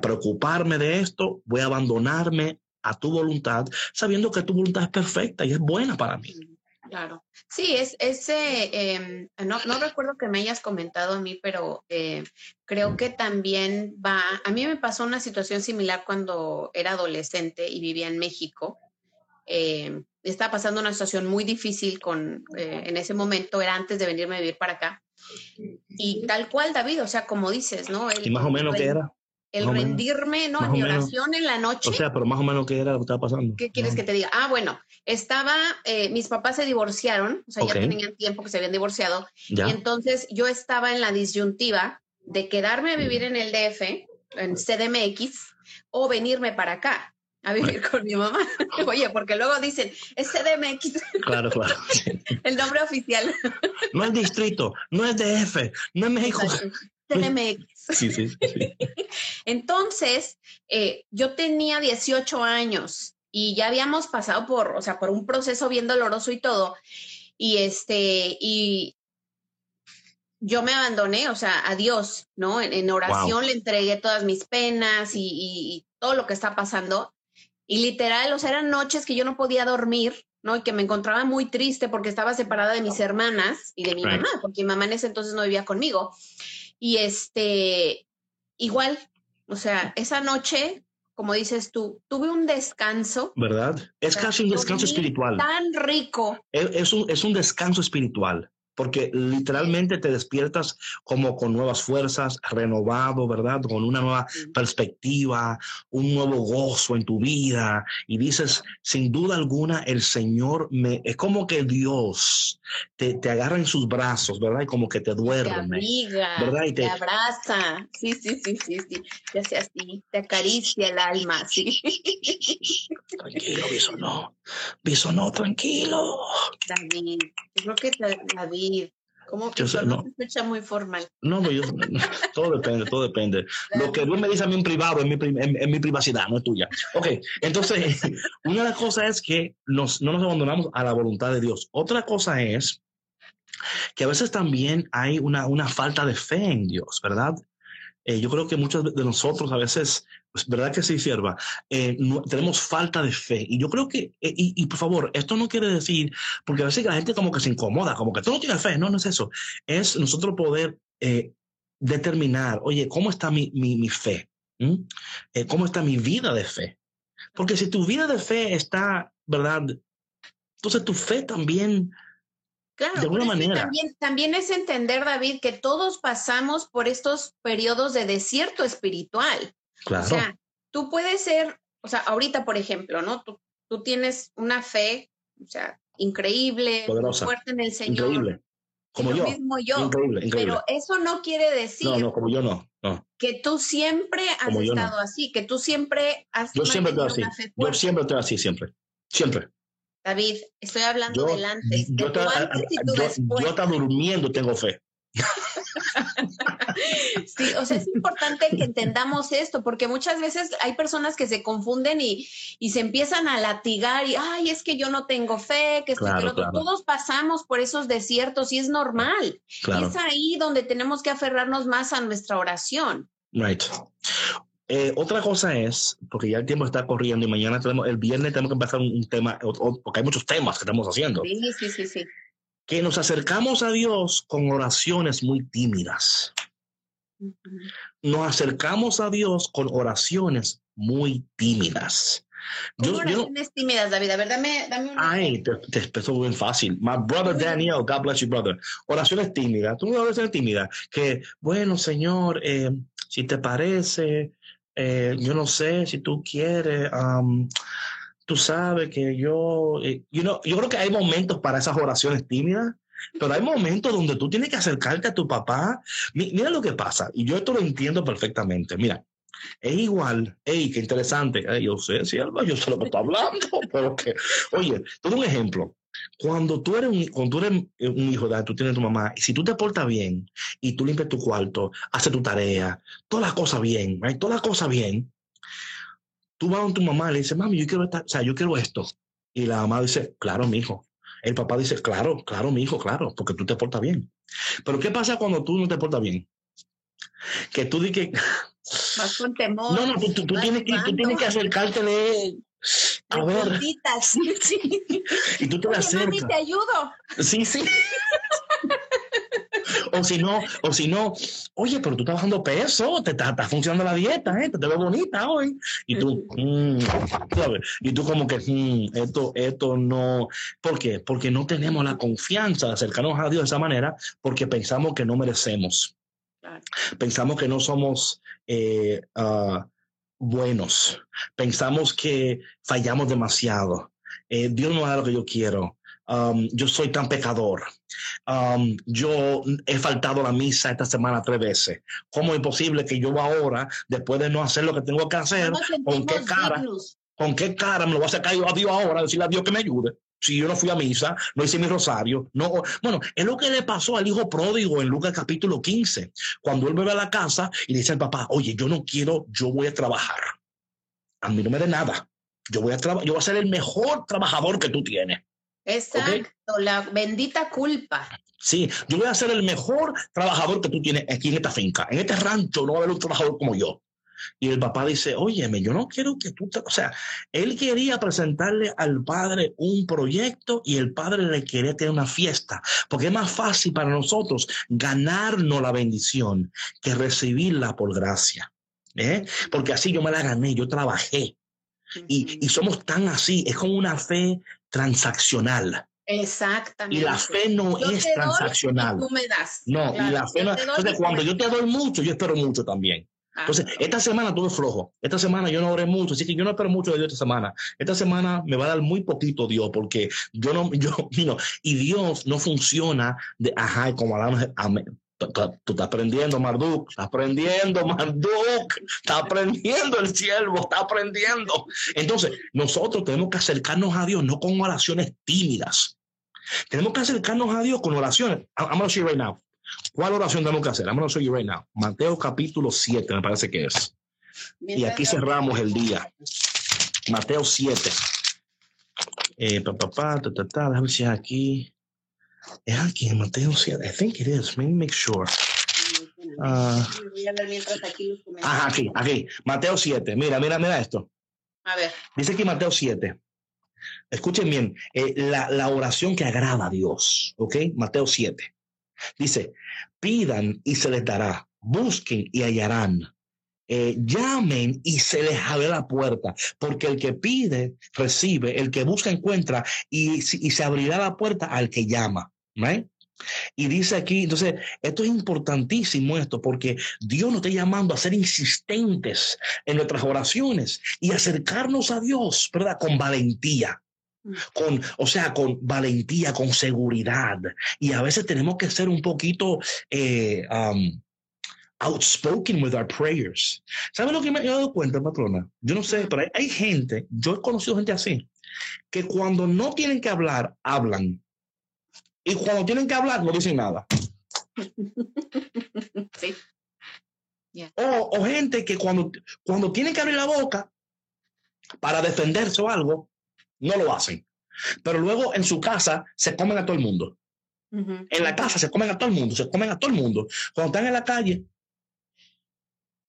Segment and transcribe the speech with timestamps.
[0.00, 5.44] preocuparme de esto, voy a abandonarme a tu voluntad, sabiendo que tu voluntad es perfecta
[5.44, 6.34] y es buena para mí.
[6.88, 7.24] Claro.
[7.48, 12.24] Sí, es ese, em, no, no, recuerdo que me hayas comentado a mí, pero eh,
[12.64, 17.80] creo que también va, a mí me pasó una situación similar cuando era adolescente y
[17.80, 18.78] vivía en México.
[19.46, 24.06] Eh, estaba pasando una situación muy difícil con, eh, en ese momento, era antes de
[24.06, 25.02] venirme a vivir para acá.
[25.88, 28.10] Y tal cual, David, o sea, como dices, ¿no?
[28.10, 29.12] El, ¿Y más o menos qué era?
[29.52, 30.64] El rendirme, ¿no?
[30.64, 31.90] En mi oración en la noche.
[31.90, 33.54] O sea, pero más o menos qué era lo que estaba pasando.
[33.56, 34.30] ¿Qué quieres que te diga?
[34.32, 38.58] Ah, bueno, estaba, eh, mis papás se divorciaron, o sea, ya tenían tiempo que se
[38.58, 39.26] habían divorciado.
[39.48, 44.06] Y entonces yo estaba en la disyuntiva de quedarme a vivir en el DF,
[44.36, 45.56] en CDMX,
[45.90, 48.38] o venirme para acá a vivir con mi mamá.
[48.86, 51.02] Oye, porque luego dicen, es CDMX.
[51.22, 51.74] Claro, claro.
[52.44, 53.34] El nombre oficial.
[53.92, 56.42] No es distrito, no es DF, no es México.
[57.08, 57.66] CDMX.
[57.74, 58.76] Sí, sí, sí.
[59.44, 60.38] Entonces,
[60.68, 65.68] eh, yo tenía 18 años y ya habíamos pasado por, o sea, por un proceso
[65.68, 66.76] bien doloroso y todo.
[67.36, 68.96] Y este, y
[70.40, 72.60] yo me abandoné, o sea, a Dios, ¿no?
[72.60, 77.12] En, oración le entregué todas mis penas y, y, todo lo que está pasando.
[77.70, 80.56] Y literal, o sea, eran noches que yo no podía dormir, ¿no?
[80.56, 84.02] Y que me encontraba muy triste porque estaba separada de mis hermanas y de mi
[84.02, 86.12] mamá, porque mi mamá en ese entonces no vivía conmigo.
[86.80, 88.08] Y este,
[88.56, 88.98] igual,
[89.46, 90.82] o sea, esa noche,
[91.14, 93.32] como dices tú, tuve un descanso.
[93.36, 93.80] ¿Verdad?
[94.00, 95.36] Es casi un descanso espiritual.
[95.36, 96.44] Tan rico.
[96.50, 98.50] Es, un, es un descanso espiritual
[98.80, 103.60] porque literalmente te despiertas como con nuevas fuerzas, renovado, ¿verdad?
[103.60, 105.58] Con una nueva perspectiva,
[105.90, 111.14] un nuevo gozo en tu vida y dices, sin duda alguna, el Señor me, es
[111.16, 112.58] como que Dios
[112.96, 114.62] te, te agarra en sus brazos, ¿verdad?
[114.62, 115.78] Y como que te duerme.
[115.78, 116.08] Te
[116.42, 116.64] ¿verdad?
[116.64, 119.02] Y te, abraza, sí, sí, sí, sí, sí,
[119.34, 121.82] ya sea así, te acaricia el alma, sí.
[123.10, 124.36] Tranquilo, Viso, no,
[124.82, 126.18] Viso, no, tranquilo.
[126.66, 127.18] David,
[127.56, 128.69] yo creo que David
[129.30, 129.68] ¿Cómo que no.
[129.68, 131.06] se escucha muy formal?
[131.22, 131.60] No, pues
[132.34, 133.46] todo depende, todo depende.
[133.76, 136.38] Lo que Dios me dice a mí en privado es mi, en, mi privacidad, no
[136.38, 136.68] es tuya.
[136.94, 137.06] Ok,
[137.40, 138.02] entonces,
[138.44, 141.68] una de las cosas es que nos, no nos abandonamos a la voluntad de Dios.
[141.70, 142.82] Otra cosa es
[143.94, 147.34] que a veces también hay una, una falta de fe en Dios, ¿verdad?
[148.04, 151.36] Eh, yo creo que muchos de nosotros a veces, pues, ¿verdad que sí, sierva?
[151.68, 151.96] Eh,
[152.28, 153.44] tenemos falta de fe.
[153.48, 156.10] Y yo creo que, eh, y, por favor, esto no quiere decir,
[156.44, 158.78] porque a veces la gente como que se incomoda, como que tú no tienes fe.
[158.78, 159.30] No, no es eso.
[159.66, 160.78] Es nosotros poder
[161.78, 164.28] determinar, oye, ¿cómo está mi, mi, fe?
[164.58, 164.82] ¿Mm?
[165.48, 166.78] ¿Cómo está mi vida de fe?
[167.34, 169.62] Porque si tu vida de fe está, ¿verdad?
[170.56, 171.92] Entonces tu fe también
[172.80, 173.70] Claro, de alguna manera.
[173.98, 179.54] También, es entender, David, que todos pasamos por estos periodos de desierto espiritual.
[179.84, 180.06] Claro.
[180.06, 180.38] O sea,
[180.70, 183.22] tú puedes ser, o sea, ahorita, por ejemplo, ¿no?
[183.22, 185.10] Tú, tú tienes una fe,
[185.44, 188.06] o sea, increíble, fuerte en el Señor.
[188.06, 188.40] Increíble.
[188.92, 189.24] Como yo.
[189.24, 189.78] Mismo yo.
[189.78, 190.54] Increíble, increíble.
[190.54, 191.86] Pero eso no quiere decir.
[191.86, 192.66] No, no, como yo no.
[192.82, 193.06] no.
[193.18, 196.50] Que tú siempre has estado así, que tú siempre has.
[196.54, 197.52] Yo siempre estoy así.
[197.54, 198.72] Yo siempre estoy así, siempre.
[199.06, 199.50] Siempre.
[200.04, 201.88] David, estoy hablando Yo, del antes.
[201.88, 203.44] de yo, ta- antes y tu yo- después.
[203.44, 204.80] yo hasta durmiendo tengo fe.
[207.36, 211.42] Sí, o sea, es importante que entendamos esto, porque muchas veces hay personas que se
[211.42, 212.28] confunden y,
[212.58, 216.18] y se empiezan a latigar y, ay, es que yo no tengo fe, que Claro,
[216.30, 216.34] otro".
[216.34, 216.52] claro.
[216.52, 219.40] Todos pasamos por esos desiertos y es normal.
[219.48, 219.88] Y Claro.
[219.88, 223.10] es ahí donde tenemos que aferrarnos más a nuestra oración.
[223.32, 223.62] Right.
[224.72, 228.32] Eh, otra cosa es, porque ya el tiempo está corriendo y mañana tenemos, el viernes
[228.32, 231.22] tenemos que empezar un, un tema, o- o- porque hay muchos temas que estamos haciendo,
[231.24, 232.04] Sí, sí, sí, sí.
[232.66, 236.32] que nos acercamos a Dios con oraciones muy tímidas.
[238.02, 242.24] Nos acercamos a Dios con oraciones muy tímidas.
[242.78, 244.10] ¿Cómo Yo, yo oraciones tímidas, David?
[244.10, 246.78] A ver, dame, dame un Ay, te, te empezó bien fácil.
[246.80, 248.58] My brother Daniel, God bless you, brother.
[248.86, 249.76] Oraciones tímidas.
[249.78, 250.68] Tú no oraciones tímidas.
[250.90, 252.70] Que, bueno, Señor, eh,
[253.08, 254.32] si te parece,
[254.82, 257.48] eh, yo no sé si tú quieres, um,
[258.24, 262.74] tú sabes que yo, eh, you yo creo que hay momentos para esas oraciones tímidas.
[263.18, 265.80] Pero hay momentos donde tú tienes que acercarte a tu papá.
[266.12, 268.76] Mi- mira lo que pasa, y yo esto lo entiendo perfectamente.
[268.76, 269.02] Mira,
[269.60, 271.42] es igual, hey, qué interesante.
[271.62, 274.14] Yo sé, si algo, yo sé lo que estoy hablando, pero que,
[274.52, 275.74] oye, te doy un ejemplo.
[276.18, 279.12] Cuando tú eres un, cuando tú eres eh, un hijo de tú tienes tu mamá,
[279.16, 280.30] y si tú te portas bien
[280.60, 284.68] y tú limpias tu cuarto, haces tu tarea, todas las cosas bien, todas las cosas
[284.68, 285.12] bien,
[286.38, 288.34] tú vas a tu mamá y le dices, mami, yo quiero esta- o sea, yo
[288.34, 288.86] quiero esto.
[289.34, 290.86] Y la mamá dice, claro, mi hijo.
[291.22, 294.10] El papá dice, claro, claro, mi hijo, claro, porque tú te portas bien.
[294.64, 296.26] Pero ¿qué pasa cuando tú no te portas bien?
[297.52, 298.12] Que tú dices que
[298.96, 299.72] Vas con temor.
[299.78, 302.36] no, no, tú, tú- tú vas tienes que, tú tienes que acercártele
[303.08, 303.60] a ver.
[304.40, 304.82] Sí.
[305.38, 306.28] y tú te Oye, mami, acercas.
[306.28, 306.92] te ayudo.
[307.18, 307.64] Sí, sí.
[309.92, 311.12] o si no, o si no,
[311.54, 314.50] oye, pero tú estás bajando peso, te está, funcionando la dieta, ¿eh?
[314.50, 315.58] te, te ves bonita hoy.
[315.86, 316.80] Y tú, mm,
[317.34, 317.60] ¿sabes?
[317.80, 320.28] Y tú como que, mm, esto, esto no.
[320.60, 321.00] ¿Por qué?
[321.00, 325.04] Porque no tenemos la confianza de acercarnos a Dios de esa manera porque pensamos que
[325.04, 325.96] no merecemos.
[326.98, 329.66] Pensamos que no somos eh, ah,
[330.20, 331.02] buenos.
[331.34, 333.90] Pensamos que fallamos demasiado.
[334.28, 335.78] Eh, Dios no da lo que yo quiero.
[336.06, 337.62] Um, yo soy tan pecador.
[338.26, 341.82] Um, yo he faltado la misa esta semana tres veces.
[342.10, 345.52] ¿Cómo es posible que yo ahora, después de no hacer lo que tengo que hacer,
[345.84, 346.60] ¿con qué cara?
[346.60, 346.98] dignos.
[347.16, 349.02] ¿Con qué cara me lo voy a sacar yo a Dios ahora?
[349.02, 349.92] Decirle a Dios que me ayude.
[350.20, 352.62] Si yo no fui a misa, no hice mi rosario, no.
[352.82, 356.12] Bueno, es lo que le pasó al hijo pródigo en Lucas capítulo 15,
[356.42, 359.26] cuando él vuelve a la casa y le dice al papá, oye, yo no quiero,
[359.30, 360.20] yo voy a trabajar.
[361.22, 362.08] A mí no me dé nada.
[362.50, 365.20] Yo voy a trabajar, yo voy a ser el mejor trabajador que tú tienes.
[365.64, 368.08] Exacto, la bendita culpa.
[368.38, 371.86] Sí, yo voy a ser el mejor trabajador que tú tienes aquí en esta finca.
[371.90, 373.82] En este rancho no va a haber un trabajador como yo.
[374.38, 376.60] Y el papá dice, óyeme, yo no quiero que tú, te-".
[376.60, 376.92] o sea,
[377.32, 382.62] él quería presentarle al padre un proyecto y el padre le quería tener una fiesta,
[382.88, 388.52] porque es más fácil para nosotros ganarnos la bendición que recibirla por gracia.
[388.96, 389.24] ¿eh?
[389.50, 391.36] Porque así yo me la gané, yo trabajé.
[392.06, 395.86] Y, y somos tan así, es como una fe transaccional.
[396.06, 396.96] Exactamente.
[396.96, 398.98] Y la fe no Yo es doy transaccional.
[398.98, 399.62] tú me das.
[399.66, 400.58] No, Claro, y la fe no.
[400.58, 403.08] Entonces, cuando yo te doy mucho, yo espero mucho también.
[403.36, 404.92] Entonces, esta semana tuve flojo.
[405.00, 407.24] Esta semana yo no oré mucho, así que yo no espero mucho de Dios esta
[407.24, 407.54] semana.
[407.78, 411.36] Esta semana me va a dar muy poquito Dios, porque yo no, yo, you know,
[411.62, 414.98] y Dios no funciona de, ajá, como hablamos, amén.
[415.18, 421.66] Tú, estás aprendiendo, Marduk, estás aprendiendo, Marduk, está aprendiendo el siervo, está aprendiendo.
[421.94, 425.98] Entonces, nosotros tenemos que acercarnos a Dios, no con oraciones tímidas.
[426.70, 428.38] Tenemos que acercarnos a Dios con oraciones.
[428.56, 429.38] I'm I'm gonna show you right now.
[429.92, 430.86] ¿Cuál oración tenemos que hacer?
[430.86, 431.66] I'm gonna show you right now.
[431.74, 433.96] Mateo capítulo 7, me parece que es.
[434.60, 436.12] Y aquí cerramos el día.
[437.10, 437.90] Mateo 7.
[439.36, 441.72] Eh, pa, pa, pa, ta, ta, ta, déjame ver si es aquí.
[442.64, 443.84] Es aquí en Mateo 7.
[443.84, 444.56] I think it is.
[444.56, 445.26] Let me make sure.
[446.36, 447.66] Comentarios.
[448.42, 449.26] Ajá, aquí, aquí.
[449.44, 450.16] Mateo 7.
[450.16, 451.10] Mira, mira, mira esto.
[451.64, 451.92] A ver.
[452.16, 453.18] Dice aquí Mateo 7.
[454.10, 457.56] Escuchen bien, eh, la, la oración que agrada a Dios, ¿ok?
[457.74, 458.54] Mateo 7.
[459.18, 459.52] Dice,
[460.00, 463.00] pidan y se les dará, busquen y hallarán,
[463.72, 468.82] Eh, llamen y se les abre la puerta, porque el que pide, recibe, el que
[468.82, 472.32] busca, encuentra, y, y se abrirá la puerta al que llama.
[473.54, 478.12] Y dice aquí, entonces, esto es importantísimo esto, porque Dios nos está llamando a ser
[478.12, 482.76] insistentes en nuestras oraciones y acercarnos a Dios, ¿verdad?
[482.80, 483.80] Con valentía.
[484.54, 487.38] Con, o sea, con valentía, con seguridad.
[487.78, 489.58] Y a veces tenemos que ser un poquito
[489.90, 491.00] eh, um,
[491.80, 493.62] outspoken with our prayers.
[493.92, 495.48] ¿Sabes lo que me he dado cuenta, patrona?
[495.60, 498.28] Yo no sé, pero hay, hay gente, yo he conocido gente así,
[498.90, 501.22] que cuando no tienen que hablar, hablan.
[502.22, 503.86] Y cuando tienen que hablar, no dicen nada.
[506.20, 506.34] Sí.
[507.74, 509.10] O, o gente que cuando,
[509.42, 510.70] cuando tienen que abrir la boca
[511.80, 513.08] para defenderse o algo,
[513.60, 514.26] no lo hacen.
[514.82, 517.16] Pero luego en su casa se comen a todo el mundo.
[517.72, 520.26] En la casa se comen a todo el mundo, se comen a todo el mundo.
[520.52, 521.44] Cuando están en la calle,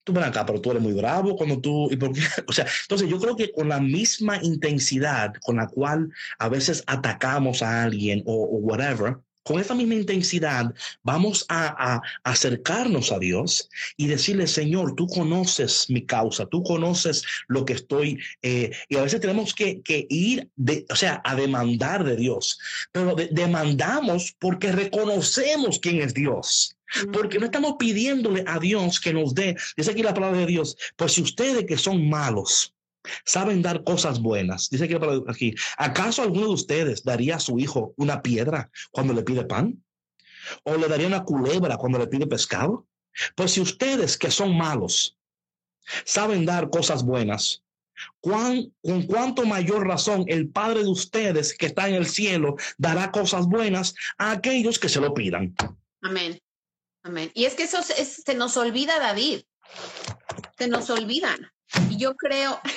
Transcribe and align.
tú 0.03 0.13
ven 0.13 0.23
acá, 0.23 0.45
pero 0.45 0.61
tú 0.61 0.71
eres 0.71 0.83
muy 0.83 0.93
bravo 0.93 1.35
cuando 1.35 1.59
tú, 1.59 1.89
¿y 1.91 1.97
por 1.97 2.13
qué? 2.13 2.21
O 2.47 2.51
sea, 2.53 2.67
entonces 2.83 3.09
yo 3.09 3.19
creo 3.19 3.35
que 3.35 3.51
con 3.51 3.69
la 3.69 3.79
misma 3.79 4.37
intensidad 4.43 5.33
con 5.41 5.57
la 5.57 5.67
cual 5.67 6.11
a 6.37 6.49
veces 6.49 6.83
atacamos 6.85 7.63
a 7.63 7.83
alguien 7.83 8.21
o, 8.25 8.33
o 8.33 8.57
whatever, 8.57 9.17
con 9.43 9.59
esa 9.59 9.73
misma 9.75 9.95
intensidad 9.95 10.73
vamos 11.03 11.45
a, 11.49 11.95
a 11.95 12.01
acercarnos 12.23 13.11
a 13.11 13.19
Dios 13.19 13.69
y 13.97 14.07
decirle, 14.07 14.47
Señor, 14.47 14.95
tú 14.95 15.07
conoces 15.07 15.85
mi 15.89 16.05
causa, 16.05 16.45
tú 16.45 16.63
conoces 16.63 17.23
lo 17.47 17.65
que 17.65 17.73
estoy, 17.73 18.19
eh, 18.41 18.71
y 18.89 18.97
a 18.97 19.01
veces 19.01 19.21
tenemos 19.21 19.53
que, 19.53 19.81
que 19.81 20.05
ir, 20.09 20.49
de, 20.55 20.85
o 20.89 20.95
sea, 20.95 21.21
a 21.23 21.35
demandar 21.35 22.03
de 22.03 22.15
Dios, 22.15 22.59
pero 22.91 23.15
de- 23.15 23.29
demandamos 23.31 24.35
porque 24.39 24.71
reconocemos 24.71 25.79
quién 25.79 26.01
es 26.01 26.13
Dios. 26.13 26.75
Porque 27.13 27.39
no 27.39 27.45
estamos 27.45 27.75
pidiéndole 27.79 28.43
a 28.45 28.59
Dios 28.59 28.99
que 28.99 29.13
nos 29.13 29.33
dé, 29.33 29.55
dice 29.77 29.91
aquí 29.91 30.03
la 30.03 30.13
palabra 30.13 30.39
de 30.39 30.45
Dios, 30.45 30.75
pues 30.97 31.13
si 31.13 31.21
ustedes 31.21 31.65
que 31.65 31.77
son 31.77 32.09
malos 32.09 32.73
saben 33.25 33.61
dar 33.61 33.83
cosas 33.83 34.19
buenas, 34.19 34.69
dice 34.69 34.87
palabra 34.99 35.31
aquí, 35.31 35.53
¿acaso 35.77 36.21
alguno 36.21 36.47
de 36.47 36.53
ustedes 36.53 37.03
daría 37.03 37.35
a 37.37 37.39
su 37.39 37.59
hijo 37.59 37.93
una 37.97 38.21
piedra 38.21 38.69
cuando 38.91 39.13
le 39.13 39.23
pide 39.23 39.45
pan? 39.45 39.83
¿O 40.63 40.75
le 40.75 40.87
daría 40.87 41.07
una 41.07 41.23
culebra 41.23 41.77
cuando 41.77 41.99
le 41.99 42.07
pide 42.07 42.27
pescado? 42.27 42.87
Pues 43.35 43.51
si 43.51 43.61
ustedes 43.61 44.17
que 44.17 44.31
son 44.31 44.57
malos 44.57 45.17
saben 46.05 46.45
dar 46.45 46.69
cosas 46.69 47.03
buenas, 47.03 47.63
¿cuán, 48.19 48.73
con 48.81 49.03
cuánto 49.03 49.45
mayor 49.45 49.87
razón 49.87 50.25
el 50.27 50.47
Padre 50.49 50.81
de 50.83 50.89
ustedes 50.89 51.55
que 51.57 51.67
está 51.67 51.89
en 51.89 51.95
el 51.95 52.07
cielo 52.07 52.55
dará 52.77 53.11
cosas 53.11 53.45
buenas 53.47 53.93
a 54.17 54.31
aquellos 54.31 54.79
que 54.79 54.89
se 54.89 55.01
lo 55.01 55.13
pidan? 55.13 55.55
Amén. 56.01 56.39
Amén. 57.03 57.31
Y 57.33 57.45
es 57.45 57.55
que 57.55 57.63
eso 57.63 57.79
es- 57.79 58.21
se 58.25 58.35
nos 58.35 58.57
olvida, 58.57 58.99
David. 58.99 59.41
Se 60.57 60.67
nos 60.67 60.89
olvidan. 60.89 61.51
Y 61.89 61.97
yo 61.97 62.15
creo. 62.15 62.59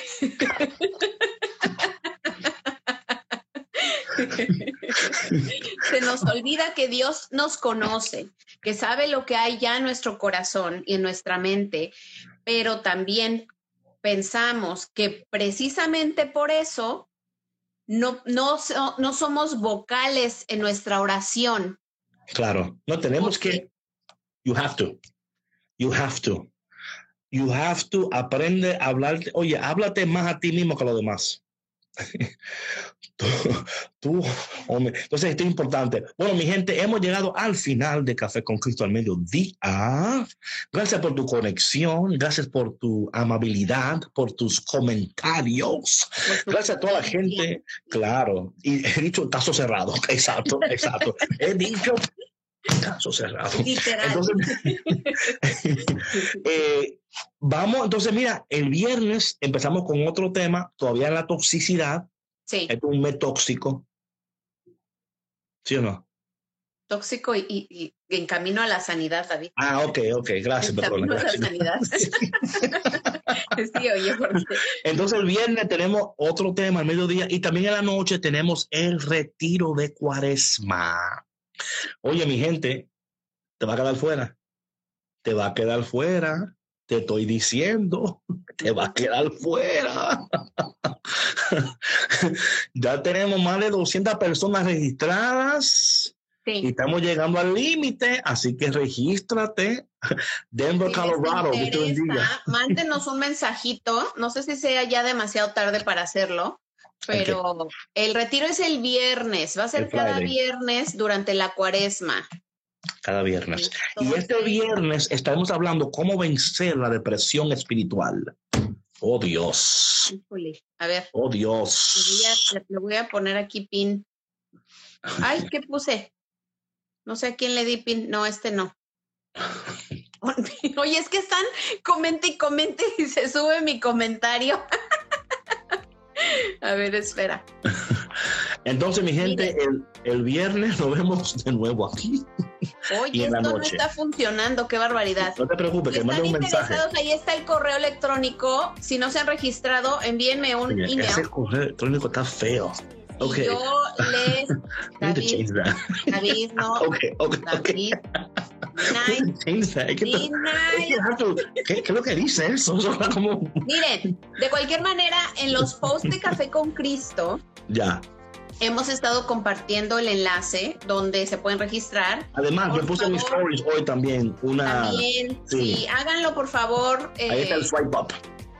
se 5.89 6.01
nos 6.01 6.23
olvida 6.23 6.73
que 6.73 6.87
Dios 6.87 7.27
nos 7.31 7.57
conoce, 7.57 8.29
que 8.61 8.73
sabe 8.73 9.07
lo 9.07 9.25
que 9.25 9.35
hay 9.35 9.57
ya 9.57 9.77
en 9.77 9.83
nuestro 9.83 10.17
corazón 10.17 10.83
y 10.85 10.95
en 10.95 11.01
nuestra 11.01 11.37
mente, 11.37 11.93
pero 12.43 12.81
también 12.81 13.47
pensamos 14.01 14.87
que 14.87 15.25
precisamente 15.29 16.25
por 16.25 16.51
eso 16.51 17.09
no, 17.87 18.21
no, 18.25 18.57
no 18.97 19.13
somos 19.13 19.59
vocales 19.59 20.45
en 20.47 20.59
nuestra 20.59 21.01
oración. 21.01 21.79
Claro, 22.27 22.79
no 22.87 22.99
tenemos 22.99 23.37
que. 23.37 23.69
You 24.43 24.55
have 24.55 24.75
to. 24.75 24.99
You 25.77 25.91
have 25.93 26.19
to. 26.21 26.49
You 27.35 27.51
have 27.51 27.89
to 27.89 28.07
aprende 28.13 28.77
a 28.79 28.85
hablar. 28.85 29.19
Oye, 29.33 29.57
háblate 29.57 30.05
más 30.05 30.25
a 30.25 30.39
ti 30.39 30.53
mismo 30.53 30.77
que 30.77 30.85
a 30.85 30.87
los 30.87 30.95
demás. 30.95 31.43
tú, 33.17 33.25
tú, 33.99 34.23
hombre. 34.67 34.97
Entonces, 35.03 35.31
esto 35.31 35.43
es 35.43 35.49
importante. 35.49 36.05
Bueno, 36.17 36.35
mi 36.35 36.45
gente, 36.45 36.81
hemos 36.81 37.01
llegado 37.01 37.35
al 37.35 37.55
final 37.55 38.05
de 38.05 38.15
Café 38.15 38.41
con 38.41 38.57
Cristo 38.57 38.85
al 38.85 38.91
mediodía. 38.91 40.25
Gracias 40.71 41.01
por 41.01 41.13
tu 41.13 41.25
conexión, 41.25 42.17
gracias 42.17 42.47
por 42.47 42.77
tu 42.77 43.09
amabilidad, 43.11 43.99
por 44.13 44.31
tus 44.31 44.61
comentarios. 44.61 46.07
Gracias 46.45 46.77
a 46.77 46.79
toda 46.79 46.93
la 46.93 47.03
gente, 47.03 47.65
claro. 47.89 48.53
Y 48.63 48.85
he 48.87 49.01
dicho 49.01 49.29
caso 49.29 49.53
cerrado. 49.53 49.93
Exacto, 50.07 50.57
exacto. 50.69 51.13
He 51.39 51.53
dicho 51.53 51.95
caso 52.81 53.11
cerrado. 53.11 53.51
Literal. 53.63 54.07
Entonces, 54.07 54.35
eh, 56.45 56.99
vamos, 57.39 57.83
entonces, 57.83 58.11
mira, 58.13 58.45
el 58.49 58.69
viernes 58.69 59.37
empezamos 59.41 59.83
con 59.85 60.07
otro 60.07 60.31
tema, 60.31 60.71
todavía 60.75 61.09
la 61.11 61.27
toxicidad. 61.27 62.07
sí, 62.45 62.67
Es 62.69 62.79
un 62.81 63.01
mes 63.01 63.19
tóxico. 63.19 63.85
¿Sí 65.65 65.75
o 65.77 65.81
no? 65.81 66.07
tóxico 66.87 67.33
y, 67.33 67.39
y- 67.49 67.95
y 68.07 68.15
en 68.15 68.27
camino 68.27 68.61
a 68.61 68.67
la 68.67 68.79
sanidad, 68.79 69.27
David. 69.27 69.49
Ah, 69.55 69.79
ok, 69.87 69.97
ok, 70.17 70.29
gracias, 70.43 70.69
En 70.69 70.75
perdona. 70.75 71.07
camino 71.07 71.13
a 71.13 71.15
la 71.15 71.21
gracias. 71.23 71.41
sanidad. 71.41 71.79
sí, 73.81 73.89
oye, 73.89 74.15
porque 74.15 74.43
Entonces 74.83 75.17
el 75.19 75.25
viernes 75.25 75.67
tenemos 75.67 76.09
otro 76.17 76.53
tema 76.53 76.81
al 76.81 76.85
mediodía 76.85 77.25
y 77.27 77.39
también 77.39 77.65
en 77.65 77.71
la 77.73 77.81
noche 77.81 78.19
tenemos 78.19 78.67
el 78.69 79.01
retiro 79.01 79.73
de 79.75 79.95
cuaresma. 79.95 81.24
Oye, 82.01 82.25
mi 82.25 82.37
gente, 82.37 82.89
te 83.57 83.65
va 83.65 83.73
a 83.73 83.77
quedar 83.77 83.95
fuera. 83.95 84.37
Te 85.23 85.33
va 85.33 85.47
a 85.47 85.53
quedar 85.53 85.83
fuera. 85.83 86.55
Te 86.87 86.97
estoy 86.97 87.25
diciendo, 87.25 88.21
te 88.57 88.71
va 88.71 88.85
a 88.85 88.93
quedar 88.93 89.31
fuera. 89.31 90.19
ya 92.73 93.01
tenemos 93.01 93.41
más 93.41 93.59
de 93.59 93.69
200 93.71 94.15
personas 94.15 94.65
registradas 94.65 96.15
y 96.45 96.67
estamos 96.67 97.01
llegando 97.01 97.39
al 97.39 97.53
límite, 97.55 98.21
así 98.23 98.55
que 98.55 98.69
regístrate. 98.69 99.87
Denver, 100.51 100.89
Si 100.89 100.93
Colorado. 100.93 101.51
Te 101.51 101.69
bendiga. 101.71 102.29
mándenos 102.45 103.07
un 103.07 103.17
mensajito. 103.17 104.13
No 104.17 104.29
sé 104.29 104.43
si 104.43 104.55
sea 104.55 104.83
ya 104.83 105.01
demasiado 105.03 105.53
tarde 105.53 105.81
para 105.81 106.03
hacerlo, 106.03 106.61
pero 107.05 107.67
el 107.93 108.13
retiro 108.13 108.45
es 108.47 108.59
el 108.59 108.81
viernes. 108.81 109.57
Va 109.57 109.65
a 109.65 109.67
ser 109.67 109.83
El 109.83 109.89
cada 109.89 110.19
viernes 110.19 110.97
durante 110.97 111.33
la 111.33 111.53
cuaresma. 111.53 112.27
Cada 113.01 113.23
viernes. 113.23 113.69
Y 113.99 114.13
este 114.13 114.41
viernes 114.43 115.07
estaremos 115.11 115.51
hablando 115.51 115.91
cómo 115.91 116.17
vencer 116.17 116.77
la 116.77 116.89
depresión 116.89 117.51
espiritual. 117.51 118.35
Oh 119.01 119.19
Dios, 119.19 120.13
híjole, 120.13 120.63
A 120.79 120.87
ver, 120.87 121.09
oh 121.11 121.23
le 121.23 121.27
voy, 121.27 121.37
Dios. 121.37 122.53
a, 122.55 122.63
le 122.67 122.79
voy 122.79 122.95
a 122.95 123.09
poner 123.09 123.35
aquí 123.35 123.67
pin. 123.67 124.05
Ay, 125.21 125.45
¿qué 125.51 125.61
puse? 125.61 126.13
No 127.05 127.15
sé 127.15 127.27
a 127.27 127.35
quién 127.35 127.55
le 127.55 127.65
di 127.65 127.77
pin. 127.77 128.09
No, 128.09 128.25
este 128.25 128.51
no. 128.51 128.75
Oye, 130.77 130.97
es 130.97 131.09
que 131.09 131.17
están 131.17 131.43
comente 131.83 132.27
y 132.27 132.37
comente 132.37 132.83
y 132.97 133.05
se 133.05 133.29
sube 133.29 133.61
mi 133.61 133.79
comentario. 133.79 134.63
A 136.61 136.73
ver, 136.73 136.95
espera. 136.95 137.43
Entonces, 138.65 139.03
mi 139.03 139.13
gente, 139.13 139.55
el, 139.63 139.83
el 140.03 140.23
viernes 140.23 140.79
nos 140.79 140.91
vemos 140.95 141.43
de 141.43 141.51
nuevo 141.51 141.91
aquí. 141.91 142.23
Y 142.61 142.93
Oye, 142.99 143.29
la 143.29 143.39
esto 143.39 143.57
no 143.57 143.61
está 143.61 143.89
funcionando, 143.89 144.67
qué 144.67 144.77
barbaridad. 144.77 145.33
No 145.37 145.47
te 145.47 145.55
preocupes, 145.55 145.93
Si 145.93 145.99
que 145.99 146.05
mande 146.05 146.23
un 146.23 146.31
mensaje. 146.33 146.75
ahí 146.97 147.11
está 147.11 147.35
el 147.35 147.45
correo 147.45 147.77
electrónico. 147.77 148.73
Si 148.79 148.97
no 148.97 149.11
se 149.11 149.19
han 149.19 149.27
registrado, 149.27 150.01
envíenme 150.01 150.55
un 150.55 150.71
Oye, 150.73 150.85
email. 150.85 151.01
ese 151.01 151.23
correo 151.23 151.63
electrónico 151.63 152.07
está 152.07 152.23
feo. 152.23 152.71
Y 153.19 153.23
Ok. 153.23 153.37
yo 153.37 153.59
les. 154.11 154.49
I 154.49 154.53
need 155.01 155.15
to 155.15 155.21
David, 155.21 155.27
change 155.29 155.51
that. 155.53 155.75
David, 156.07 156.51
no. 156.53 156.73
Ok, 156.81 156.97
ok, 157.19 157.35
ok. 157.53 157.69
David. 157.73 157.93
¿Qué, 159.45 159.95
¿Qué 161.65 161.83
es 161.85 161.89
lo 161.89 162.01
que 162.03 162.15
dice 162.15 162.47
eso? 162.47 162.77
Como... 163.13 163.49
Miren, 163.65 164.19
de 164.39 164.49
cualquier 164.49 164.81
manera, 164.81 165.17
en 165.37 165.53
los 165.53 165.75
posts 165.75 166.09
de 166.09 166.19
Café 166.19 166.49
con 166.49 166.71
Cristo 166.71 167.39
Ya. 167.69 168.01
hemos 168.59 168.89
estado 168.89 169.25
compartiendo 169.27 169.97
el 169.97 170.09
enlace 170.09 170.77
donde 170.87 171.25
se 171.25 171.37
pueden 171.37 171.59
registrar. 171.59 172.27
Además, 172.33 172.69
Por 172.71 172.81
me 172.81 172.87
puse 172.87 173.09
mis 173.09 173.21
stories 173.23 173.61
hoy 173.73 173.85
también 173.85 174.35
una... 174.41 174.83
También, 174.89 175.39
sí. 175.45 175.75
sí, 175.77 175.87
háganlo 175.87 176.33
por 176.33 176.47
favor 176.49 177.13
Ahí 177.17 177.29
eh, 177.29 177.41
está 177.43 177.55
el 177.55 177.65
swipe 177.65 177.97
up. 177.97 178.11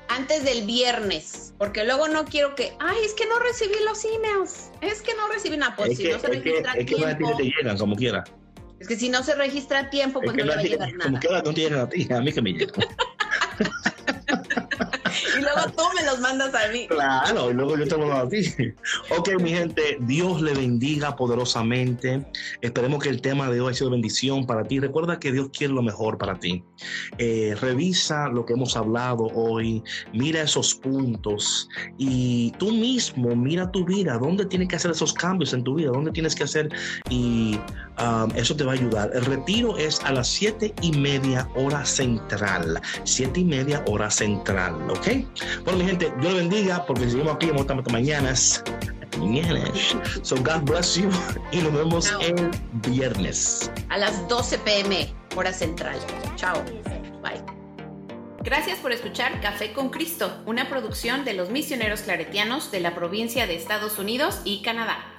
Antes 0.10 0.44
del 0.44 0.66
viernes, 0.66 1.54
porque 1.58 1.84
luego 1.84 2.08
no 2.08 2.26
quiero 2.26 2.56
que, 2.56 2.74
ay, 2.80 2.98
es 3.06 3.14
que 3.14 3.26
no 3.26 3.40
recibí 3.40 3.76
los 3.86 4.04
emails, 4.06 4.72
es 4.82 5.02
que 5.02 5.14
no 5.16 5.28
recibí 5.28 5.56
una 5.56 5.76
pues 5.76 5.92
Es 5.92 5.98
si 5.98 6.04
que, 6.04 6.14
no 6.14 6.20
se 6.20 6.26
es 6.28 6.32
que, 6.32 6.38
registra 6.40 6.72
a 6.72 6.76
es 6.76 6.86
que 6.86 6.96
a 7.06 7.18
ti 7.18 7.24
tiempo, 7.24 7.38
te 7.38 7.44
llegan 7.44 7.78
como 7.78 7.96
quiera. 7.96 8.24
es 8.80 8.88
que 8.88 8.96
si 8.98 9.10
no 9.10 9.24
se 9.24 9.36
registra 9.36 9.80
a 9.80 9.90
tiempo, 9.90 10.20
Es 10.22 10.26
pues 10.26 10.38
que 10.38 10.44
no 10.44 10.50
le 10.50 10.56
va 10.56 10.62
a 10.62 10.64
llegar 10.64 10.90
como 10.92 11.04
nada. 11.06 11.20
quiera 11.20 11.42
no 11.42 11.54
te 11.54 11.62
llegan 11.62 11.80
a 11.80 11.90
ti, 11.90 12.08
a 12.12 12.22
mí 12.22 12.32
que 12.34 12.42
me 12.42 12.52
llegan. 12.54 12.74
Y 15.38 15.42
luego 15.42 15.72
tú 15.76 15.84
me 15.96 16.06
los 16.06 16.20
mandas 16.20 16.54
a 16.54 16.72
mí. 16.72 16.88
Claro, 16.88 17.52
y 17.52 17.54
luego 17.54 17.78
yo 17.78 17.88
te 17.88 17.98
lo 17.98 18.08
mando 18.08 18.26
a 18.26 18.30
ti. 18.30 18.44
Ok, 19.18 19.42
mi 19.42 19.52
gente, 19.52 19.98
Dios 20.02 20.42
le 20.42 20.54
bendiga 20.54 21.16
poderosamente. 21.16 22.26
Esperemos 22.62 23.02
que 23.02 23.10
el 23.10 23.22
tema 23.22 23.50
de 23.50 23.62
hoy 23.62 23.70
haya 23.70 23.78
sido 23.78 23.92
bendición 23.92 24.46
para 24.46 24.64
ti. 24.64 24.80
Recuerda 24.80 25.20
que 25.20 25.32
Dios 25.32 25.50
quiere 25.54 25.74
lo 25.74 25.82
mejor 25.82 26.18
para 26.18 26.40
ti. 26.40 26.64
Eh, 27.18 27.56
revisa 27.62 28.28
lo 28.28 28.46
que 28.46 28.54
hemos 28.54 28.76
hablado 28.76 29.26
hoy, 29.34 29.84
mira 30.14 30.42
esos 30.42 30.76
puntos 30.76 31.70
y 31.98 32.52
tú 32.58 32.72
mismo 32.72 33.36
mira 33.36 33.72
tu 33.72 33.86
vida, 33.86 34.18
dónde 34.18 34.46
tienes 34.46 34.68
que 34.68 34.76
hacer 34.76 34.92
esos 34.92 35.14
cambios 35.14 35.54
en 35.54 35.64
tu 35.64 35.76
vida, 35.76 35.92
dónde 35.92 36.12
tienes 36.12 36.36
que 36.36 36.44
hacer 36.44 36.70
y 37.10 37.60
um, 38.00 38.30
eso 38.36 38.56
te 38.56 38.64
va 38.64 38.72
a 38.74 38.76
ayudar. 38.76 39.12
El 39.14 39.26
retiro 39.26 39.78
es 39.78 40.00
a 40.04 40.12
las 40.12 40.28
siete 40.28 40.74
y 40.82 40.92
media 40.92 41.48
hora 41.56 41.86
central, 41.86 42.82
siete 43.04 43.42
y 43.42 43.46
media 43.46 43.84
hora 43.88 44.10
central, 44.16 44.90
¿ok? 44.90 45.08
Bueno, 45.64 45.80
mi 45.80 45.86
gente, 45.86 46.12
Dios 46.20 46.34
le 46.34 46.40
bendiga 46.40 46.86
porque 46.86 47.10
seguimos 47.10 47.36
aquí, 47.36 47.48
vamos 47.48 47.70
a 47.70 47.74
estar 47.74 47.92
mañanas. 47.92 48.64
So 50.24 50.36
God 50.36 50.64
bless 50.66 50.96
you 50.96 51.10
y 51.52 51.60
nos 51.60 51.74
vemos 51.74 52.14
el 52.20 52.52
viernes. 52.86 53.72
A 53.90 53.98
las 53.98 54.28
12 54.28 54.60
pm, 54.60 55.14
hora 55.36 55.54
central. 55.54 55.98
Chao. 56.36 56.62
Bye. 57.24 57.42
Gracias 58.44 58.78
por 58.80 58.92
escuchar 58.92 59.40
Café 59.42 59.74
con 59.74 59.90
Cristo, 59.90 60.44
una 60.46 60.70
producción 60.70 61.24
de 61.24 61.34
los 61.34 61.50
misioneros 61.50 62.02
claretianos 62.02 62.72
de 62.72 62.82
la 62.82 62.94
provincia 62.94 63.48
de 63.48 63.56
Estados 63.56 63.98
Unidos 64.00 64.42
y 64.44 64.62
Canadá. 64.62 65.15